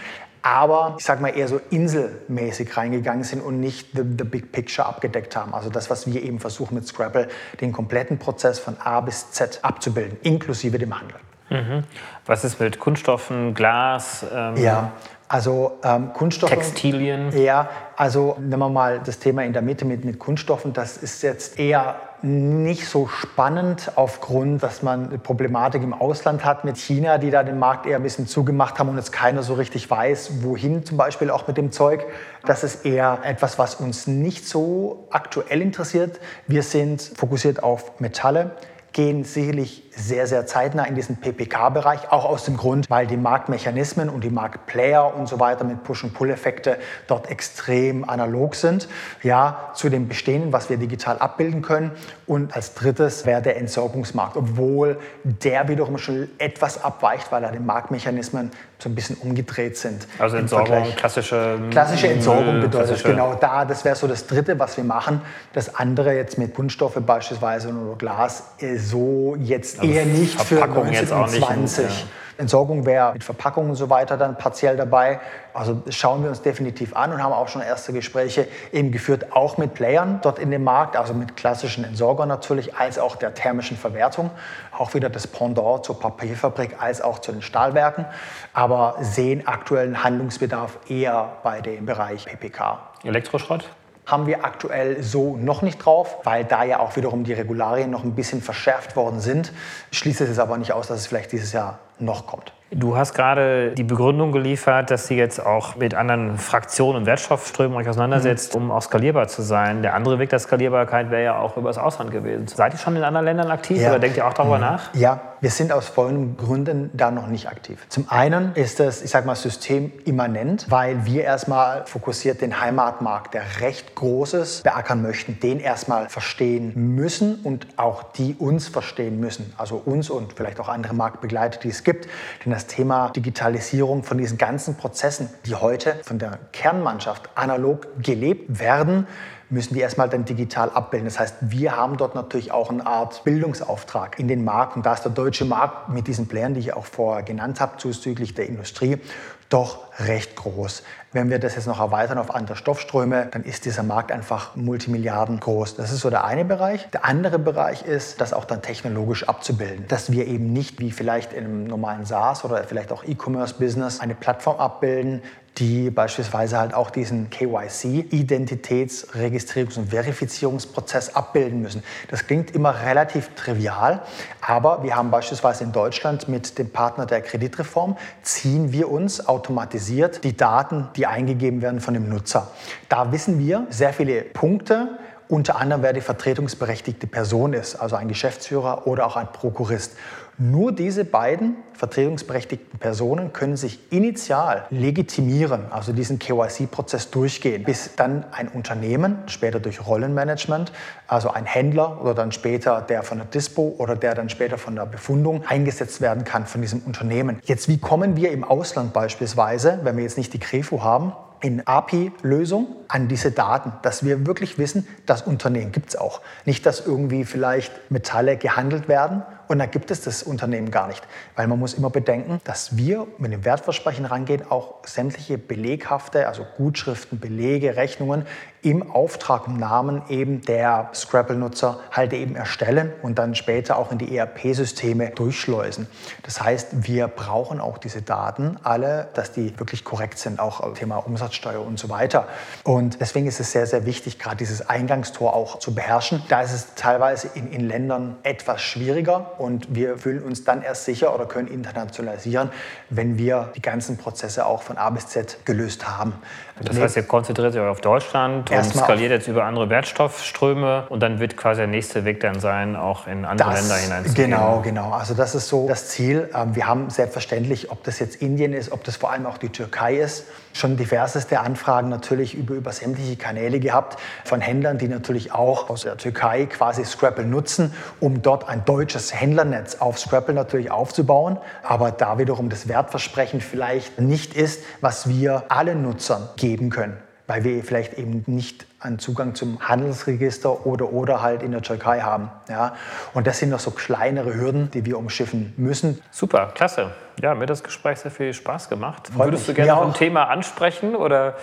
aber 0.41 0.95
ich 0.97 1.05
sage 1.05 1.21
mal 1.21 1.29
eher 1.29 1.47
so 1.47 1.59
inselmäßig 1.69 2.75
reingegangen 2.77 3.23
sind 3.23 3.41
und 3.41 3.59
nicht 3.59 3.89
the, 3.93 4.03
the, 4.17 4.23
big 4.23 4.51
picture 4.51 4.87
abgedeckt 4.87 5.35
haben. 5.35 5.53
Also 5.53 5.69
das, 5.69 5.89
was 5.89 6.07
wir 6.07 6.23
eben 6.23 6.39
versuchen 6.39 6.75
mit 6.75 6.87
Scrabble, 6.87 7.27
den 7.59 7.73
kompletten 7.73 8.19
Prozess 8.19 8.59
von 8.59 8.77
A 8.79 9.01
bis 9.01 9.31
Z 9.31 9.59
abzubilden, 9.63 10.17
inklusive 10.23 10.77
dem 10.77 10.97
Handel. 10.97 11.17
Mhm. 11.49 11.83
Was 12.25 12.43
ist 12.45 12.59
mit 12.59 12.79
Kunststoffen, 12.79 13.53
Glas? 13.53 14.25
Ähm 14.31 14.55
ja, 14.57 14.91
also 15.29 15.77
ähm, 15.83 16.11
Kunststoffe. 16.13 16.49
Textilien. 16.49 17.31
Ja, 17.37 17.69
also 17.95 18.35
nehmen 18.39 18.59
wir 18.59 18.69
mal 18.69 18.99
das 18.99 19.19
Thema 19.19 19.43
in 19.43 19.53
der 19.53 19.61
Mitte 19.61 19.85
mit, 19.85 20.03
mit 20.03 20.17
Kunststoffen. 20.17 20.73
Das 20.73 20.97
ist 20.97 21.21
jetzt 21.21 21.59
eher 21.59 21.95
nicht 22.23 22.87
so 22.87 23.07
spannend 23.07 23.91
aufgrund, 23.95 24.63
dass 24.63 24.81
man 24.81 25.07
eine 25.07 25.19
Problematik 25.19 25.83
im 25.83 25.93
Ausland 25.93 26.43
hat 26.43 26.65
mit 26.65 26.77
China, 26.77 27.19
die 27.19 27.29
da 27.29 27.43
den 27.43 27.59
Markt 27.59 27.85
eher 27.85 27.97
ein 27.97 28.03
bisschen 28.03 28.27
zugemacht 28.27 28.79
haben 28.79 28.89
und 28.89 28.97
jetzt 28.97 29.11
keiner 29.11 29.43
so 29.43 29.53
richtig 29.53 29.89
weiß, 29.89 30.43
wohin 30.43 30.83
zum 30.83 30.97
Beispiel 30.97 31.29
auch 31.29 31.47
mit 31.47 31.57
dem 31.57 31.71
Zeug. 31.71 32.05
Das 32.45 32.63
ist 32.63 32.85
eher 32.85 33.19
etwas, 33.23 33.59
was 33.59 33.75
uns 33.75 34.07
nicht 34.07 34.47
so 34.47 35.07
aktuell 35.11 35.61
interessiert. 35.61 36.19
Wir 36.47 36.63
sind 36.63 37.01
fokussiert 37.01 37.61
auf 37.61 37.99
Metalle, 37.99 38.51
gehen 38.91 39.23
sicherlich 39.23 39.83
sehr, 39.99 40.27
sehr 40.27 40.45
zeitnah 40.45 40.85
in 40.85 40.95
diesen 40.95 41.17
PPK-Bereich, 41.17 42.11
auch 42.11 42.25
aus 42.25 42.45
dem 42.45 42.57
Grund, 42.57 42.89
weil 42.89 43.07
die 43.07 43.17
Marktmechanismen 43.17 44.09
und 44.09 44.23
die 44.23 44.29
Marktplayer 44.29 45.13
und 45.15 45.27
so 45.27 45.39
weiter 45.39 45.63
mit 45.63 45.83
Push-and-Pull-Effekte 45.83 46.77
dort 47.07 47.29
extrem 47.29 48.07
analog 48.07 48.55
sind. 48.55 48.87
Ja, 49.23 49.71
zu 49.73 49.89
dem 49.89 50.07
Bestehenden, 50.07 50.53
was 50.53 50.69
wir 50.69 50.77
digital 50.77 51.17
abbilden 51.19 51.61
können. 51.61 51.91
Und 52.25 52.55
als 52.55 52.73
drittes 52.73 53.25
wäre 53.25 53.41
der 53.41 53.57
Entsorgungsmarkt, 53.57 54.37
obwohl 54.37 54.99
der 55.23 55.67
wiederum 55.67 55.97
schon 55.97 56.29
etwas 56.37 56.83
abweicht, 56.83 57.31
weil 57.31 57.41
da 57.41 57.51
die 57.51 57.59
Marktmechanismen 57.59 58.51
so 58.77 58.87
ein 58.87 58.95
bisschen 58.95 59.17
umgedreht 59.17 59.77
sind. 59.77 60.07
Also 60.19 60.37
Entsorgung, 60.37 60.85
klassische 60.95 61.59
Klassische 61.69 62.07
Entsorgung 62.07 62.61
bedeutet 62.61 62.87
klassische 62.87 63.09
genau 63.09 63.35
da, 63.35 63.65
das 63.65 63.83
wäre 63.83 63.95
so 63.95 64.07
das 64.07 64.25
Dritte, 64.25 64.57
was 64.57 64.77
wir 64.77 64.85
machen. 64.85 65.21
Das 65.53 65.75
andere 65.75 66.15
jetzt 66.15 66.37
mit 66.37 66.53
Kunststoffe 66.53 66.97
beispielsweise 67.05 67.69
oder 67.69 67.97
Glas 67.97 68.43
so 68.77 69.35
jetzt 69.37 69.83
eher 69.93 70.05
nicht 70.05 70.39
für 70.41 70.63
1920. 70.63 71.85
Nicht, 71.85 71.99
ja. 72.01 72.07
Entsorgung 72.39 72.85
wäre 72.85 73.11
mit 73.11 73.23
Verpackung 73.23 73.69
und 73.69 73.75
so 73.75 73.89
weiter 73.89 74.15
dann 74.15 74.37
partiell 74.37 74.77
dabei. 74.77 75.19
Also 75.53 75.73
das 75.73 75.95
schauen 75.95 76.23
wir 76.23 76.29
uns 76.29 76.41
definitiv 76.41 76.95
an 76.95 77.11
und 77.11 77.21
haben 77.21 77.33
auch 77.33 77.49
schon 77.49 77.61
erste 77.61 77.91
Gespräche 77.91 78.47
eben 78.71 78.91
geführt, 78.91 79.33
auch 79.33 79.57
mit 79.57 79.73
Playern 79.73 80.19
dort 80.21 80.39
in 80.39 80.49
dem 80.49 80.63
Markt, 80.63 80.95
also 80.95 81.13
mit 81.13 81.35
klassischen 81.35 81.83
Entsorgern 81.83 82.29
natürlich, 82.29 82.77
als 82.77 82.97
auch 82.97 83.17
der 83.17 83.33
thermischen 83.33 83.75
Verwertung. 83.75 84.31
Auch 84.71 84.93
wieder 84.93 85.09
das 85.09 85.27
Pendant 85.27 85.83
zur 85.83 85.99
Papierfabrik 85.99 86.77
als 86.79 87.01
auch 87.01 87.19
zu 87.19 87.33
den 87.33 87.41
Stahlwerken. 87.41 88.05
Aber 88.53 88.95
sehen 89.01 89.45
aktuellen 89.45 90.01
Handlungsbedarf 90.01 90.79
eher 90.87 91.33
bei 91.43 91.59
dem 91.59 91.85
Bereich 91.85 92.25
PPK. 92.25 92.79
Elektroschrott? 93.03 93.69
Haben 94.11 94.27
wir 94.27 94.45
aktuell 94.45 95.01
so 95.03 95.37
noch 95.37 95.61
nicht 95.61 95.77
drauf, 95.83 96.17
weil 96.23 96.43
da 96.43 96.63
ja 96.63 96.79
auch 96.79 96.95
wiederum 96.95 97.23
die 97.23 97.33
Regularien 97.33 97.91
noch 97.91 98.03
ein 98.03 98.15
bisschen 98.15 98.41
verschärft 98.41 98.95
worden 98.95 99.19
sind. 99.19 99.53
Ich 99.91 99.97
schließe 99.99 100.25
es 100.25 100.39
aber 100.39 100.57
nicht 100.57 100.73
aus, 100.73 100.87
dass 100.87 100.99
es 100.99 101.07
vielleicht 101.07 101.31
dieses 101.31 101.53
Jahr 101.53 101.79
noch 101.99 102.27
kommt. 102.27 102.53
Du 102.71 102.95
hast 102.95 103.15
gerade 103.15 103.71
die 103.71 103.83
Begründung 103.83 104.31
geliefert, 104.31 104.91
dass 104.91 105.07
sie 105.07 105.15
jetzt 105.15 105.43
auch 105.43 105.75
mit 105.75 105.95
anderen 105.95 106.37
Fraktionen 106.37 106.97
und 106.97 107.05
Wertstoffströmen 107.07 107.75
euch 107.75 107.89
auseinandersetzt, 107.89 108.53
mhm. 108.53 108.61
um 108.61 108.71
auch 108.71 108.83
skalierbar 108.83 109.27
zu 109.27 109.41
sein. 109.41 109.81
Der 109.81 109.95
andere 109.95 110.19
Weg 110.19 110.29
der 110.29 110.37
Skalierbarkeit 110.37 111.09
wäre 111.09 111.23
ja 111.23 111.39
auch 111.39 111.57
übers 111.57 111.79
Ausland 111.79 112.11
gewesen. 112.11 112.47
Seid 112.47 112.73
ihr 112.73 112.77
schon 112.77 112.95
in 112.95 113.03
anderen 113.03 113.25
Ländern 113.25 113.49
aktiv 113.49 113.81
ja. 113.81 113.89
oder 113.89 113.99
denkt 113.99 114.17
ihr 114.17 114.27
auch 114.27 114.33
darüber 114.33 114.57
mhm. 114.57 114.61
nach? 114.61 114.93
Ja, 114.93 115.19
wir 115.41 115.51
sind 115.51 115.71
aus 115.71 115.87
folgenden 115.87 116.37
Gründen 116.37 116.89
da 116.93 117.11
noch 117.11 117.27
nicht 117.27 117.47
aktiv. 117.47 117.85
Zum 117.89 118.09
einen 118.09 118.53
ist 118.55 118.79
das, 118.79 119.01
ich 119.01 119.11
sag 119.11 119.25
mal, 119.25 119.35
systemimmanent, 119.35 120.65
weil 120.69 121.05
wir 121.05 121.23
erstmal 121.23 121.85
fokussiert 121.85 122.41
den 122.41 122.59
Heimatmarkt, 122.59 123.33
der 123.33 123.43
recht 123.61 123.95
groß 123.95 124.33
ist, 124.33 124.63
beackern 124.63 125.01
möchten, 125.01 125.39
den 125.39 125.59
erstmal 125.59 126.09
verstehen 126.09 126.73
müssen 126.95 127.39
und 127.43 127.67
auch 127.77 128.03
die 128.03 128.35
uns 128.37 128.67
verstehen 128.67 129.19
müssen. 129.19 129.53
Also 129.57 129.81
uns 129.83 130.09
und 130.09 130.33
vielleicht 130.33 130.59
auch 130.59 130.69
andere 130.69 130.93
Marktbegleiter, 130.93 131.59
die 131.59 131.69
es 131.69 131.83
gibt. 131.83 132.07
Denn 132.43 132.51
das 132.51 132.67
Thema 132.67 133.09
Digitalisierung 133.09 134.03
von 134.03 134.17
diesen 134.17 134.37
ganzen 134.37 134.75
Prozessen, 134.75 135.29
die 135.45 135.55
heute 135.55 135.95
von 136.03 136.19
der 136.19 136.39
Kernmannschaft 136.51 137.29
analog 137.35 137.87
gelebt 138.01 138.59
werden, 138.59 139.07
müssen 139.49 139.73
die 139.73 139.79
erstmal 139.79 140.09
dann 140.09 140.25
digital 140.25 140.69
abbilden. 140.69 141.05
Das 141.05 141.19
heißt, 141.19 141.35
wir 141.41 141.75
haben 141.75 141.97
dort 141.97 142.15
natürlich 142.15 142.51
auch 142.51 142.69
eine 142.69 142.85
Art 142.85 143.23
Bildungsauftrag 143.23 144.19
in 144.19 144.27
den 144.27 144.43
Markt. 144.43 144.75
Und 144.75 144.85
da 144.85 144.93
ist 144.93 145.03
der 145.03 145.11
deutsche 145.11 145.45
Markt 145.45 145.89
mit 145.89 146.07
diesen 146.07 146.27
Playern, 146.27 146.53
die 146.53 146.59
ich 146.59 146.73
auch 146.73 146.85
vorher 146.85 147.23
genannt 147.23 147.59
habe, 147.59 147.77
zuzüglich 147.77 148.33
der 148.33 148.47
Industrie, 148.47 148.97
doch 149.49 149.79
recht 149.99 150.35
groß. 150.35 150.83
Wenn 151.11 151.31
wir 151.31 151.39
das 151.39 151.55
jetzt 151.55 151.65
noch 151.65 151.79
erweitern 151.79 152.19
auf 152.19 152.33
andere 152.35 152.55
Stoffströme, 152.55 153.29
dann 153.31 153.43
ist 153.43 153.65
dieser 153.65 153.81
Markt 153.81 154.11
einfach 154.11 154.55
Multimilliarden 154.55 155.39
groß. 155.39 155.75
Das 155.75 155.91
ist 155.91 156.01
so 156.01 156.11
der 156.11 156.23
eine 156.23 156.45
Bereich. 156.45 156.87
Der 156.91 157.03
andere 157.03 157.39
Bereich 157.39 157.81
ist, 157.81 158.21
das 158.21 158.31
auch 158.31 158.45
dann 158.45 158.61
technologisch 158.61 159.27
abzubilden. 159.27 159.85
Dass 159.87 160.11
wir 160.11 160.27
eben 160.27 160.53
nicht 160.53 160.79
wie 160.79 160.91
vielleicht 160.91 161.35
einem 161.35 161.63
normalen 161.63 162.05
SaaS 162.05 162.45
oder 162.45 162.63
vielleicht 162.63 162.91
auch 162.91 163.03
E-Commerce-Business 163.03 163.99
eine 164.01 164.13
Plattform 164.13 164.57
abbilden, 164.57 165.23
die 165.59 165.89
beispielsweise 165.89 166.57
halt 166.57 166.73
auch 166.73 166.89
diesen 166.89 167.29
KYC, 167.29 168.07
Identitäts-, 168.11 169.07
Registrierungs- 169.13 169.77
und 169.77 169.89
Verifizierungsprozess 169.89 171.15
abbilden 171.15 171.61
müssen. 171.61 171.83
Das 172.09 172.25
klingt 172.25 172.55
immer 172.55 172.81
relativ 172.83 173.29
trivial, 173.35 174.01
aber 174.41 174.83
wir 174.83 174.95
haben 174.95 175.11
beispielsweise 175.11 175.63
in 175.63 175.71
Deutschland 175.71 176.27
mit 176.27 176.57
dem 176.57 176.69
Partner 176.69 177.05
der 177.05 177.21
Kreditreform, 177.21 177.97
ziehen 178.21 178.71
wir 178.71 178.89
uns 178.89 179.27
automatisiert 179.27 180.23
die 180.23 180.35
Daten, 180.35 180.87
die 180.95 181.05
eingegeben 181.05 181.61
werden 181.61 181.81
von 181.81 181.93
dem 181.93 182.07
Nutzer. 182.07 182.51
Da 182.87 183.11
wissen 183.11 183.39
wir 183.39 183.67
sehr 183.69 183.93
viele 183.93 184.21
Punkte, 184.21 184.97
unter 185.29 185.57
anderem 185.57 185.83
wer 185.83 185.93
die 185.93 186.01
vertretungsberechtigte 186.01 187.05
Person 187.05 187.53
ist, 187.53 187.75
also 187.75 187.95
ein 187.95 188.07
Geschäftsführer 188.07 188.87
oder 188.87 189.05
auch 189.05 189.15
ein 189.15 189.31
Prokurist. 189.31 189.95
Nur 190.41 190.71
diese 190.71 191.03
beiden 191.03 191.57
vertretungsberechtigten 191.73 192.79
Personen 192.79 193.33
können 193.33 193.57
sich 193.57 193.77
initial 193.91 194.65
legitimieren, 194.69 195.65
also 195.69 195.91
diesen 195.91 196.17
KYC-Prozess 196.17 197.11
durchgehen, 197.11 197.65
bis 197.65 197.97
dann 197.97 198.23
ein 198.31 198.47
Unternehmen, 198.47 199.17
später 199.27 199.59
durch 199.59 199.85
Rollenmanagement, 199.85 200.71
also 201.07 201.29
ein 201.29 201.45
Händler 201.45 201.99
oder 202.01 202.13
dann 202.13 202.31
später 202.31 202.79
der 202.79 203.03
von 203.03 203.17
der 203.17 203.27
Dispo 203.27 203.75
oder 203.79 203.97
der 203.97 204.15
dann 204.15 204.29
später 204.29 204.57
von 204.57 204.77
der 204.77 204.85
Befundung 204.85 205.45
eingesetzt 205.45 205.99
werden 205.99 206.23
kann 206.23 206.45
von 206.45 206.61
diesem 206.61 206.83
Unternehmen. 206.83 207.41
Jetzt, 207.43 207.67
wie 207.67 207.77
kommen 207.77 208.15
wir 208.15 208.31
im 208.31 208.45
Ausland 208.45 208.93
beispielsweise, 208.93 209.81
wenn 209.83 209.97
wir 209.97 210.03
jetzt 210.03 210.17
nicht 210.17 210.33
die 210.33 210.39
Krefo 210.39 210.81
haben, 210.83 211.11
in 211.41 211.67
API-Lösung 211.67 212.67
an 212.87 213.09
diese 213.09 213.31
Daten, 213.31 213.73
dass 213.81 214.05
wir 214.05 214.25
wirklich 214.25 214.57
wissen, 214.57 214.87
das 215.05 215.21
Unternehmen 215.21 215.73
gibt 215.73 215.89
es 215.89 215.95
auch. 215.97 216.21
Nicht, 216.45 216.65
dass 216.65 216.85
irgendwie 216.85 217.25
vielleicht 217.25 217.91
Metalle 217.91 218.37
gehandelt 218.37 218.87
werden 218.87 219.23
und 219.49 219.57
da 219.57 219.65
gibt 219.65 219.89
es 219.89 220.01
das 220.01 220.21
Unternehmen 220.21 220.69
gar 220.69 220.87
nicht. 220.87 221.01
Weil 221.35 221.47
man 221.47 221.57
muss 221.57 221.73
immer 221.73 221.89
bedenken, 221.89 222.39
dass 222.43 222.77
wir 222.77 223.07
mit 223.17 223.33
dem 223.33 223.43
Wertversprechen 223.43 224.05
rangehen, 224.05 224.43
auch 224.47 224.75
sämtliche 224.85 225.39
beleghafte, 225.39 226.27
also 226.27 226.45
Gutschriften, 226.55 227.19
Belege, 227.19 227.75
Rechnungen 227.75 228.27
im 228.61 228.91
Auftrag 228.91 229.47
im 229.47 229.57
Namen 229.57 230.03
eben 230.09 230.41
der 230.41 230.89
Scrabble-Nutzer 230.93 231.79
halt 231.91 232.13
eben 232.13 232.35
erstellen 232.35 232.91
und 233.01 233.17
dann 233.17 233.33
später 233.33 233.77
auch 233.77 233.91
in 233.91 233.97
die 233.97 234.15
ERP-Systeme 234.15 235.11
durchschleusen. 235.11 235.87
Das 236.23 236.41
heißt, 236.41 236.85
wir 236.87 237.07
brauchen 237.07 237.61
auch 237.61 237.77
diese 237.77 238.01
Daten 238.01 238.57
alle, 238.63 239.07
dass 239.13 239.31
die 239.31 239.57
wirklich 239.57 239.83
korrekt 239.83 240.19
sind, 240.19 240.39
auch 240.39 240.73
Thema 240.73 240.97
Umsatzsteuer 240.97 241.65
und 241.65 241.79
so 241.79 241.89
weiter. 241.89 242.27
Und 242.63 242.99
deswegen 242.99 243.27
ist 243.27 243.39
es 243.39 243.51
sehr, 243.51 243.65
sehr 243.65 243.85
wichtig, 243.85 244.19
gerade 244.19 244.37
dieses 244.37 244.69
Eingangstor 244.69 245.33
auch 245.33 245.59
zu 245.59 245.73
beherrschen. 245.73 246.21
Da 246.27 246.41
ist 246.41 246.53
es 246.53 246.75
teilweise 246.75 247.29
in, 247.35 247.51
in 247.51 247.61
Ländern 247.67 248.17
etwas 248.23 248.61
schwieriger 248.61 249.38
und 249.39 249.73
wir 249.73 249.97
fühlen 249.97 250.21
uns 250.23 250.43
dann 250.43 250.61
erst 250.61 250.85
sicher 250.85 251.15
oder 251.15 251.25
können 251.25 251.47
internationalisieren, 251.47 252.51
wenn 252.89 253.17
wir 253.17 253.51
die 253.55 253.61
ganzen 253.61 253.97
Prozesse 253.97 254.45
auch 254.45 254.61
von 254.61 254.77
A 254.77 254.89
bis 254.89 255.07
Z 255.07 255.45
gelöst 255.45 255.87
haben. 255.87 256.13
Das 256.63 256.79
heißt, 256.79 256.97
ihr 256.97 257.03
konzentriert 257.03 257.55
euch 257.55 257.61
auf 257.61 257.81
Deutschland 257.81 258.51
und 258.51 258.65
skaliert 258.65 259.11
jetzt 259.11 259.27
über 259.27 259.45
andere 259.45 259.69
Wertstoffströme 259.69 260.85
und 260.89 261.01
dann 261.01 261.19
wird 261.19 261.37
quasi 261.37 261.61
der 261.61 261.67
nächste 261.67 262.05
Weg 262.05 262.19
dann 262.19 262.39
sein, 262.39 262.75
auch 262.75 263.07
in 263.07 263.25
andere 263.25 263.51
das, 263.51 263.61
Länder 263.61 263.75
hineinzugehen. 263.75 264.31
Genau, 264.31 264.61
genau. 264.61 264.91
Also 264.91 265.13
das 265.13 265.35
ist 265.35 265.47
so 265.47 265.67
das 265.67 265.87
Ziel. 265.87 266.29
Ähm, 266.35 266.55
wir 266.55 266.67
haben 266.67 266.89
selbstverständlich, 266.89 267.71
ob 267.71 267.83
das 267.83 267.99
jetzt 267.99 268.17
Indien 268.21 268.53
ist, 268.53 268.71
ob 268.71 268.83
das 268.83 268.97
vor 268.97 269.11
allem 269.11 269.25
auch 269.25 269.37
die 269.37 269.49
Türkei 269.49 269.95
ist, 269.95 270.25
schon 270.53 270.75
diverseste 270.75 271.39
Anfragen 271.39 271.89
natürlich 271.89 272.33
über, 272.33 272.55
über 272.55 272.71
sämtliche 272.71 273.15
Kanäle 273.15 273.59
gehabt 273.59 273.99
von 274.25 274.41
Händlern, 274.41 274.77
die 274.77 274.87
natürlich 274.87 275.31
auch 275.31 275.69
aus 275.69 275.83
der 275.83 275.97
Türkei 275.97 276.45
quasi 276.45 276.83
Scrapple 276.83 277.25
nutzen, 277.25 277.73
um 277.99 278.21
dort 278.21 278.49
ein 278.49 278.65
deutsches 278.65 279.13
Händlernetz 279.13 279.75
auf 279.75 279.99
Scrapple 279.99 280.33
natürlich 280.33 280.71
aufzubauen. 280.71 281.37
Aber 281.63 281.91
da 281.91 282.17
wiederum 282.17 282.49
das 282.49 282.67
Wertversprechen 282.67 283.41
vielleicht 283.41 283.99
nicht 284.01 284.33
ist, 284.33 284.63
was 284.81 285.07
wir 285.07 285.43
allen 285.49 285.83
Nutzern 285.83 286.27
geben 286.35 286.48
können 286.69 286.97
weil 287.29 287.43
wir 287.43 287.63
vielleicht 287.63 287.93
eben 287.93 288.23
nicht 288.25 288.65
einen 288.79 288.97
Zugang 288.97 289.35
zum 289.35 289.59
Handelsregister 289.59 290.65
oder, 290.65 290.91
oder 290.91 291.21
halt 291.21 291.43
in 291.43 291.51
der 291.51 291.61
Türkei 291.61 292.01
haben. 292.01 292.31
Ja? 292.49 292.75
Und 293.13 293.27
das 293.27 293.37
sind 293.37 293.49
noch 293.49 293.59
so 293.59 293.69
kleinere 293.69 294.33
Hürden, 294.33 294.71
die 294.71 294.83
wir 294.83 294.97
umschiffen 294.97 295.53
müssen. 295.55 296.01
Super, 296.09 296.51
klasse. 296.55 296.89
Ja, 297.21 297.35
mir 297.35 297.41
hat 297.41 297.51
das 297.51 297.63
Gespräch 297.63 297.99
sehr 297.99 298.09
viel 298.09 298.33
Spaß 298.33 298.67
gemacht. 298.67 299.09
Freut 299.09 299.27
Würdest 299.27 299.47
mich. 299.47 299.57
du 299.57 299.63
gerne 299.63 299.79
noch 299.79 299.87
ein 299.87 299.93
Thema 299.93 300.23
ansprechen 300.23 300.95
oder 300.95 301.37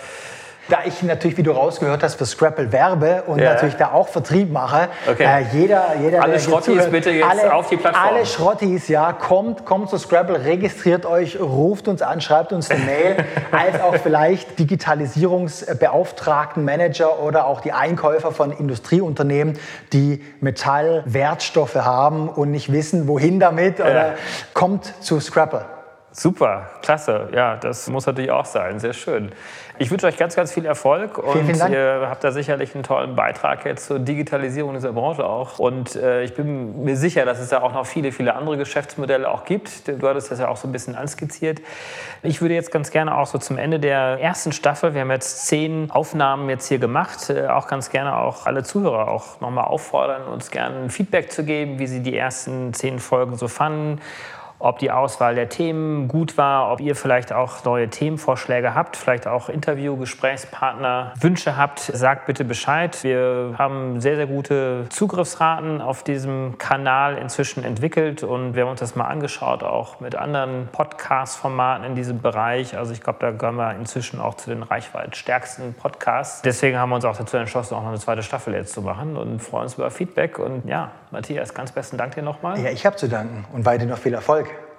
da 0.69 0.79
ich 0.85 1.03
natürlich, 1.03 1.37
wie 1.37 1.43
du 1.43 1.51
rausgehört 1.51 2.01
hast, 2.03 2.15
für 2.15 2.25
Scrapple 2.25 2.71
werbe 2.71 3.23
und 3.27 3.39
ja. 3.39 3.53
natürlich 3.53 3.75
da 3.75 3.91
auch 3.91 4.07
Vertrieb 4.07 4.51
mache, 4.51 4.87
okay. 5.09 5.23
äh, 5.23 5.45
jeder, 5.53 5.93
jeder, 6.01 6.23
alle 6.23 6.39
Schrottis 6.39 6.65
zuhört, 6.65 6.91
bitte 6.91 7.11
jetzt 7.11 7.29
alle, 7.29 7.53
auf 7.53 7.69
die 7.69 7.77
Plattform. 7.77 8.05
Alle 8.05 8.25
Schrottis, 8.25 8.87
ja, 8.87 9.13
kommt, 9.13 9.65
kommt 9.65 9.89
zu 9.89 9.97
Scrapple, 9.97 10.45
registriert 10.45 11.05
euch, 11.05 11.39
ruft 11.39 11.87
uns 11.87 12.01
an, 12.01 12.19
schreibt 12.21 12.51
uns 12.53 12.69
eine 12.69 12.83
Mail, 12.83 13.17
als 13.51 13.79
auch 13.81 13.95
vielleicht 13.95 14.59
Digitalisierungsbeauftragten, 14.59 16.65
Manager 16.65 17.21
oder 17.21 17.47
auch 17.47 17.61
die 17.61 17.71
Einkäufer 17.71 18.31
von 18.31 18.51
Industrieunternehmen, 18.51 19.57
die 19.93 20.23
Metallwertstoffe 20.41 21.75
haben 21.75 22.29
und 22.29 22.51
nicht 22.51 22.71
wissen, 22.71 23.07
wohin 23.07 23.39
damit, 23.39 23.79
ja. 23.79 23.85
oder 23.85 24.13
kommt 24.53 24.93
zu 25.01 25.19
Scrapple. 25.19 25.76
Super, 26.19 26.71
klasse. 26.81 27.29
Ja, 27.31 27.57
das 27.57 27.87
muss 27.89 28.07
natürlich 28.07 28.31
auch 28.31 28.45
sein. 28.45 28.79
Sehr 28.79 28.93
schön. 28.93 29.31
Ich 29.77 29.91
wünsche 29.91 30.07
euch 30.07 30.17
ganz, 30.17 30.35
ganz 30.35 30.51
viel 30.51 30.65
Erfolg 30.65 31.19
und 31.19 31.33
vielen, 31.33 31.53
vielen 31.53 31.73
ihr 31.73 32.07
habt 32.09 32.23
da 32.23 32.31
sicherlich 32.31 32.73
einen 32.73 32.83
tollen 32.83 33.15
Beitrag 33.15 33.63
jetzt 33.65 33.85
zur 33.85 33.99
Digitalisierung 33.99 34.73
dieser 34.73 34.93
Branche 34.93 35.23
auch. 35.23 35.59
Und 35.59 35.95
äh, 35.95 36.23
ich 36.23 36.33
bin 36.33 36.83
mir 36.83 36.97
sicher, 36.97 37.23
dass 37.23 37.37
es 37.37 37.49
da 37.49 37.61
auch 37.61 37.71
noch 37.71 37.85
viele, 37.85 38.11
viele 38.11 38.33
andere 38.33 38.57
Geschäftsmodelle 38.57 39.29
auch 39.29 39.45
gibt. 39.45 39.87
Du 39.87 40.07
hattest 40.07 40.31
das 40.31 40.39
ja 40.39 40.47
auch 40.47 40.57
so 40.57 40.67
ein 40.67 40.71
bisschen 40.71 40.95
anskizziert. 40.95 41.61
Ich 42.23 42.41
würde 42.41 42.55
jetzt 42.55 42.71
ganz 42.71 42.89
gerne 42.89 43.15
auch 43.15 43.27
so 43.27 43.37
zum 43.37 43.59
Ende 43.59 43.79
der 43.79 44.19
ersten 44.19 44.53
Staffel, 44.53 44.95
wir 44.95 45.01
haben 45.01 45.11
jetzt 45.11 45.45
zehn 45.45 45.91
Aufnahmen 45.91 46.49
jetzt 46.49 46.67
hier 46.67 46.79
gemacht, 46.79 47.29
äh, 47.29 47.45
auch 47.45 47.67
ganz 47.67 47.91
gerne 47.91 48.17
auch 48.17 48.47
alle 48.47 48.63
Zuhörer 48.63 49.07
auch 49.07 49.39
nochmal 49.39 49.65
auffordern, 49.65 50.23
uns 50.23 50.49
gerne 50.49 50.89
Feedback 50.89 51.31
zu 51.31 51.43
geben, 51.43 51.77
wie 51.77 51.85
sie 51.85 52.01
die 52.01 52.17
ersten 52.17 52.73
zehn 52.73 52.97
Folgen 52.97 53.35
so 53.35 53.47
fanden 53.47 54.01
ob 54.59 54.79
die 54.79 54.91
Auswahl 54.91 55.35
der 55.35 55.49
Themen 55.49 56.07
gut 56.07 56.37
war, 56.37 56.71
ob 56.71 56.79
ihr 56.79 56.95
vielleicht 56.95 57.31
auch 57.31 57.63
neue 57.63 57.89
Themenvorschläge 57.89 58.73
habt, 58.73 58.97
vielleicht 58.97 59.27
auch 59.27 59.49
Interview, 59.49 59.97
Gesprächspartner, 59.97 61.13
Wünsche 61.19 61.57
habt, 61.57 61.79
sagt 61.79 62.25
bitte 62.25 62.43
Bescheid. 62.43 63.03
Wir 63.03 63.55
haben 63.57 64.01
sehr, 64.01 64.15
sehr 64.15 64.27
gute 64.27 64.85
Zugriffsraten 64.89 65.81
auf 65.81 66.03
diesem 66.03 66.57
Kanal 66.57 67.17
inzwischen 67.17 67.63
entwickelt 67.63 68.23
und 68.23 68.55
wir 68.55 68.63
haben 68.63 68.71
uns 68.71 68.79
das 68.79 68.95
mal 68.95 69.05
angeschaut, 69.05 69.63
auch 69.63 69.99
mit 69.99 70.15
anderen 70.15 70.69
Podcast-Formaten 70.71 71.83
in 71.83 71.95
diesem 71.95 72.21
Bereich. 72.21 72.77
Also 72.77 72.93
ich 72.93 73.01
glaube, 73.01 73.19
da 73.19 73.31
gehören 73.31 73.55
wir 73.55 73.75
inzwischen 73.75 74.19
auch 74.19 74.35
zu 74.35 74.49
den 74.49 74.63
reichweitstärksten 74.63 75.75
Podcasts. 75.75 76.41
Deswegen 76.41 76.77
haben 76.77 76.89
wir 76.89 76.95
uns 76.95 77.05
auch 77.05 77.17
dazu 77.17 77.37
entschlossen, 77.37 77.75
auch 77.75 77.81
noch 77.81 77.89
eine 77.89 77.99
zweite 77.99 78.23
Staffel 78.23 78.53
jetzt 78.53 78.73
zu 78.73 78.81
machen 78.81 79.17
und 79.17 79.39
freuen 79.39 79.63
uns 79.63 79.75
über 79.75 79.91
Feedback. 79.91 80.39
Und 80.39 80.67
ja, 80.67 80.91
Matthias, 81.11 81.53
ganz 81.53 81.71
besten 81.71 81.97
Dank 81.97 82.15
dir 82.15 82.23
nochmal. 82.23 82.59
Ja, 82.59 82.71
ich 82.71 82.85
habe 82.85 82.95
zu 82.95 83.07
danken 83.07 83.45
und 83.53 83.65
weiterhin 83.65 83.89
noch 83.89 83.97
viel 83.97 84.13
Erfolg. 84.13 84.46